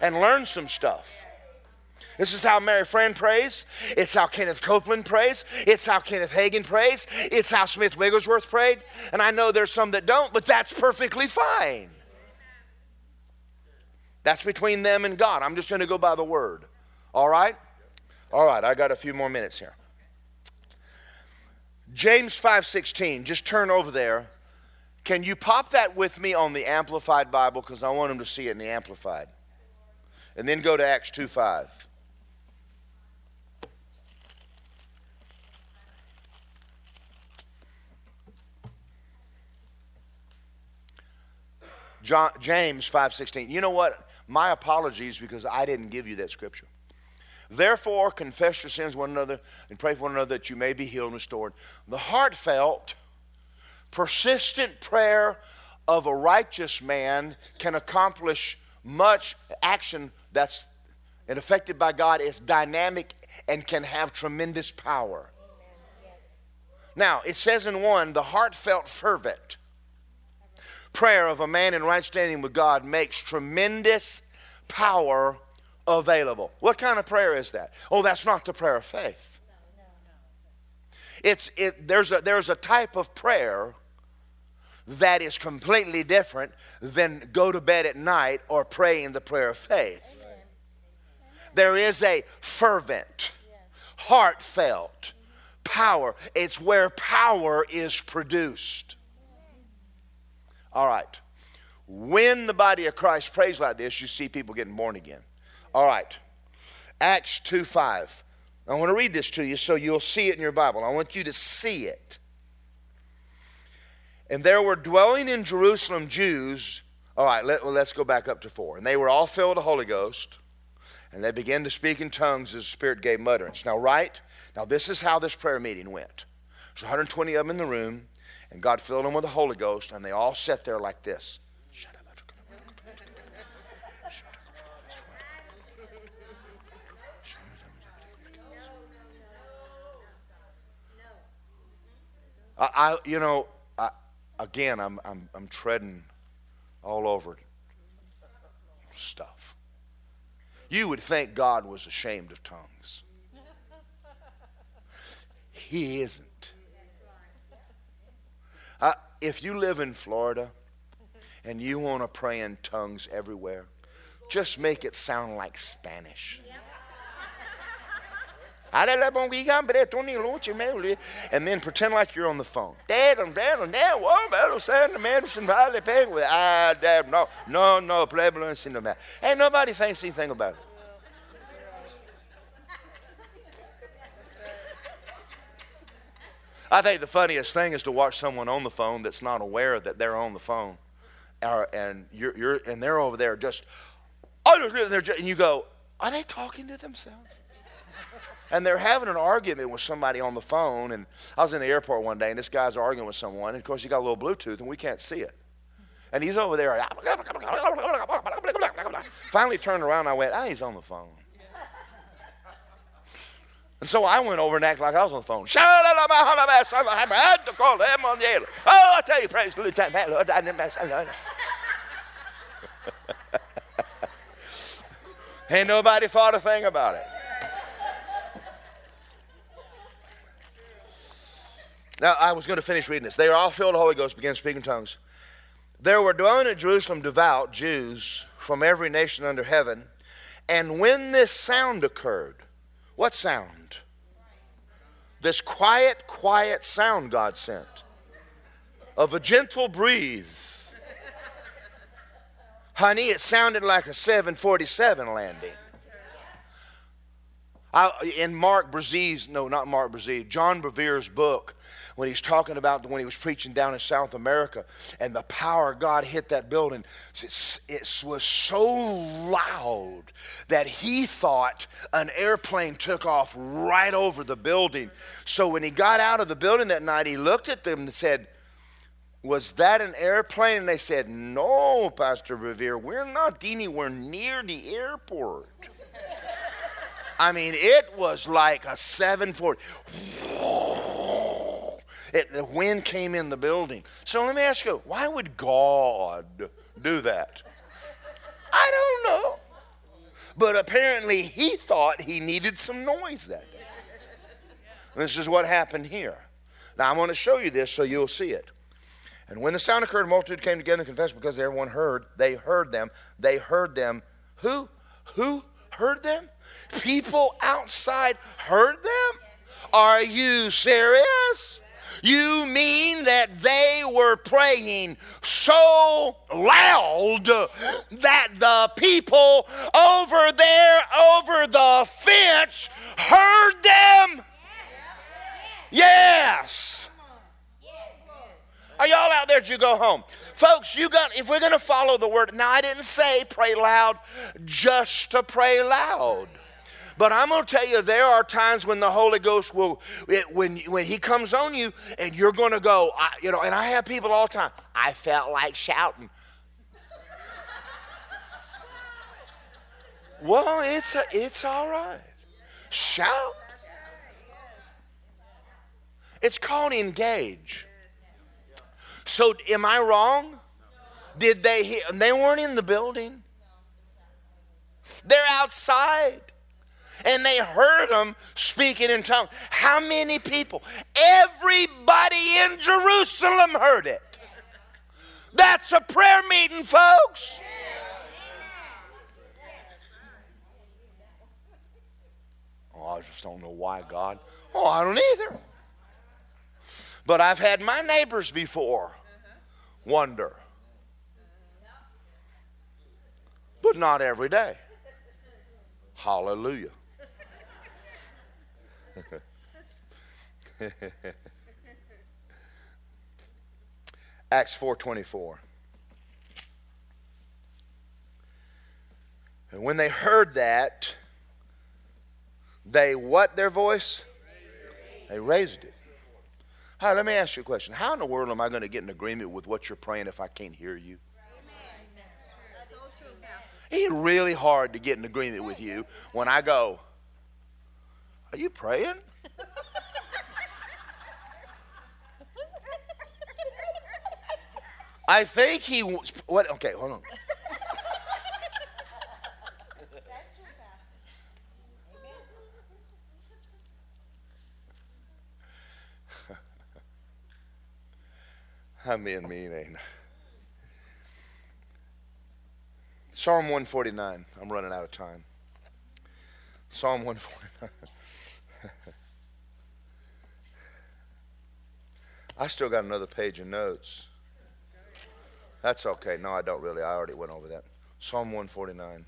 and 0.00 0.20
learned 0.20 0.46
some 0.46 0.68
stuff. 0.68 1.17
This 2.18 2.32
is 2.32 2.42
how 2.42 2.58
Mary 2.58 2.84
Fran 2.84 3.14
prays. 3.14 3.64
It's 3.96 4.12
how 4.12 4.26
Kenneth 4.26 4.60
Copeland 4.60 5.06
prays. 5.06 5.44
It's 5.66 5.86
how 5.86 6.00
Kenneth 6.00 6.32
Hagin 6.32 6.64
prays. 6.64 7.06
It's 7.14 7.50
how 7.50 7.64
Smith 7.64 7.96
Wigglesworth 7.96 8.50
prayed. 8.50 8.80
And 9.12 9.22
I 9.22 9.30
know 9.30 9.52
there's 9.52 9.72
some 9.72 9.92
that 9.92 10.04
don't, 10.04 10.32
but 10.32 10.44
that's 10.44 10.72
perfectly 10.72 11.28
fine. 11.28 11.90
That's 14.24 14.44
between 14.44 14.82
them 14.82 15.04
and 15.04 15.16
God. 15.16 15.42
I'm 15.42 15.56
just 15.56 15.70
going 15.70 15.80
to 15.80 15.86
go 15.86 15.96
by 15.96 16.16
the 16.16 16.24
word. 16.24 16.64
All 17.14 17.28
right? 17.28 17.56
All 18.32 18.44
right, 18.44 18.62
I 18.62 18.74
got 18.74 18.90
a 18.90 18.96
few 18.96 19.14
more 19.14 19.30
minutes 19.30 19.58
here. 19.58 19.74
James 21.94 22.38
5:16, 22.38 23.24
just 23.24 23.46
turn 23.46 23.70
over 23.70 23.90
there. 23.90 24.28
Can 25.04 25.22
you 25.22 25.34
pop 25.34 25.70
that 25.70 25.96
with 25.96 26.20
me 26.20 26.34
on 26.34 26.52
the 26.52 26.66
amplified 26.66 27.30
Bible 27.30 27.62
cuz 27.62 27.82
I 27.82 27.88
want 27.88 28.10
them 28.10 28.18
to 28.18 28.26
see 28.26 28.48
it 28.48 28.52
in 28.52 28.58
the 28.58 28.68
amplified. 28.68 29.28
And 30.36 30.46
then 30.46 30.60
go 30.60 30.76
to 30.76 30.86
Acts 30.86 31.10
2:5. 31.10 31.87
John, 42.08 42.30
James 42.40 42.88
5:16. 42.88 43.50
You 43.50 43.60
know 43.60 43.68
what? 43.68 44.08
My 44.26 44.50
apologies 44.50 45.18
because 45.18 45.44
I 45.44 45.66
didn't 45.66 45.90
give 45.90 46.06
you 46.06 46.16
that 46.16 46.30
scripture. 46.30 46.64
Therefore, 47.50 48.10
confess 48.10 48.62
your 48.62 48.70
sins 48.70 48.96
one 48.96 49.10
another 49.10 49.40
and 49.68 49.78
pray 49.78 49.94
for 49.94 50.04
one 50.04 50.12
another 50.12 50.38
that 50.38 50.48
you 50.48 50.56
may 50.56 50.72
be 50.72 50.86
healed 50.86 51.08
and 51.08 51.14
restored. 51.14 51.52
The 51.86 51.98
heartfelt, 51.98 52.94
persistent 53.90 54.80
prayer 54.80 55.38
of 55.86 56.06
a 56.06 56.16
righteous 56.16 56.80
man 56.80 57.36
can 57.58 57.74
accomplish 57.74 58.58
much 58.82 59.36
action 59.62 60.10
that's 60.32 60.64
and 61.28 61.38
affected 61.38 61.78
by 61.78 61.92
God 61.92 62.22
is 62.22 62.38
dynamic 62.38 63.12
and 63.46 63.66
can 63.66 63.84
have 63.84 64.14
tremendous 64.14 64.70
power. 64.70 65.28
Now, 66.96 67.20
it 67.26 67.36
says 67.36 67.66
in 67.66 67.82
one, 67.82 68.14
the 68.14 68.22
heartfelt, 68.22 68.88
fervent 68.88 69.57
prayer 70.92 71.26
of 71.26 71.40
a 71.40 71.46
man 71.46 71.74
in 71.74 71.82
right 71.82 72.04
standing 72.04 72.40
with 72.40 72.52
God 72.52 72.84
makes 72.84 73.18
tremendous 73.18 74.22
power 74.66 75.38
available. 75.86 76.50
What 76.60 76.78
kind 76.78 76.98
of 76.98 77.06
prayer 77.06 77.34
is 77.34 77.52
that? 77.52 77.72
Oh, 77.90 78.02
that's 78.02 78.26
not 78.26 78.44
the 78.44 78.52
prayer 78.52 78.76
of 78.76 78.84
faith. 78.84 79.40
It's, 81.24 81.50
it, 81.56 81.88
there's, 81.88 82.12
a, 82.12 82.20
there's 82.20 82.48
a 82.48 82.54
type 82.54 82.96
of 82.96 83.14
prayer 83.14 83.74
that 84.86 85.20
is 85.20 85.36
completely 85.36 86.04
different 86.04 86.52
than 86.80 87.28
go 87.32 87.52
to 87.52 87.60
bed 87.60 87.86
at 87.86 87.96
night 87.96 88.40
or 88.48 88.64
praying 88.64 89.12
the 89.12 89.20
prayer 89.20 89.50
of 89.50 89.58
faith. 89.58 90.26
There 91.54 91.76
is 91.76 92.02
a 92.02 92.22
fervent, 92.40 93.32
heartfelt 93.96 95.12
power. 95.64 96.14
It's 96.34 96.60
where 96.60 96.90
power 96.90 97.66
is 97.70 98.00
produced. 98.00 98.96
All 100.72 100.86
right. 100.86 101.20
When 101.86 102.46
the 102.46 102.54
body 102.54 102.86
of 102.86 102.96
Christ 102.96 103.32
prays 103.32 103.58
like 103.58 103.78
this, 103.78 104.00
you 104.00 104.06
see 104.06 104.28
people 104.28 104.54
getting 104.54 104.76
born 104.76 104.96
again. 104.96 105.20
All 105.74 105.86
right. 105.86 106.18
Acts 107.00 107.40
2 107.40 107.64
5. 107.64 108.24
I 108.68 108.74
want 108.74 108.90
to 108.90 108.94
read 108.94 109.14
this 109.14 109.30
to 109.30 109.44
you 109.44 109.56
so 109.56 109.76
you'll 109.76 110.00
see 110.00 110.28
it 110.28 110.34
in 110.34 110.42
your 110.42 110.52
Bible. 110.52 110.84
I 110.84 110.90
want 110.90 111.16
you 111.16 111.24
to 111.24 111.32
see 111.32 111.84
it. 111.84 112.18
And 114.28 114.44
there 114.44 114.60
were 114.60 114.76
dwelling 114.76 115.28
in 115.28 115.42
Jerusalem 115.42 116.08
Jews. 116.08 116.82
All 117.16 117.24
right, 117.24 117.44
let, 117.44 117.66
let's 117.66 117.94
go 117.94 118.04
back 118.04 118.28
up 118.28 118.42
to 118.42 118.50
4. 118.50 118.76
And 118.76 118.86
they 118.86 118.96
were 118.96 119.08
all 119.08 119.26
filled 119.26 119.50
with 119.50 119.56
the 119.56 119.62
Holy 119.62 119.86
Ghost, 119.86 120.38
and 121.12 121.24
they 121.24 121.30
began 121.30 121.64
to 121.64 121.70
speak 121.70 122.00
in 122.00 122.10
tongues 122.10 122.54
as 122.54 122.64
the 122.64 122.70
Spirit 122.70 123.00
gave 123.00 123.26
utterance. 123.26 123.64
Now, 123.64 123.78
right? 123.78 124.20
Now, 124.54 124.66
this 124.66 124.90
is 124.90 125.00
how 125.00 125.18
this 125.18 125.34
prayer 125.34 125.58
meeting 125.58 125.90
went. 125.90 126.26
There's 126.74 126.82
120 126.82 127.34
of 127.34 127.46
them 127.46 127.50
in 127.50 127.56
the 127.56 127.64
room, 127.64 128.08
and 128.50 128.60
God 128.60 128.80
filled 128.80 129.04
them 129.04 129.14
with 129.14 129.22
the 129.22 129.30
Holy 129.30 129.56
Ghost, 129.56 129.92
and 129.92 130.04
they 130.04 130.10
all 130.10 130.34
sat 130.34 130.64
there 130.64 130.78
like 130.78 131.02
this. 131.02 131.40
I, 142.60 142.98
you 143.04 143.20
know, 143.20 143.46
I, 143.78 143.90
again, 144.40 144.80
I'm, 144.80 145.00
I'm, 145.04 145.28
I'm 145.34 145.46
treading 145.46 146.02
all 146.82 147.06
over 147.06 147.36
stuff. 148.96 149.54
You 150.68 150.88
would 150.88 151.00
think 151.00 151.34
God 151.34 151.64
was 151.64 151.86
ashamed 151.86 152.32
of 152.32 152.42
tongues. 152.42 153.04
He 155.50 156.02
isn't. 156.02 156.27
If 159.20 159.42
you 159.42 159.58
live 159.58 159.80
in 159.80 159.94
Florida 159.94 160.52
and 161.44 161.60
you 161.60 161.78
want 161.78 162.02
to 162.02 162.08
pray 162.08 162.40
in 162.40 162.58
tongues 162.62 163.08
everywhere, 163.10 163.66
just 164.28 164.58
make 164.58 164.84
it 164.84 164.94
sound 164.94 165.36
like 165.36 165.58
Spanish. 165.58 166.40
And 171.32 171.46
then 171.46 171.60
pretend 171.60 171.94
like 171.94 172.14
you're 172.14 172.28
on 172.28 172.38
the 172.38 172.44
phone. 172.44 172.74
Dad, 172.86 173.18
I'm 173.18 173.32
dad, 173.32 173.60
I'm 173.60 173.70
what 174.00 174.28
about 174.28 174.60
Santa 174.60 174.98
Madison 174.98 175.46
Valley 175.46 175.80
Penguin? 175.80 176.22
Dad, 176.22 177.10
no, 177.10 177.28
no, 177.48 177.80
no, 177.80 178.06
Ain't 179.22 179.38
nobody 179.38 179.72
thinks 179.72 180.04
anything 180.04 180.30
about 180.30 180.52
it. 180.52 180.67
I 186.70 186.82
think 186.82 187.00
the 187.00 187.06
funniest 187.06 187.54
thing 187.54 187.72
is 187.72 187.82
to 187.84 187.92
watch 187.92 188.18
someone 188.18 188.48
on 188.48 188.62
the 188.64 188.70
phone 188.70 189.02
that's 189.02 189.22
not 189.22 189.40
aware 189.40 189.80
that 189.80 189.98
they're 189.98 190.16
on 190.16 190.34
the 190.34 190.40
phone, 190.40 190.78
and 191.42 192.06
you're, 192.12 192.36
you're 192.36 192.60
and 192.66 192.82
they're 192.82 192.98
over 192.98 193.16
there 193.16 193.36
just, 193.36 193.64
and 194.46 195.26
you 195.26 195.34
go, 195.34 195.66
are 196.00 196.10
they 196.10 196.22
talking 196.22 196.68
to 196.68 196.76
themselves? 196.76 197.40
and 198.50 198.64
they're 198.64 198.78
having 198.78 199.08
an 199.08 199.16
argument 199.16 199.70
with 199.70 199.80
somebody 199.80 200.20
on 200.20 200.34
the 200.34 200.40
phone. 200.40 200.92
And 200.92 201.06
I 201.36 201.42
was 201.42 201.52
in 201.52 201.60
the 201.60 201.66
airport 201.66 202.02
one 202.02 202.18
day, 202.18 202.30
and 202.30 202.38
this 202.38 202.48
guy's 202.48 202.76
arguing 202.76 203.06
with 203.06 203.16
someone. 203.16 203.50
And 203.50 203.58
of 203.58 203.64
course, 203.64 203.82
he 203.82 203.88
got 203.88 203.98
a 203.98 204.06
little 204.06 204.16
Bluetooth, 204.16 204.58
and 204.58 204.68
we 204.68 204.76
can't 204.76 205.00
see 205.00 205.20
it. 205.20 205.34
And 206.12 206.24
he's 206.24 206.36
over 206.36 206.56
there. 206.56 206.72
Finally 209.32 209.58
turned 209.58 209.82
around, 209.82 210.06
I 210.06 210.14
went, 210.14 210.32
ah, 210.34 210.44
he's 210.46 210.62
on 210.62 210.74
the 210.74 210.82
phone. 210.82 211.10
And 213.80 213.88
so 213.88 214.04
I 214.04 214.18
went 214.20 214.40
over 214.40 214.56
and 214.56 214.64
acted 214.64 214.82
like 214.82 214.96
I 214.96 215.04
was 215.04 215.12
on 215.12 215.20
the 215.20 215.24
phone. 215.24 215.46
Oh, 218.66 218.94
I 218.96 219.00
tell 219.06 219.22
you, 219.22 219.28
praise 219.28 219.54
the 219.54 219.62
Lieutenant. 219.62 219.94
Ain't 225.50 225.68
nobody 225.68 226.08
thought 226.08 226.34
a 226.34 226.40
thing 226.40 226.64
about 226.64 226.96
it. 226.96 227.04
Now, 232.00 232.14
I 232.20 232.32
was 232.32 232.46
going 232.46 232.56
to 232.58 232.62
finish 232.62 232.88
reading 232.88 233.04
this. 233.04 233.16
They 233.16 233.28
were 233.28 233.34
all 233.34 233.50
filled 233.50 233.68
with 233.68 233.74
the 233.74 233.80
Holy 233.80 233.94
Ghost, 233.94 234.14
began 234.14 234.34
speaking 234.34 234.62
tongues. 234.62 234.98
There 235.80 236.02
were 236.02 236.12
dwelling 236.12 236.46
at 236.46 236.58
Jerusalem 236.58 237.00
devout 237.02 237.52
Jews 237.52 238.26
from 238.36 238.62
every 238.62 238.88
nation 238.88 239.24
under 239.24 239.44
heaven. 239.44 239.84
And 240.48 240.80
when 240.80 241.12
this 241.12 241.30
sound 241.30 241.82
occurred, 241.84 242.36
what 242.98 243.14
sound? 243.14 243.76
This 245.20 245.40
quiet, 245.40 246.08
quiet 246.08 246.64
sound 246.64 247.12
God 247.12 247.36
sent 247.36 247.84
of 248.96 249.14
a 249.14 249.20
gentle 249.20 249.68
breeze. 249.68 250.74
Honey, 252.74 253.02
it 253.02 253.20
sounded 253.20 253.62
like 253.62 253.86
a 253.86 253.94
747 253.94 255.14
landing. 255.14 255.52
I, 257.72 257.92
in 258.16 258.34
Mark 258.34 258.72
Brazee's, 258.72 259.28
no, 259.28 259.46
not 259.46 259.68
Mark 259.68 259.92
Brazee, 259.92 260.28
John 260.28 260.60
Bevere's 260.60 261.08
book, 261.08 261.54
when 261.98 262.06
he's 262.06 262.20
talking 262.20 262.56
about 262.56 262.86
when 262.86 263.00
he 263.00 263.04
was 263.04 263.16
preaching 263.16 263.52
down 263.52 263.74
in 263.74 263.80
South 263.80 264.14
America 264.14 264.64
and 265.00 265.16
the 265.16 265.24
power 265.24 265.72
of 265.72 265.80
God 265.80 266.04
hit 266.04 266.28
that 266.28 266.48
building. 266.48 266.84
It, 267.20 268.02
was 268.06 268.22
so 268.22 268.64
loud 269.28 270.04
that 270.46 270.68
he 270.68 271.06
thought 271.06 271.66
an 271.92 272.08
airplane 272.14 272.76
took 272.76 273.04
off 273.04 273.34
right 273.36 273.92
over 273.92 274.22
the 274.22 274.36
building. 274.36 274.92
So 275.24 275.48
when 275.48 275.64
he 275.64 275.70
got 275.70 275.98
out 275.98 276.20
of 276.20 276.28
the 276.28 276.36
building 276.36 276.68
that 276.68 276.84
night, 276.84 277.08
he 277.08 277.16
looked 277.16 277.48
at 277.48 277.64
them 277.64 277.80
and 277.80 277.92
said, 277.92 278.28
was 279.24 279.50
that 279.52 279.80
an 279.80 279.94
airplane? 279.98 280.58
And 280.58 280.68
they 280.68 280.76
said, 280.76 281.08
No, 281.08 281.90
Pastor 281.90 282.38
Bevere, 282.38 282.80
we're 282.80 283.12
not 283.12 283.42
anywhere 283.44 283.90
near 283.90 284.44
the 284.44 284.76
airport. 284.76 285.48
I 287.18 287.32
mean, 287.32 287.54
it 287.56 287.98
was 287.98 288.28
like 288.28 288.64
a 288.66 288.76
740. 288.76 289.60
It, 292.12 292.32
the 292.32 292.44
wind 292.44 292.84
came 292.84 293.14
in 293.14 293.28
the 293.28 293.36
building. 293.36 293.84
So 294.04 294.24
let 294.24 294.34
me 294.34 294.42
ask 294.42 294.64
you, 294.64 294.82
why 294.84 295.08
would 295.08 295.36
God 295.36 296.26
do 296.80 297.00
that? 297.02 297.42
I 298.52 299.00
don't 299.04 299.12
know. 299.12 299.38
But 300.36 300.56
apparently 300.56 301.22
he 301.22 301.56
thought 301.56 302.02
he 302.02 302.20
needed 302.20 302.58
some 302.58 302.84
noise 302.84 303.26
that 303.26 303.50
day. 303.52 303.58
This 304.96 305.16
is 305.16 305.28
what 305.28 305.46
happened 305.46 305.86
here. 305.86 306.18
Now 306.78 306.92
I 306.92 306.96
want 306.96 307.10
to 307.10 307.14
show 307.14 307.38
you 307.38 307.50
this 307.50 307.70
so 307.70 307.82
you'll 307.82 308.08
see 308.08 308.30
it. 308.30 308.50
And 309.28 309.40
when 309.42 309.52
the 309.52 309.58
sound 309.58 309.84
occurred, 309.84 310.04
the 310.04 310.10
multitude 310.10 310.42
came 310.42 310.58
together 310.58 310.80
and 310.80 310.86
confessed 310.86 311.14
because 311.14 311.38
everyone 311.38 311.68
heard. 311.68 312.06
They 312.16 312.34
heard 312.34 312.72
them. 312.72 312.90
They 313.18 313.36
heard 313.36 313.74
them. 313.74 314.02
Who? 314.36 314.68
Who 315.16 315.44
heard 315.70 316.02
them? 316.02 316.28
People 316.80 317.36
outside 317.42 318.16
heard 318.38 318.76
them? 318.82 319.20
Are 319.72 320.02
you 320.02 320.50
serious? 320.50 321.60
You 322.02 322.46
mean 322.46 323.04
that 323.04 323.40
they 323.40 323.82
were 323.92 324.16
praying 324.16 324.96
so 325.22 326.16
loud 326.34 327.24
that 327.24 328.28
the 328.38 328.72
people 328.76 329.46
over 329.74 330.32
there 330.32 330.80
over 331.16 331.46
the 331.46 331.88
fence 331.88 332.70
heard 332.96 333.62
them? 333.62 334.24
Yes. 335.70 336.88
Are 338.78 338.86
y'all 338.86 339.10
out 339.10 339.26
there? 339.26 339.40
Did 339.40 339.48
you 339.48 339.58
go 339.58 339.76
home? 339.76 340.04
Folks, 340.34 340.76
you 340.76 340.88
got 340.88 341.16
if 341.18 341.28
we're 341.28 341.40
gonna 341.40 341.58
follow 341.58 341.98
the 341.98 342.08
word. 342.08 342.32
Now 342.34 342.50
I 342.50 342.60
didn't 342.60 342.84
say 342.84 343.24
pray 343.28 343.54
loud 343.56 343.98
just 344.44 345.10
to 345.10 345.22
pray 345.22 345.62
loud. 345.62 346.28
But 346.98 347.12
I'm 347.12 347.28
going 347.28 347.44
to 347.44 347.56
tell 347.56 347.66
you, 347.66 347.80
there 347.80 348.04
are 348.04 348.24
times 348.24 348.66
when 348.66 348.80
the 348.80 348.90
Holy 348.90 349.20
Ghost 349.20 349.54
will, 349.54 349.80
it, 350.08 350.34
when, 350.34 350.56
when 350.66 350.84
He 350.84 350.98
comes 350.98 351.32
on 351.32 351.54
you, 351.54 351.72
and 351.96 352.14
you're 352.14 352.32
going 352.32 352.50
to 352.50 352.60
go, 352.60 352.90
I, 352.98 353.10
you 353.22 353.30
know, 353.30 353.40
and 353.42 353.54
I 353.54 353.68
have 353.68 353.84
people 353.84 354.10
all 354.10 354.26
the 354.26 354.34
time, 354.34 354.50
I 354.74 354.92
felt 354.92 355.32
like 355.32 355.54
shouting. 355.54 356.10
Well, 360.20 360.62
it's 360.64 360.96
a, 360.96 361.04
it's 361.12 361.44
all 361.44 361.70
right. 361.70 362.00
Shout. 362.70 363.34
It's 366.20 366.38
called 366.38 366.72
engage. 366.72 367.68
So, 369.04 369.34
am 369.48 369.64
I 369.64 369.78
wrong? 369.78 370.40
Did 371.16 371.44
they 371.44 371.62
hear? 371.62 371.82
They 371.92 372.10
weren't 372.10 372.40
in 372.40 372.56
the 372.56 372.64
building. 372.64 373.22
They're 375.04 375.24
outside. 375.28 376.20
And 377.04 377.24
they 377.24 377.38
heard 377.38 377.90
him 377.90 378.16
speaking 378.34 378.90
in 378.90 379.02
tongues. 379.02 379.30
How 379.50 379.80
many 379.80 380.18
people? 380.18 380.62
Everybody 380.96 382.16
in 382.44 382.58
Jerusalem 382.58 383.50
heard 383.50 383.86
it. 383.86 384.02
That's 385.32 385.72
a 385.72 385.80
prayer 385.80 386.22
meeting, 386.28 386.62
folks. 386.62 387.40
Oh, 392.74 392.96
I 392.96 393.00
just 393.00 393.22
don't 393.22 393.42
know 393.42 393.50
why, 393.50 393.82
God. 393.88 394.18
Oh, 394.54 394.66
I 394.66 394.84
don't 394.84 394.98
either. 395.14 395.38
But 397.06 397.20
I've 397.20 397.38
had 397.38 397.60
my 397.60 397.80
neighbors 397.80 398.30
before 398.30 398.92
wonder. 399.84 400.36
But 403.62 403.76
not 403.76 404.00
every 404.00 404.28
day. 404.28 404.56
Hallelujah. 405.94 406.70
Acts 414.30 414.56
4:24. 414.58 415.38
And 419.50 419.62
when 419.62 419.78
they 419.78 419.88
heard 419.88 420.34
that, 420.34 420.94
they 422.66 422.94
what 422.94 423.34
their 423.36 423.50
voice? 423.50 424.04
They 425.08 425.18
raised 425.18 425.64
it. 425.64 425.72
All 426.80 426.88
right, 426.88 426.96
let 426.96 427.06
me 427.06 427.14
ask 427.14 427.36
you 427.36 427.40
a 427.40 427.44
question. 427.44 427.74
How 427.74 427.94
in 427.94 427.98
the 427.98 428.06
world 428.06 428.28
am 428.28 428.40
I 428.40 428.48
going 428.48 428.60
to 428.62 428.68
get 428.68 428.84
in 428.84 428.90
agreement 428.90 429.30
with 429.30 429.46
what 429.46 429.68
you're 429.68 429.76
praying 429.76 430.06
if 430.06 430.20
I 430.20 430.28
can't 430.28 430.54
hear 430.54 430.76
you? 430.76 430.98
It's 433.70 433.90
really 433.92 434.34
hard 434.34 434.74
to 434.74 434.78
get 434.78 434.98
in 434.98 435.04
agreement 435.04 435.44
with 435.44 435.60
you 435.60 435.84
when 436.12 436.28
I 436.28 436.40
go, 436.40 436.78
Are 438.32 438.38
you 438.38 438.50
praying? 438.50 438.94
I 445.08 445.24
think 445.24 445.62
he 445.62 445.80
what 445.80 446.50
okay, 446.50 446.72
hold 446.72 446.92
on. 446.92 447.00
I'm 458.86 459.04
being 459.04 459.28
mean, 459.28 459.52
ain't 459.52 459.76
I? 459.76 459.80
Psalm 463.12 463.44
149. 463.44 464.24
I'm 464.40 464.48
running 464.52 464.72
out 464.72 464.84
of 464.84 464.90
time. 464.90 465.24
Psalm 466.70 467.04
149. 467.04 467.70
I 472.38 472.46
still 472.46 472.68
got 472.68 472.84
another 472.84 473.06
page 473.06 473.40
of 473.40 473.48
notes. 473.48 474.06
That's 475.60 475.84
okay. 475.84 476.16
No, 476.20 476.30
I 476.30 476.42
don't 476.42 476.62
really. 476.62 476.82
I 476.82 476.94
already 476.94 477.14
went 477.14 477.32
over 477.32 477.48
that. 477.48 477.64
Psalm 477.98 478.28
149. 478.28 479.06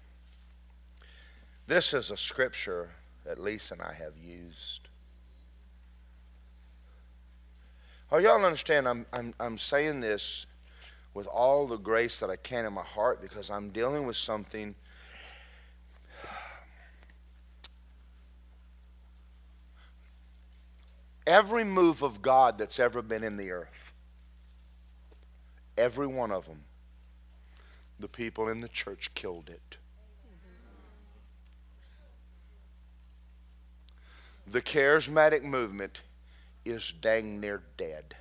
This 1.68 1.94
is 1.94 2.10
a 2.10 2.16
scripture 2.16 2.90
that 3.24 3.38
Lisa 3.38 3.74
and 3.74 3.82
I 3.82 3.92
have 3.92 4.16
used. 4.16 4.88
Are 8.10 8.20
y'all 8.20 8.44
understand? 8.44 8.88
I'm, 8.88 9.06
I'm, 9.12 9.34
I'm 9.38 9.56
saying 9.56 10.00
this 10.00 10.46
with 11.14 11.28
all 11.28 11.68
the 11.68 11.76
grace 11.76 12.18
that 12.18 12.30
I 12.30 12.34
can 12.34 12.64
in 12.64 12.72
my 12.72 12.82
heart 12.82 13.22
because 13.22 13.50
I'm 13.50 13.70
dealing 13.70 14.04
with 14.04 14.16
something. 14.16 14.74
Every 21.30 21.62
move 21.62 22.02
of 22.02 22.22
God 22.22 22.58
that's 22.58 22.80
ever 22.80 23.02
been 23.02 23.22
in 23.22 23.36
the 23.36 23.52
earth, 23.52 23.92
every 25.78 26.08
one 26.08 26.32
of 26.32 26.46
them, 26.46 26.64
the 28.00 28.08
people 28.08 28.48
in 28.48 28.60
the 28.60 28.68
church 28.68 29.14
killed 29.14 29.48
it. 29.48 29.76
The 34.44 34.60
charismatic 34.60 35.44
movement 35.44 36.00
is 36.64 36.92
dang 37.00 37.38
near 37.38 37.62
dead. 37.76 38.16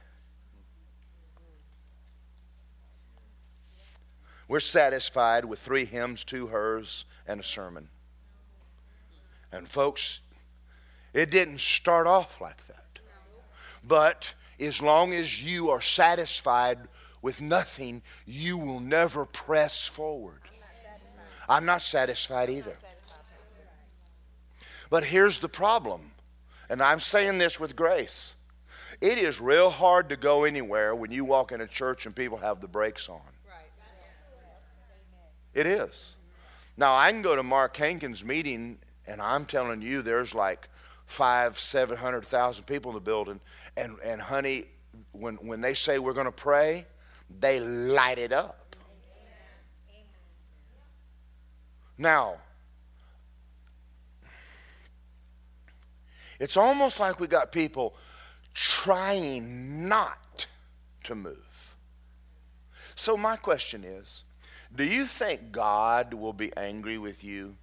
We're 4.47 4.59
satisfied 4.59 5.45
with 5.45 5.57
three 5.57 5.85
hymns, 5.85 6.23
two 6.23 6.47
hers, 6.47 7.05
and 7.27 7.39
a 7.39 7.43
sermon. 7.43 7.89
And 9.51 9.67
folks, 9.67 10.21
it 11.11 11.31
didn't 11.31 11.59
start 11.59 12.05
off 12.05 12.39
like 12.39 12.67
that. 12.67 12.78
But 13.83 14.33
as 14.59 14.81
long 14.81 15.13
as 15.13 15.43
you 15.43 15.69
are 15.69 15.81
satisfied 15.81 16.79
with 17.21 17.41
nothing, 17.41 18.01
you 18.25 18.57
will 18.57 18.79
never 18.79 19.25
press 19.25 19.87
forward. 19.87 20.41
I'm 21.47 21.65
not 21.65 21.81
satisfied 21.81 22.49
either. 22.49 22.77
But 24.89 25.05
here's 25.05 25.39
the 25.39 25.49
problem 25.49 26.11
and 26.69 26.83
I'm 26.83 26.99
saying 26.99 27.39
this 27.39 27.59
with 27.59 27.75
grace. 27.75 28.35
It 29.01 29.17
is 29.17 29.41
real 29.41 29.71
hard 29.71 30.09
to 30.09 30.15
go 30.15 30.43
anywhere 30.43 30.93
when 30.93 31.11
you 31.11 31.25
walk 31.25 31.51
in 31.51 31.61
a 31.61 31.67
church 31.67 32.05
and 32.05 32.15
people 32.15 32.37
have 32.37 32.61
the 32.61 32.67
brakes 32.67 33.09
on. 33.09 33.21
It 35.53 35.65
is. 35.65 36.15
Now, 36.77 36.95
I 36.95 37.11
can 37.11 37.21
go 37.21 37.35
to 37.35 37.43
Mark 37.43 37.75
Hankins' 37.75 38.23
meeting, 38.23 38.77
and 39.07 39.19
I'm 39.19 39.45
telling 39.45 39.81
you, 39.81 40.01
there's 40.01 40.35
like 40.35 40.69
five, 41.09 41.59
seven 41.59 41.97
hundred 41.97 42.25
thousand 42.25 42.63
people 42.65 42.91
in 42.91 42.95
the 42.95 43.01
building, 43.01 43.41
and, 43.75 43.97
and 44.03 44.21
honey, 44.21 44.65
when, 45.11 45.35
when 45.35 45.59
they 45.59 45.73
say 45.73 45.99
we're 45.99 46.13
to 46.25 46.31
pray, 46.31 46.85
they 47.39 47.59
light 47.59 48.17
it 48.17 48.31
up. 48.31 48.75
Now, 51.97 52.37
It's 56.39 56.55
almost 56.55 56.99
like 56.99 57.19
we 57.19 57.27
got 57.27 57.51
people 57.51 57.95
trying 58.53 59.89
not 59.89 60.47
to 61.03 61.13
move. 61.13 61.75
So, 62.95 63.17
my 63.17 63.35
question 63.35 63.83
is 63.83 64.23
do 64.73 64.83
you 64.83 65.05
think 65.05 65.51
God 65.51 66.13
will 66.13 66.33
be 66.33 66.55
angry 66.55 66.97
with 66.97 67.23
you 67.23 67.55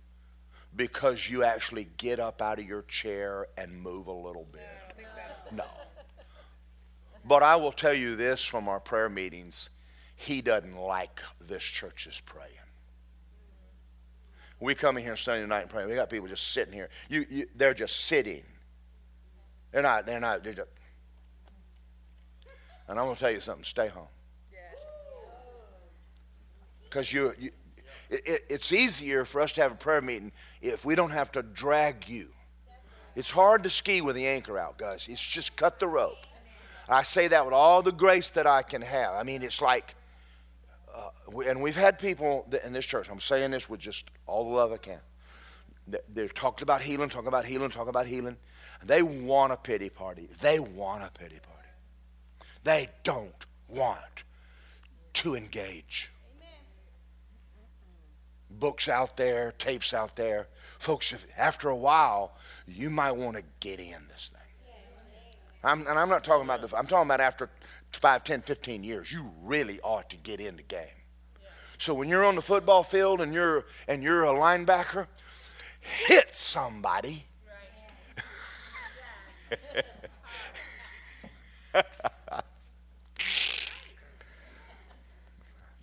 because 0.77 1.29
you 1.29 1.43
actually 1.43 1.89
get 1.97 2.21
up 2.21 2.43
out 2.43 2.59
of 2.59 2.67
your 2.67 2.83
chair 2.83 3.47
and 3.57 3.81
move 3.81 4.07
a 4.07 4.13
little 4.13 4.47
bit? 4.53 4.69
No. 5.51 5.65
But 7.25 7.43
I 7.43 7.57
will 7.57 7.73
tell 7.73 7.95
you 7.95 8.17
this 8.17 8.45
from 8.45 8.69
our 8.69 8.79
prayer 8.79 9.09
meetings 9.09 9.71
He 10.15 10.41
doesn't 10.41 10.77
like 10.77 11.21
this 11.41 11.63
church's 11.63 12.21
praying. 12.21 12.53
We 14.59 14.75
come 14.75 14.97
in 14.97 15.03
here 15.05 15.17
Sunday 15.17 15.47
night 15.47 15.63
and 15.63 15.71
pray. 15.71 15.85
We 15.85 15.95
got 15.95 16.09
people 16.09 16.29
just 16.29 16.53
sitting 16.53 16.73
here. 16.73 16.89
You, 17.11 17.27
you, 17.29 17.47
they're 17.55 17.75
just 17.75 18.07
sitting 18.07 18.43
they're 19.77 19.83
not, 19.83 20.07
they're 20.07 20.21
not, 20.21 20.43
they're 20.43 20.55
just. 20.55 20.69
And 22.89 22.99
I'm 22.99 23.05
going 23.05 23.17
to 23.17 23.21
tell 23.21 23.31
you 23.31 23.41
something 23.41 23.63
stay 23.63 23.89
home. 23.89 24.07
Because 26.85 27.13
you, 27.13 27.35
you 27.39 27.51
it, 28.09 28.45
it's 28.49 28.73
easier 28.73 29.27
for 29.27 29.43
us 29.43 29.53
to 29.53 29.61
have 29.61 29.73
a 29.73 29.75
prayer 29.75 30.01
meeting 30.01 30.33
if 30.67 30.85
we 30.85 30.95
don't 30.95 31.11
have 31.11 31.33
to 31.33 31.43
drag 31.43 32.09
you. 32.09 32.29
It's 33.15 33.31
hard 33.31 33.63
to 33.63 33.71
ski 33.71 34.01
with 34.03 34.17
the 34.17 34.27
anchor 34.27 34.59
out, 34.59 34.77
guys. 34.77 35.07
It's 35.09 35.23
just 35.23 35.57
cut 35.57 35.81
the 35.81 35.89
rope. 35.89 36.27
I 36.89 37.03
say 37.03 37.29
that 37.29 37.45
with 37.45 37.55
all 37.55 37.83
the 37.83 37.93
grace 37.93 38.31
that 38.31 38.47
I 38.47 38.63
can 38.63 38.83
have. 38.83 39.15
I 39.15 39.23
mean, 39.23 39.43
it's 39.43 39.61
like, 39.61 39.95
uh, 40.95 41.41
and 41.41 41.63
we've 41.63 41.77
had 41.77 41.99
people 41.99 42.47
in 42.65 42.73
this 42.73 42.85
church, 42.85 43.09
I'm 43.11 43.21
saying 43.21 43.51
this 43.51 43.69
with 43.69 43.81
just 43.81 44.11
all 44.27 44.45
the 44.45 44.55
love 44.55 44.73
I 44.73 44.77
can. 44.77 45.01
They're 46.13 46.29
talking 46.29 46.65
about 46.65 46.83
healing, 46.83 47.09
talking 47.09 47.29
about 47.29 47.47
healing, 47.47 47.71
talking 47.71 47.89
about 47.89 48.07
healing. 48.07 48.37
They 48.85 49.03
want 49.03 49.53
a 49.53 49.57
pity 49.57 49.89
party. 49.89 50.29
They 50.41 50.59
want 50.59 51.05
a 51.05 51.11
pity 51.11 51.39
party. 51.39 51.69
They 52.65 52.89
don't 53.05 53.47
want 53.69 54.25
to 55.15 55.35
engage. 55.37 56.11
Books 58.51 58.89
out 58.89 59.17
there, 59.17 59.53
tapes 59.59 59.95
out 59.95 60.17
there. 60.17 60.49
Folks, 60.79 61.13
if, 61.13 61.27
after 61.37 61.69
a 61.69 61.77
while, 61.77 62.37
you 62.67 62.91
might 62.91 63.13
want 63.13 63.37
to 63.37 63.43
get 63.61 63.81
in 63.81 64.09
this 64.09 64.31
thing. 64.33 64.41
I'm, 65.65 65.87
and 65.87 65.99
I'm 65.99 66.09
not 66.09 66.23
talking 66.23 66.45
about 66.45 66.63
the, 66.63 66.77
I'm 66.77 66.87
talking 66.87 67.09
about 67.09 67.21
after 67.21 67.51
5, 67.93 68.25
10, 68.25 68.43
15 68.43 68.85
years, 68.85 69.11
you 69.11 69.33
really 69.43 69.81
ought 69.81 70.11
to 70.11 70.17
get 70.17 70.41
in 70.41 70.57
the 70.57 70.63
game. 70.63 70.87
So 71.79 71.93
when 71.93 72.09
you're 72.09 72.25
on 72.25 72.37
the 72.37 72.43
football 72.43 72.83
field 72.83 73.21
and 73.21 73.35
you're, 73.35 73.67
and 73.89 74.03
you're 74.03 74.25
a 74.25 74.29
linebacker, 74.29 75.09
hit 75.81 76.35
somebody. 76.35 77.27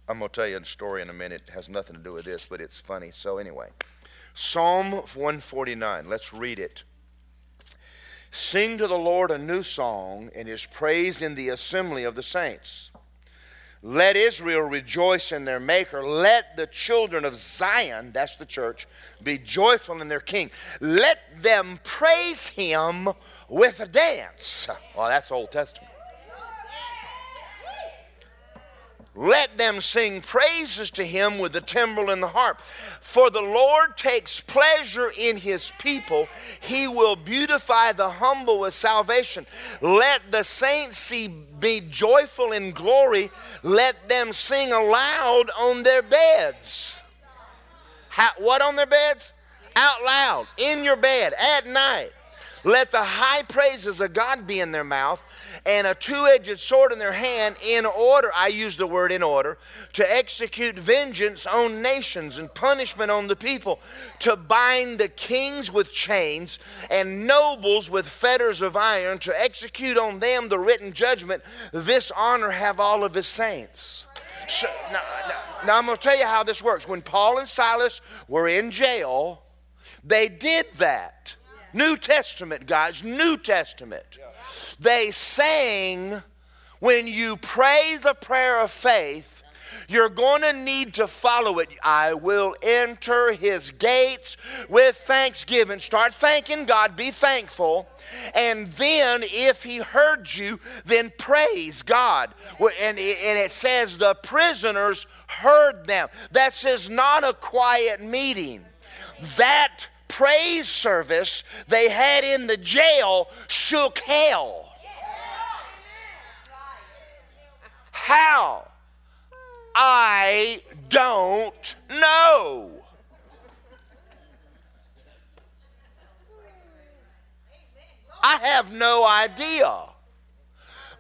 I'm 0.07 0.19
going 0.19 0.29
to 0.29 0.35
tell 0.35 0.47
you 0.47 0.57
a 0.57 0.65
story 0.65 1.01
in 1.01 1.09
a 1.09 1.13
minute. 1.13 1.43
It 1.47 1.53
has 1.53 1.69
nothing 1.69 1.95
to 1.95 2.01
do 2.01 2.13
with 2.13 2.25
this, 2.25 2.47
but 2.47 2.59
it's 2.59 2.79
funny. 2.79 3.11
So, 3.11 3.37
anyway, 3.37 3.69
Psalm 4.34 4.91
149. 4.91 6.09
Let's 6.09 6.34
read 6.34 6.59
it. 6.59 6.84
Sing 8.31 8.79
to 8.79 8.88
the 8.88 8.97
Lord 8.97 9.29
a 9.29 9.38
new 9.38 9.61
song 9.61 10.31
and 10.36 10.47
his 10.47 10.65
praise 10.65 11.21
in 11.21 11.36
the 11.36 11.49
assembly 11.49 12.03
of 12.03 12.15
the 12.15 12.23
saints. 12.23 12.89
Let 13.86 14.15
Israel 14.15 14.61
rejoice 14.61 15.31
in 15.31 15.45
their 15.45 15.59
Maker. 15.59 16.01
Let 16.01 16.57
the 16.57 16.65
children 16.65 17.25
of 17.25 17.36
Zion, 17.36 18.11
that's 18.13 18.38
the 18.38 18.45
church, 18.45 18.88
be 19.21 19.38
joyful 19.38 20.01
in 20.01 20.07
their 20.07 20.21
King. 20.21 20.49
Let 20.79 21.19
them 21.43 21.79
praise 21.84 22.47
him 22.47 23.09
with 23.49 23.81
a 23.81 23.88
dance. 23.88 24.67
Well, 24.97 25.09
that's 25.09 25.31
Old 25.31 25.51
Testament. 25.51 25.92
Let 29.16 29.59
them 29.59 29.80
sing 29.80 30.22
praises 30.22 30.89
to 30.91 31.03
him 31.03 31.38
with 31.38 31.53
the 31.53 31.61
timbrel 31.61 32.09
and 32.09 32.22
the 32.22 32.30
harp. 32.30 32.59
For 32.61 33.30
the 33.30 33.41
Lord 33.41 33.95
takes 33.95 34.39
pleasure 34.39 35.11
in 35.16 35.38
his 35.38 35.72
people. 35.78 36.28
He 36.59 36.88
will 36.88 37.16
beautify 37.16 37.91
the 37.91 38.09
humble 38.09 38.59
with 38.59 38.74
salvation. 38.74 39.45
Let 39.82 40.32
the 40.32 40.43
saints 40.43 40.97
see, 40.97 41.28
be 41.28 41.82
joyful 41.82 42.51
in 42.51 42.72
glory. 42.72 43.30
Let 43.61 44.09
them 44.09 44.34
sing 44.34 44.72
aloud 44.72 45.51
on 45.59 45.84
their 45.84 46.01
beds. 46.01 46.99
How, 48.09 48.30
what 48.39 48.64
on 48.64 48.76
their 48.76 48.88
beds? 48.88 49.34
Out 49.76 50.03
loud, 50.03 50.47
in 50.57 50.84
your 50.84 50.95
bed, 50.95 51.34
at 51.34 51.68
night. 51.68 52.11
Let 52.64 52.91
the 52.91 53.03
high 53.03 53.43
praises 53.43 53.99
of 54.01 54.14
God 54.14 54.47
be 54.47 54.59
in 54.59 54.72
their 54.72 54.84
mouth 54.84 55.24
and 55.65 55.87
a 55.87 55.95
two 55.95 56.27
edged 56.33 56.59
sword 56.59 56.91
in 56.91 56.99
their 56.99 57.13
hand, 57.13 57.55
in 57.67 57.85
order, 57.85 58.31
I 58.35 58.47
use 58.47 58.77
the 58.77 58.87
word 58.87 59.11
in 59.11 59.23
order, 59.23 59.57
to 59.93 60.13
execute 60.13 60.77
vengeance 60.77 61.45
on 61.45 61.81
nations 61.81 62.37
and 62.37 62.53
punishment 62.53 63.11
on 63.11 63.27
the 63.27 63.35
people, 63.35 63.79
to 64.19 64.35
bind 64.35 64.99
the 64.99 65.09
kings 65.09 65.71
with 65.71 65.91
chains 65.91 66.59
and 66.89 67.27
nobles 67.27 67.89
with 67.89 68.07
fetters 68.07 68.61
of 68.61 68.75
iron, 68.75 69.19
to 69.19 69.41
execute 69.41 69.97
on 69.97 70.19
them 70.19 70.49
the 70.49 70.59
written 70.59 70.93
judgment. 70.93 71.43
This 71.71 72.11
honor 72.15 72.51
have 72.51 72.79
all 72.79 73.03
of 73.03 73.13
his 73.13 73.27
saints. 73.27 74.07
So, 74.47 74.67
now, 74.91 75.01
now, 75.27 75.41
now 75.65 75.77
I'm 75.77 75.85
going 75.85 75.97
to 75.97 76.03
tell 76.03 76.17
you 76.17 76.25
how 76.25 76.43
this 76.43 76.61
works. 76.61 76.87
When 76.87 77.01
Paul 77.01 77.37
and 77.39 77.47
Silas 77.47 78.01
were 78.27 78.47
in 78.47 78.71
jail, 78.71 79.43
they 80.03 80.27
did 80.27 80.65
that. 80.77 81.35
New 81.73 81.97
Testament, 81.97 82.67
guys, 82.67 83.03
New 83.03 83.37
Testament. 83.37 84.19
They 84.84 85.11
sang, 85.11 86.21
when 86.79 87.07
you 87.07 87.38
pray 87.38 87.97
the 88.01 88.13
prayer 88.13 88.59
of 88.59 88.69
faith, 88.69 89.41
you're 89.88 90.09
going 90.09 90.41
to 90.41 90.51
need 90.53 90.93
to 90.95 91.07
follow 91.07 91.59
it. 91.59 91.77
I 91.81 92.13
will 92.13 92.55
enter 92.61 93.31
his 93.31 93.71
gates 93.71 94.36
with 94.69 94.97
thanksgiving. 94.97 95.79
Start 95.79 96.15
thanking 96.15 96.65
God, 96.65 96.97
be 96.97 97.11
thankful. 97.11 97.88
And 98.36 98.71
then, 98.73 99.21
if 99.23 99.63
he 99.63 99.77
heard 99.77 100.34
you, 100.34 100.59
then 100.86 101.13
praise 101.17 101.81
God. 101.81 102.34
And 102.59 102.97
it 102.99 103.51
says 103.51 103.97
the 103.97 104.15
prisoners 104.15 105.07
heard 105.27 105.88
them. 105.88 106.09
That 106.31 106.53
says 106.53 106.89
not 106.89 107.23
a 107.23 107.34
quiet 107.34 108.01
meeting. 108.01 108.65
That 109.38 109.88
praise 110.09 110.67
service 110.67 111.43
they 111.69 111.89
had 111.89 112.25
in 112.25 112.47
the 112.47 112.57
jail 112.57 113.29
shook 113.47 113.99
hell. 113.99 114.71
How? 118.03 118.67
I 119.73 120.61
don't 120.89 121.75
know. 121.89 122.69
I 128.21 128.39
have 128.41 128.73
no 128.73 129.07
idea. 129.07 129.92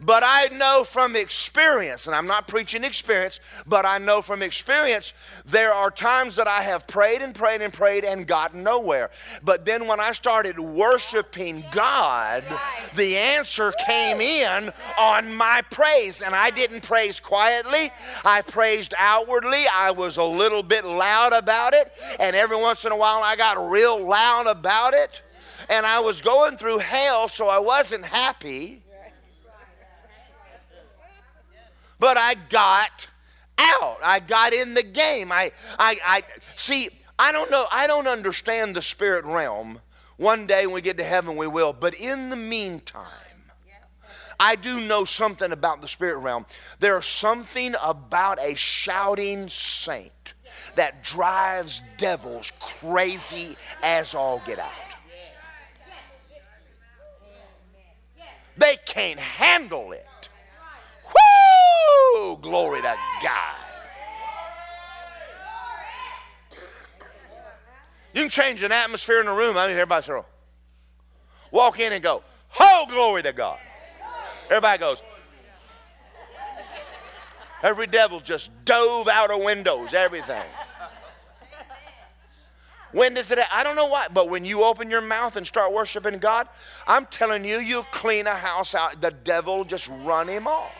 But 0.05 0.23
I 0.25 0.47
know 0.47 0.83
from 0.83 1.15
experience, 1.15 2.07
and 2.07 2.15
I'm 2.15 2.27
not 2.27 2.47
preaching 2.47 2.83
experience, 2.83 3.39
but 3.65 3.85
I 3.85 3.97
know 3.97 4.21
from 4.21 4.41
experience, 4.41 5.13
there 5.45 5.73
are 5.73 5.89
times 5.89 6.35
that 6.35 6.47
I 6.47 6.61
have 6.63 6.87
prayed 6.87 7.21
and 7.21 7.33
prayed 7.33 7.61
and 7.61 7.71
prayed 7.71 8.03
and 8.03 8.27
gotten 8.27 8.63
nowhere. 8.63 9.11
But 9.43 9.65
then 9.65 9.87
when 9.87 9.99
I 9.99 10.11
started 10.11 10.59
worshiping 10.59 11.63
God, 11.71 12.43
the 12.95 13.17
answer 13.17 13.73
came 13.85 14.19
in 14.19 14.71
on 14.99 15.33
my 15.33 15.61
praise. 15.71 16.21
And 16.21 16.35
I 16.35 16.49
didn't 16.49 16.81
praise 16.81 17.19
quietly, 17.19 17.91
I 18.25 18.41
praised 18.41 18.93
outwardly. 18.97 19.63
I 19.71 19.91
was 19.91 20.17
a 20.17 20.23
little 20.23 20.63
bit 20.63 20.85
loud 20.85 21.33
about 21.33 21.73
it. 21.73 21.91
And 22.19 22.35
every 22.35 22.57
once 22.57 22.85
in 22.85 22.91
a 22.91 22.97
while, 22.97 23.21
I 23.23 23.35
got 23.35 23.69
real 23.69 24.05
loud 24.05 24.47
about 24.47 24.93
it. 24.93 25.21
And 25.69 25.85
I 25.85 25.99
was 26.01 26.21
going 26.21 26.57
through 26.57 26.79
hell, 26.79 27.29
so 27.29 27.47
I 27.47 27.59
wasn't 27.59 28.03
happy. 28.03 28.82
But 32.03 32.17
I 32.17 32.35
got 32.49 33.07
out. 33.57 33.97
I 34.03 34.19
got 34.19 34.51
in 34.51 34.73
the 34.73 34.83
game. 34.83 35.31
I, 35.31 35.53
I, 35.79 35.97
I 36.03 36.23
see. 36.57 36.89
I 37.17 37.31
don't 37.31 37.49
know. 37.49 37.65
I 37.71 37.87
don't 37.87 38.09
understand 38.09 38.75
the 38.75 38.81
spirit 38.81 39.23
realm. 39.23 39.79
One 40.17 40.45
day 40.45 40.65
when 40.65 40.75
we 40.75 40.81
get 40.81 40.97
to 40.97 41.03
heaven, 41.05 41.37
we 41.37 41.47
will. 41.47 41.71
But 41.71 41.95
in 41.95 42.29
the 42.29 42.35
meantime, 42.35 43.05
I 44.37 44.57
do 44.57 44.85
know 44.85 45.05
something 45.05 45.53
about 45.53 45.81
the 45.81 45.87
spirit 45.87 46.17
realm. 46.17 46.45
There's 46.79 47.05
something 47.05 47.73
about 47.81 48.37
a 48.37 48.53
shouting 48.57 49.47
saint 49.47 50.33
that 50.75 51.05
drives 51.05 51.81
devils 51.97 52.51
crazy 52.81 53.55
as 53.81 54.13
all 54.13 54.41
get 54.45 54.59
out. 54.59 54.71
They 58.57 58.75
can't 58.85 59.19
handle 59.19 59.93
it. 59.93 60.05
Woo! 61.15 62.37
Glory 62.37 62.81
to 62.81 62.95
God. 63.21 63.55
You 68.13 68.21
can 68.21 68.29
change 68.29 68.61
an 68.61 68.71
atmosphere 68.71 69.21
in 69.21 69.27
a 69.27 69.33
room. 69.33 69.57
I 69.57 69.67
mean, 69.67 69.75
everybody 69.75 70.05
throw. 70.05 70.25
Walk 71.51 71.79
in 71.79 71.93
and 71.93 72.03
go, 72.03 72.23
Oh, 72.59 72.85
glory 72.89 73.23
to 73.23 73.33
God. 73.33 73.57
Everybody 74.49 74.79
goes. 74.79 75.01
Every 77.63 77.87
devil 77.87 78.19
just 78.19 78.51
dove 78.65 79.07
out 79.07 79.31
of 79.31 79.41
windows, 79.41 79.93
everything. 79.93 80.43
When 82.91 83.15
does 83.15 83.31
it? 83.31 83.39
I 83.51 83.63
don't 83.63 83.75
know 83.75 83.87
why, 83.87 84.07
but 84.13 84.29
when 84.29 84.45
you 84.45 84.63
open 84.63 84.91
your 84.91 85.01
mouth 85.01 85.35
and 85.35 85.47
start 85.47 85.73
worshiping 85.73 86.19
God, 86.19 86.47
I'm 86.85 87.07
telling 87.07 87.43
you, 87.43 87.57
you 87.57 87.83
clean 87.91 88.27
a 88.27 88.35
house 88.35 88.75
out. 88.75 89.01
The 89.01 89.09
devil 89.09 89.63
just 89.63 89.87
run 90.03 90.27
him 90.27 90.47
off. 90.47 90.71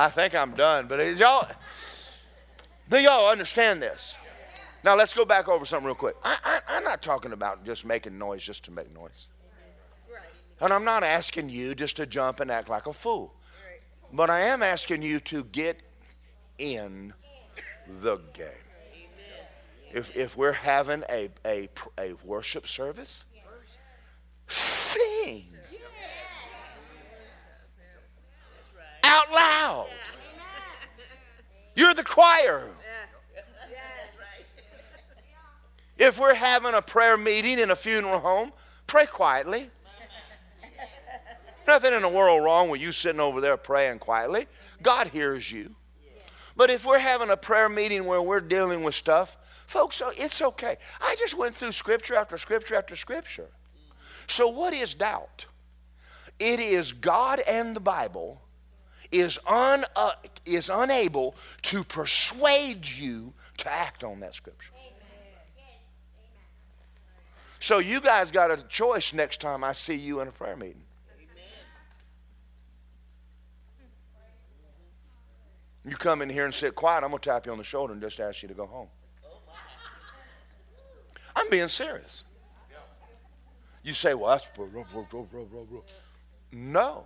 I 0.00 0.08
think 0.08 0.34
I'm 0.34 0.52
done, 0.52 0.86
but 0.86 0.98
y'all, 1.18 1.46
do 2.88 2.98
y'all 2.98 3.28
understand 3.28 3.82
this? 3.82 4.16
Now 4.82 4.96
let's 4.96 5.12
go 5.12 5.26
back 5.26 5.46
over 5.46 5.66
something 5.66 5.84
real 5.84 5.94
quick. 5.94 6.16
I, 6.24 6.60
am 6.70 6.84
not 6.84 7.02
talking 7.02 7.32
about 7.34 7.66
just 7.66 7.84
making 7.84 8.16
noise 8.16 8.42
just 8.42 8.64
to 8.64 8.70
make 8.70 8.90
noise. 8.94 9.28
And 10.58 10.72
I'm 10.72 10.84
not 10.84 11.04
asking 11.04 11.50
you 11.50 11.74
just 11.74 11.96
to 11.96 12.06
jump 12.06 12.40
and 12.40 12.50
act 12.50 12.70
like 12.70 12.86
a 12.86 12.94
fool. 12.94 13.34
But 14.10 14.30
I 14.30 14.40
am 14.40 14.62
asking 14.62 15.02
you 15.02 15.20
to 15.20 15.44
get 15.44 15.82
in 16.56 17.12
the 18.00 18.16
game. 18.32 18.48
If, 19.92 20.16
if 20.16 20.34
we're 20.34 20.52
having 20.52 21.04
a, 21.10 21.28
a, 21.44 21.68
a 21.98 22.14
worship 22.24 22.66
service, 22.66 23.26
sing. 24.46 25.44
Out 29.20 29.32
loud. 29.32 29.88
You're 31.74 31.94
the 31.94 32.04
choir. 32.04 32.68
If 35.98 36.18
we're 36.18 36.34
having 36.34 36.74
a 36.74 36.82
prayer 36.82 37.16
meeting 37.16 37.58
in 37.58 37.70
a 37.70 37.76
funeral 37.76 38.20
home, 38.20 38.52
pray 38.86 39.06
quietly. 39.06 39.70
Nothing 41.66 41.92
in 41.92 42.02
the 42.02 42.08
world 42.08 42.42
wrong 42.42 42.70
with 42.70 42.80
you 42.80 42.90
sitting 42.90 43.20
over 43.20 43.40
there 43.40 43.56
praying 43.56 43.98
quietly. 43.98 44.46
God 44.82 45.08
hears 45.08 45.52
you. 45.52 45.74
But 46.56 46.70
if 46.70 46.84
we're 46.84 46.98
having 46.98 47.30
a 47.30 47.36
prayer 47.36 47.68
meeting 47.68 48.06
where 48.06 48.20
we're 48.20 48.40
dealing 48.40 48.82
with 48.82 48.94
stuff, 48.94 49.36
folks, 49.66 50.00
uh, 50.00 50.10
it's 50.16 50.42
okay. 50.42 50.76
I 51.00 51.16
just 51.18 51.36
went 51.36 51.54
through 51.54 51.72
scripture 51.72 52.14
after 52.16 52.38
scripture 52.38 52.74
after 52.74 52.96
scripture. 52.96 53.48
So, 54.26 54.48
what 54.48 54.74
is 54.74 54.94
doubt? 54.94 55.46
It 56.38 56.60
is 56.60 56.92
God 56.92 57.40
and 57.46 57.76
the 57.76 57.80
Bible 57.80 58.40
is, 59.12 59.38
un, 59.46 59.84
uh, 59.96 60.12
is 60.44 60.70
unable 60.72 61.34
to 61.62 61.84
persuade 61.84 62.86
you 62.86 63.32
to 63.58 63.72
act 63.72 64.04
on 64.04 64.20
that 64.20 64.34
scripture. 64.34 64.72
So 67.58 67.78
you 67.78 68.00
guys 68.00 68.30
got 68.30 68.50
a 68.50 68.56
choice 68.68 69.12
next 69.12 69.40
time 69.40 69.62
I 69.62 69.72
see 69.72 69.94
you 69.94 70.20
in 70.20 70.28
a 70.28 70.32
prayer 70.32 70.56
meeting. 70.56 70.82
You 75.84 75.96
come 75.96 76.22
in 76.22 76.28
here 76.28 76.44
and 76.44 76.52
sit 76.52 76.74
quiet, 76.74 77.04
I'm 77.04 77.10
going 77.10 77.20
to 77.20 77.30
tap 77.30 77.46
you 77.46 77.52
on 77.52 77.58
the 77.58 77.64
shoulder 77.64 77.92
and 77.92 78.02
just 78.02 78.20
ask 78.20 78.42
you 78.42 78.48
to 78.48 78.54
go 78.54 78.66
home. 78.66 78.88
I'm 81.36 81.48
being 81.48 81.68
serious. 81.68 82.24
You 83.82 83.94
say, 83.94 84.14
well, 84.14 84.30
that's. 84.30 84.46
No. 86.52 87.04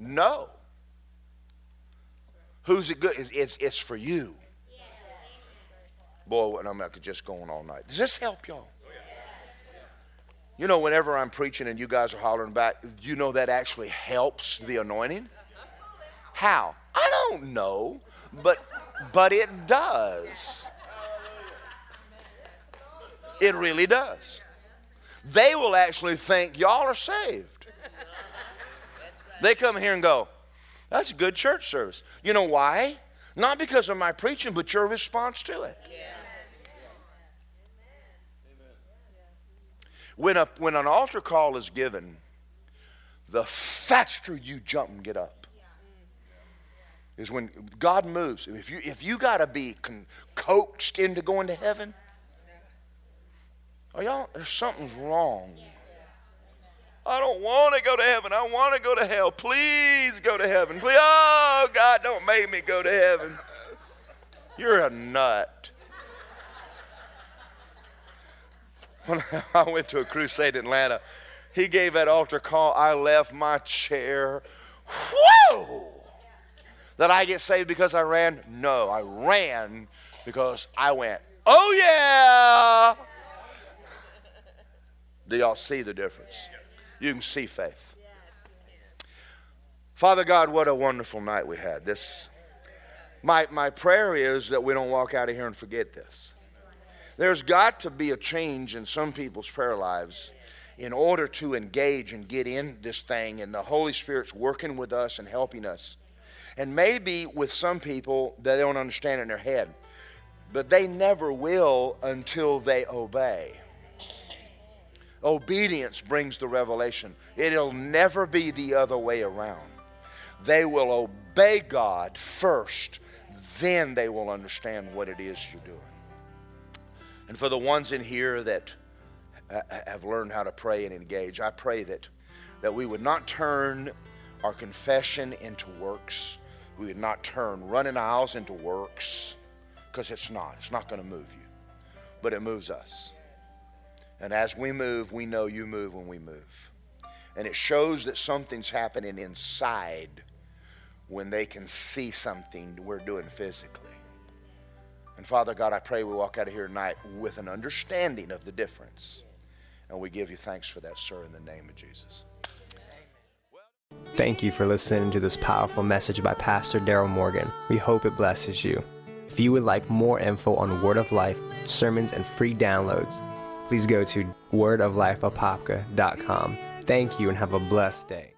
No. 0.00 0.48
Who's 2.62 2.90
it 2.90 3.00
good? 3.00 3.12
It's, 3.32 3.56
it's 3.60 3.78
for 3.78 3.96
you. 3.96 4.34
Boy, 6.26 6.60
I'm 6.60 6.78
like 6.78 7.00
just 7.02 7.24
going 7.24 7.50
all 7.50 7.62
night. 7.62 7.86
Does 7.88 7.98
this 7.98 8.16
help 8.16 8.48
y'all? 8.48 8.68
You 10.56 10.66
know, 10.66 10.78
whenever 10.78 11.16
I'm 11.16 11.30
preaching 11.30 11.68
and 11.68 11.78
you 11.78 11.86
guys 11.86 12.14
are 12.14 12.18
hollering 12.18 12.52
back, 12.52 12.84
you 13.02 13.16
know 13.16 13.32
that 13.32 13.48
actually 13.48 13.88
helps 13.88 14.58
the 14.58 14.76
anointing? 14.76 15.28
How? 16.34 16.74
I 16.94 17.28
don't 17.30 17.52
know, 17.52 18.00
but 18.42 18.64
but 19.12 19.32
it 19.32 19.66
does. 19.66 20.68
It 23.40 23.54
really 23.54 23.86
does. 23.86 24.40
They 25.24 25.54
will 25.54 25.74
actually 25.74 26.16
think 26.16 26.58
y'all 26.58 26.86
are 26.86 26.94
saved. 26.94 27.59
They 29.42 29.54
come 29.54 29.76
here 29.76 29.94
and 29.94 30.02
go, 30.02 30.28
that's 30.90 31.10
a 31.10 31.14
good 31.14 31.34
church 31.34 31.68
service. 31.70 32.02
You 32.22 32.32
know 32.32 32.44
why? 32.44 32.96
Not 33.36 33.58
because 33.58 33.88
of 33.88 33.96
my 33.96 34.12
preaching, 34.12 34.52
but 34.52 34.72
your 34.74 34.86
response 34.86 35.42
to 35.44 35.62
it. 35.62 35.78
When, 40.16 40.36
a, 40.36 40.48
when 40.58 40.74
an 40.76 40.86
altar 40.86 41.20
call 41.20 41.56
is 41.56 41.70
given, 41.70 42.16
the 43.28 43.44
faster 43.44 44.36
you 44.36 44.60
jump 44.60 44.90
and 44.90 45.02
get 45.02 45.16
up 45.16 45.46
is 47.16 47.30
when 47.30 47.50
God 47.78 48.04
moves. 48.04 48.46
If 48.46 48.70
you, 48.70 48.80
if 48.84 49.02
you 49.02 49.16
got 49.16 49.38
to 49.38 49.46
be 49.46 49.76
con- 49.80 50.06
coaxed 50.34 50.98
into 50.98 51.22
going 51.22 51.46
to 51.46 51.54
heaven, 51.54 51.94
are 53.94 54.02
y'all, 54.02 54.28
there's 54.34 54.48
something's 54.48 54.94
wrong. 54.94 55.54
I 57.06 57.18
don't 57.18 57.40
want 57.40 57.76
to 57.76 57.82
go 57.82 57.96
to 57.96 58.02
heaven. 58.02 58.32
I 58.32 58.42
want 58.42 58.76
to 58.76 58.82
go 58.82 58.94
to 58.94 59.06
hell. 59.06 59.30
Please 59.30 60.20
go 60.20 60.36
to 60.36 60.46
heaven. 60.46 60.78
Please. 60.80 60.98
Oh, 60.98 61.68
God, 61.72 62.00
don't 62.02 62.24
make 62.26 62.50
me 62.50 62.60
go 62.60 62.82
to 62.82 62.90
heaven. 62.90 63.38
You're 64.58 64.84
a 64.84 64.90
nut. 64.90 65.70
When 69.06 69.22
I 69.54 69.62
went 69.62 69.88
to 69.88 69.98
a 69.98 70.04
crusade 70.04 70.56
in 70.56 70.66
Atlanta, 70.66 71.00
he 71.54 71.68
gave 71.68 71.94
that 71.94 72.08
altar 72.08 72.38
call. 72.38 72.74
I 72.74 72.92
left 72.92 73.32
my 73.32 73.58
chair. 73.58 74.42
Whoa! 74.86 75.86
Did 76.98 77.10
I 77.10 77.24
get 77.24 77.40
saved 77.40 77.66
because 77.66 77.94
I 77.94 78.02
ran? 78.02 78.40
No, 78.46 78.90
I 78.90 79.00
ran 79.00 79.88
because 80.26 80.68
I 80.76 80.92
went, 80.92 81.22
oh 81.46 81.74
yeah! 81.76 82.94
Do 85.26 85.38
y'all 85.38 85.56
see 85.56 85.80
the 85.80 85.94
difference? 85.94 86.49
You 87.00 87.12
can 87.12 87.22
see 87.22 87.46
faith. 87.46 87.96
Father 89.94 90.24
God, 90.24 90.50
what 90.50 90.68
a 90.68 90.74
wonderful 90.74 91.20
night 91.20 91.46
we 91.46 91.56
had. 91.56 91.84
This 91.84 92.28
my 93.22 93.46
my 93.50 93.70
prayer 93.70 94.14
is 94.16 94.48
that 94.48 94.62
we 94.62 94.72
don't 94.74 94.90
walk 94.90 95.14
out 95.14 95.28
of 95.28 95.36
here 95.36 95.46
and 95.46 95.56
forget 95.56 95.92
this. 95.92 96.34
There's 97.16 97.42
got 97.42 97.80
to 97.80 97.90
be 97.90 98.12
a 98.12 98.16
change 98.16 98.74
in 98.74 98.86
some 98.86 99.12
people's 99.12 99.50
prayer 99.50 99.76
lives 99.76 100.30
in 100.78 100.94
order 100.94 101.28
to 101.28 101.54
engage 101.54 102.14
and 102.14 102.26
get 102.26 102.46
in 102.46 102.78
this 102.80 103.02
thing, 103.02 103.42
and 103.42 103.52
the 103.52 103.60
Holy 103.60 103.92
Spirit's 103.92 104.34
working 104.34 104.78
with 104.78 104.94
us 104.94 105.18
and 105.18 105.28
helping 105.28 105.66
us. 105.66 105.98
And 106.56 106.74
maybe 106.74 107.26
with 107.26 107.52
some 107.52 107.78
people, 107.78 108.34
they 108.42 108.56
don't 108.58 108.78
understand 108.78 109.20
in 109.20 109.28
their 109.28 109.36
head, 109.36 109.74
but 110.50 110.70
they 110.70 110.86
never 110.86 111.30
will 111.30 111.98
until 112.02 112.58
they 112.58 112.86
obey. 112.86 113.59
Obedience 115.22 116.00
brings 116.00 116.38
the 116.38 116.48
revelation. 116.48 117.14
It'll 117.36 117.72
never 117.72 118.26
be 118.26 118.50
the 118.50 118.74
other 118.74 118.96
way 118.96 119.22
around. 119.22 119.68
They 120.44 120.64
will 120.64 120.90
obey 120.90 121.60
God 121.60 122.16
first, 122.16 123.00
then 123.58 123.94
they 123.94 124.08
will 124.08 124.30
understand 124.30 124.94
what 124.94 125.08
it 125.08 125.20
is 125.20 125.38
you're 125.52 125.62
doing. 125.62 125.78
And 127.28 127.36
for 127.36 127.48
the 127.48 127.58
ones 127.58 127.92
in 127.92 128.02
here 128.02 128.42
that 128.42 128.74
uh, 129.50 129.60
have 129.86 130.04
learned 130.04 130.32
how 130.32 130.42
to 130.42 130.52
pray 130.52 130.86
and 130.86 130.94
engage, 130.94 131.40
I 131.40 131.50
pray 131.50 131.84
that, 131.84 132.08
that 132.62 132.74
we 132.74 132.86
would 132.86 133.02
not 133.02 133.26
turn 133.26 133.90
our 134.42 134.54
confession 134.54 135.34
into 135.40 135.66
works. 135.78 136.38
We 136.78 136.86
would 136.86 136.96
not 136.96 137.22
turn 137.22 137.68
running 137.68 137.98
aisles 137.98 138.36
into 138.36 138.54
works, 138.54 139.36
because 139.92 140.10
it's 140.10 140.30
not. 140.30 140.54
It's 140.58 140.72
not 140.72 140.88
going 140.88 141.02
to 141.02 141.06
move 141.06 141.26
you, 141.32 141.46
but 142.22 142.32
it 142.32 142.40
moves 142.40 142.70
us. 142.70 143.12
And 144.20 144.32
as 144.32 144.56
we 144.56 144.72
move, 144.72 145.12
we 145.12 145.26
know 145.26 145.46
you 145.46 145.66
move 145.66 145.94
when 145.94 146.06
we 146.06 146.18
move. 146.18 146.70
And 147.36 147.46
it 147.46 147.56
shows 147.56 148.04
that 148.04 148.16
something's 148.16 148.70
happening 148.70 149.18
inside 149.18 150.24
when 151.08 151.30
they 151.30 151.46
can 151.46 151.66
see 151.66 152.10
something 152.10 152.78
we're 152.84 152.98
doing 152.98 153.24
physically. 153.24 153.86
And 155.16 155.26
Father 155.26 155.54
God, 155.54 155.72
I 155.72 155.80
pray 155.80 156.04
we 156.04 156.14
walk 156.14 156.38
out 156.38 156.48
of 156.48 156.54
here 156.54 156.66
tonight 156.66 156.96
with 157.18 157.38
an 157.38 157.48
understanding 157.48 158.30
of 158.30 158.44
the 158.44 158.52
difference. 158.52 159.24
And 159.88 159.98
we 159.98 160.08
give 160.08 160.30
you 160.30 160.36
thanks 160.36 160.68
for 160.68 160.80
that, 160.80 160.98
sir, 160.98 161.24
in 161.24 161.32
the 161.32 161.40
name 161.40 161.68
of 161.68 161.74
Jesus. 161.74 162.24
Thank 164.16 164.42
you 164.42 164.52
for 164.52 164.66
listening 164.66 165.10
to 165.10 165.20
this 165.20 165.36
powerful 165.36 165.82
message 165.82 166.22
by 166.22 166.34
Pastor 166.34 166.78
Daryl 166.78 167.08
Morgan. 167.08 167.50
We 167.68 167.76
hope 167.76 168.04
it 168.04 168.16
blesses 168.16 168.64
you. 168.64 168.82
If 169.26 169.40
you 169.40 169.52
would 169.52 169.62
like 169.62 169.88
more 169.90 170.20
info 170.20 170.54
on 170.54 170.82
Word 170.82 170.96
of 170.96 171.10
Life, 171.10 171.40
sermons, 171.66 172.12
and 172.12 172.24
free 172.24 172.54
downloads, 172.54 173.20
please 173.70 173.86
go 173.86 174.02
to 174.02 174.34
wordoflifeapopka.com. 174.52 176.58
Thank 176.86 177.20
you 177.20 177.28
and 177.28 177.38
have 177.38 177.52
a 177.52 177.60
blessed 177.60 178.08
day. 178.08 178.34